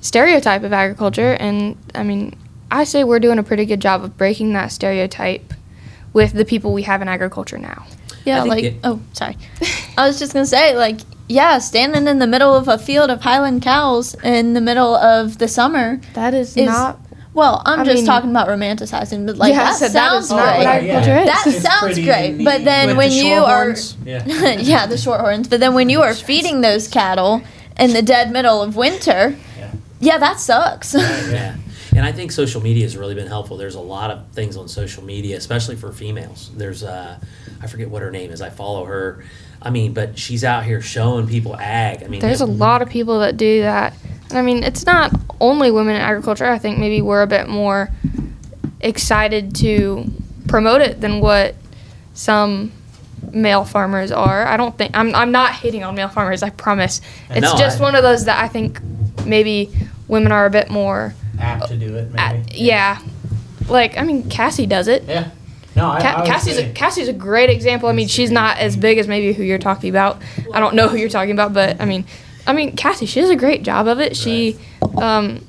stereotype 0.00 0.62
of 0.62 0.72
agriculture. 0.72 1.32
And 1.32 1.76
I 1.96 2.04
mean, 2.04 2.36
I 2.70 2.84
say 2.84 3.02
we're 3.02 3.18
doing 3.18 3.40
a 3.40 3.42
pretty 3.42 3.66
good 3.66 3.80
job 3.80 4.04
of 4.04 4.16
breaking 4.16 4.52
that 4.52 4.70
stereotype 4.70 5.52
with 6.12 6.32
the 6.32 6.44
people 6.44 6.72
we 6.72 6.82
have 6.82 7.02
in 7.02 7.08
agriculture 7.08 7.58
now. 7.58 7.86
Yeah, 8.24 8.44
like 8.44 8.62
it- 8.62 8.76
oh, 8.84 9.00
sorry. 9.12 9.36
I 9.98 10.06
was 10.06 10.20
just 10.20 10.32
gonna 10.34 10.46
say, 10.46 10.76
like, 10.76 11.00
yeah, 11.28 11.58
standing 11.58 12.06
in 12.06 12.20
the 12.20 12.26
middle 12.28 12.54
of 12.54 12.68
a 12.68 12.78
field 12.78 13.10
of 13.10 13.20
Highland 13.22 13.62
cows 13.62 14.14
in 14.22 14.52
the 14.52 14.60
middle 14.60 14.94
of 14.94 15.38
the 15.38 15.48
summer. 15.48 16.00
That 16.14 16.34
is, 16.34 16.56
Is- 16.56 16.66
not. 16.66 17.00
Well, 17.34 17.62
I'm 17.64 17.80
I 17.80 17.84
just 17.84 17.96
mean- 17.96 18.06
talking 18.06 18.30
about 18.30 18.48
romanticizing, 18.48 19.26
but 19.26 19.36
like 19.38 19.52
Yeah, 19.54 19.62
I 19.62 19.64
that 19.64 19.76
said 19.76 19.92
that 19.92 20.10
sounds 20.10 20.30
not 20.30 20.36
what 20.36 20.54
great. 20.56 20.66
agriculture 20.66 21.18
is. 21.18 21.26
That 21.26 21.44
It's 21.46 21.62
sounds 21.62 21.98
great, 21.98 22.34
neat. 22.36 22.44
but 22.44 22.64
then 22.64 22.88
With 22.88 22.96
when 22.98 23.08
the 23.10 23.14
you 23.16 23.34
are. 23.34 23.74
Yeah. 24.04 24.56
yeah, 24.60 24.86
the 24.86 24.98
short 24.98 25.20
horns. 25.20 25.48
But 25.48 25.60
then 25.60 25.72
when 25.74 25.88
you 25.88 26.02
are 26.02 26.12
feeding 26.14 26.60
those 26.60 26.88
cattle 26.88 27.42
in 27.78 27.92
the 27.94 28.02
dead 28.02 28.30
middle 28.32 28.60
of 28.62 28.76
winter, 28.76 29.34
Yeah. 29.58 29.70
yeah, 30.00 30.18
that 30.18 30.40
sucks. 30.40 30.94
Yeah. 30.94 31.56
And 31.94 32.06
I 32.06 32.12
think 32.12 32.32
social 32.32 32.62
media 32.62 32.84
has 32.84 32.96
really 32.96 33.14
been 33.14 33.26
helpful. 33.26 33.58
There's 33.58 33.74
a 33.74 33.80
lot 33.80 34.10
of 34.10 34.26
things 34.32 34.56
on 34.56 34.66
social 34.66 35.04
media, 35.04 35.36
especially 35.36 35.76
for 35.76 35.92
females. 35.92 36.50
There's, 36.56 36.82
uh, 36.82 37.18
I 37.62 37.66
forget 37.66 37.90
what 37.90 38.00
her 38.00 38.10
name 38.10 38.30
is. 38.30 38.40
I 38.40 38.48
follow 38.48 38.86
her. 38.86 39.22
I 39.64 39.70
mean, 39.70 39.92
but 39.92 40.18
she's 40.18 40.44
out 40.44 40.64
here 40.64 40.80
showing 40.82 41.26
people 41.28 41.56
ag. 41.56 42.02
I 42.02 42.08
mean, 42.08 42.20
There's 42.20 42.40
a 42.40 42.46
lot 42.46 42.82
of 42.82 42.88
people 42.88 43.20
that 43.20 43.36
do 43.36 43.62
that. 43.62 43.94
And 44.30 44.38
I 44.38 44.42
mean, 44.42 44.62
it's 44.64 44.84
not 44.86 45.12
only 45.40 45.70
women 45.70 45.94
in 45.94 46.00
agriculture. 46.00 46.46
I 46.46 46.58
think 46.58 46.78
maybe 46.78 47.00
we're 47.02 47.22
a 47.22 47.26
bit 47.26 47.48
more 47.48 47.90
excited 48.80 49.54
to 49.56 50.04
promote 50.48 50.80
it 50.80 51.00
than 51.00 51.20
what 51.20 51.54
some 52.14 52.72
male 53.32 53.64
farmers 53.64 54.10
are. 54.10 54.44
I 54.46 54.56
don't 54.56 54.76
think 54.76 54.96
I'm 54.96 55.14
I'm 55.14 55.30
not 55.30 55.52
hating 55.52 55.84
on 55.84 55.94
male 55.94 56.08
farmers, 56.08 56.42
I 56.42 56.50
promise. 56.50 57.00
It's 57.30 57.40
No, 57.40 57.56
just 57.56 57.80
I- 57.80 57.82
one 57.82 57.94
of 57.94 58.02
those 58.02 58.24
that 58.24 58.42
I 58.42 58.48
think 58.48 58.80
maybe 59.24 59.70
women 60.08 60.32
are 60.32 60.46
a 60.46 60.50
bit 60.50 60.68
more 60.70 61.14
Apt 61.38 61.68
to 61.68 61.76
do 61.76 61.94
it, 61.96 62.10
at, 62.16 62.34
maybe. 62.36 62.58
yeah. 62.58 62.98
Like 63.68 63.96
I 63.96 64.02
mean 64.02 64.28
Cassie 64.28 64.66
does 64.66 64.88
it. 64.88 65.04
Yeah. 65.06 65.30
No, 65.74 65.86
I, 65.88 65.96
I 65.96 66.00
Ca- 66.02 66.16
would 66.20 66.26
Cassie's 66.26 66.56
say- 66.56 66.70
a, 66.70 66.72
Cassie's 66.74 67.08
a 67.08 67.12
great 67.12 67.48
example. 67.50 67.88
I 67.88 67.92
mean, 67.92 68.08
she's 68.08 68.30
not 68.30 68.58
as 68.58 68.76
big 68.76 68.98
as 68.98 69.08
maybe 69.08 69.32
who 69.32 69.42
you're 69.42 69.58
talking 69.58 69.90
about. 69.90 70.20
I 70.52 70.60
don't 70.60 70.74
know 70.74 70.88
who 70.88 70.96
you're 70.96 71.08
talking 71.08 71.32
about, 71.32 71.52
but 71.54 71.80
I 71.80 71.84
mean, 71.86 72.04
I 72.46 72.52
mean, 72.52 72.76
Cassie, 72.76 73.06
she 73.06 73.20
does 73.20 73.30
a 73.30 73.36
great 73.36 73.62
job 73.62 73.86
of 73.86 74.00
it. 74.00 74.16
She 74.16 74.58
um, 75.00 75.46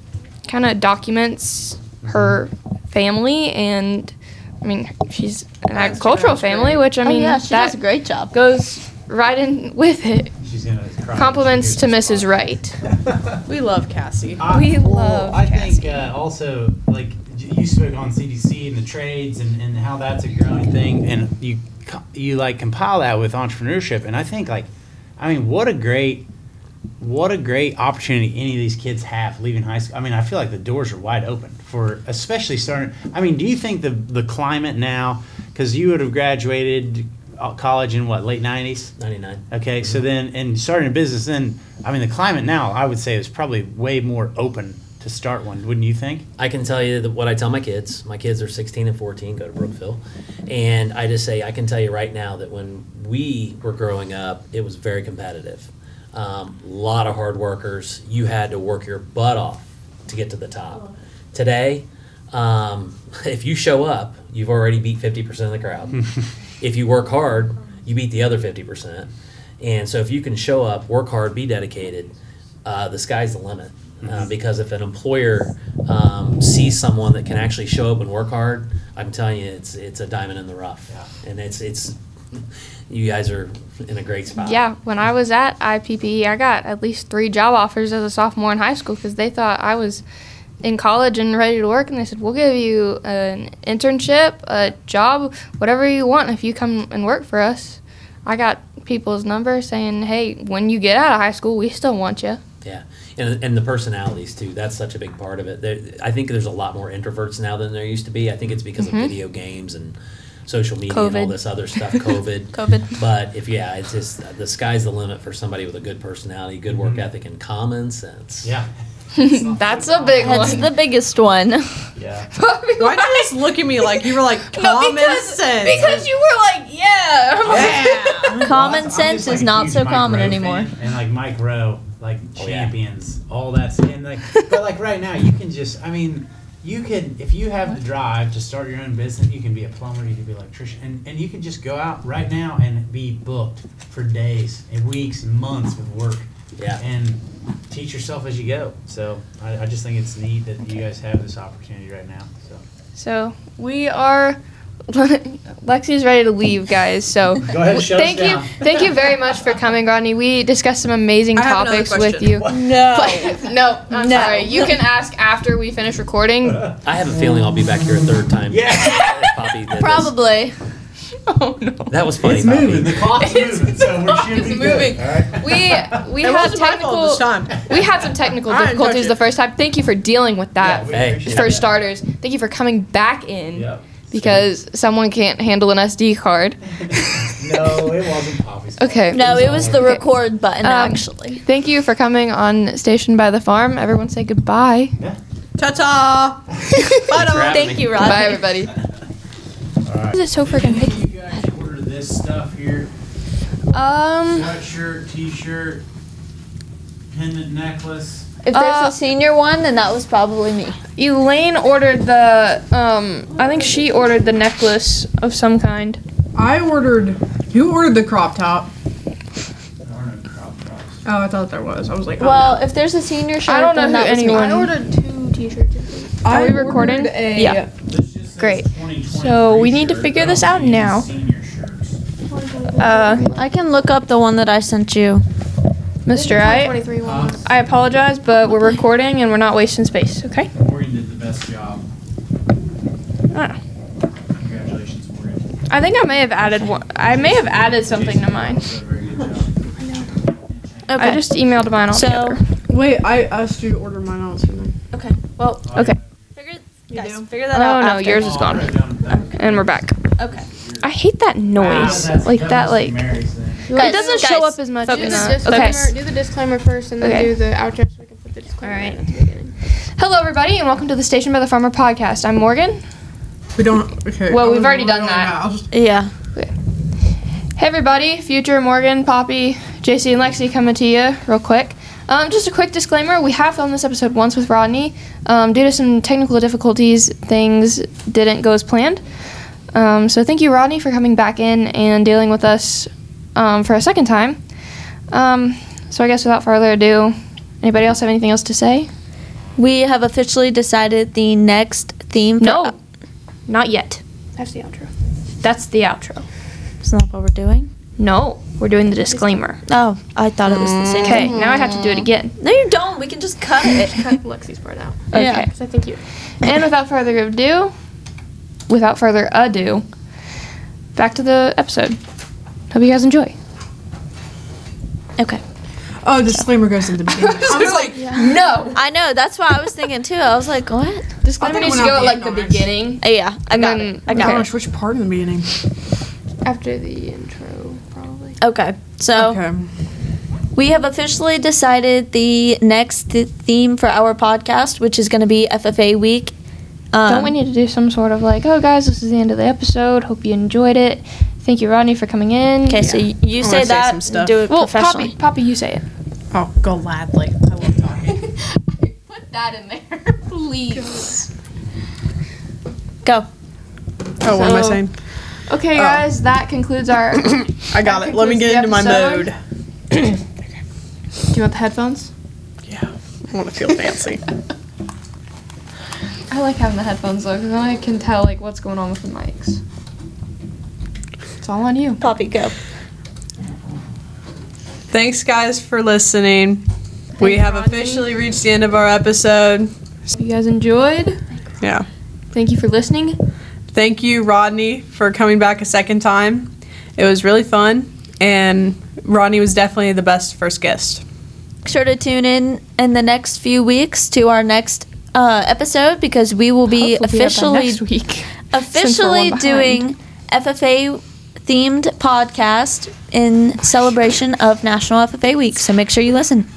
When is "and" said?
3.51-4.13, 18.67-18.77, 19.39-19.59, 19.61-19.75, 21.07-21.27, 24.05-24.15, 40.35-40.59, 48.87-48.97, 50.47-50.93, 69.61-69.87, 78.01-78.09, 81.25-81.39, 91.19-91.37, 91.89-91.99, 96.89-97.05, 103.17-103.43, 103.43-103.57, 109.75-109.97, 110.97-111.15, 117.25-117.39, 130.81-130.93, 133.79-134.03, 140.83-141.07, 141.07-141.17, 142.61-142.91, 144.73-144.85, 145.23-145.33, 146.81-147.13, 239.21-239.31, 259.41-259.55, 266.91-267.01, 270.57-270.67, 280.13-280.21, 291.67-292.05, 316.41-316.63, 333.53-333.61, 354.17-354.27, 398.19-398.75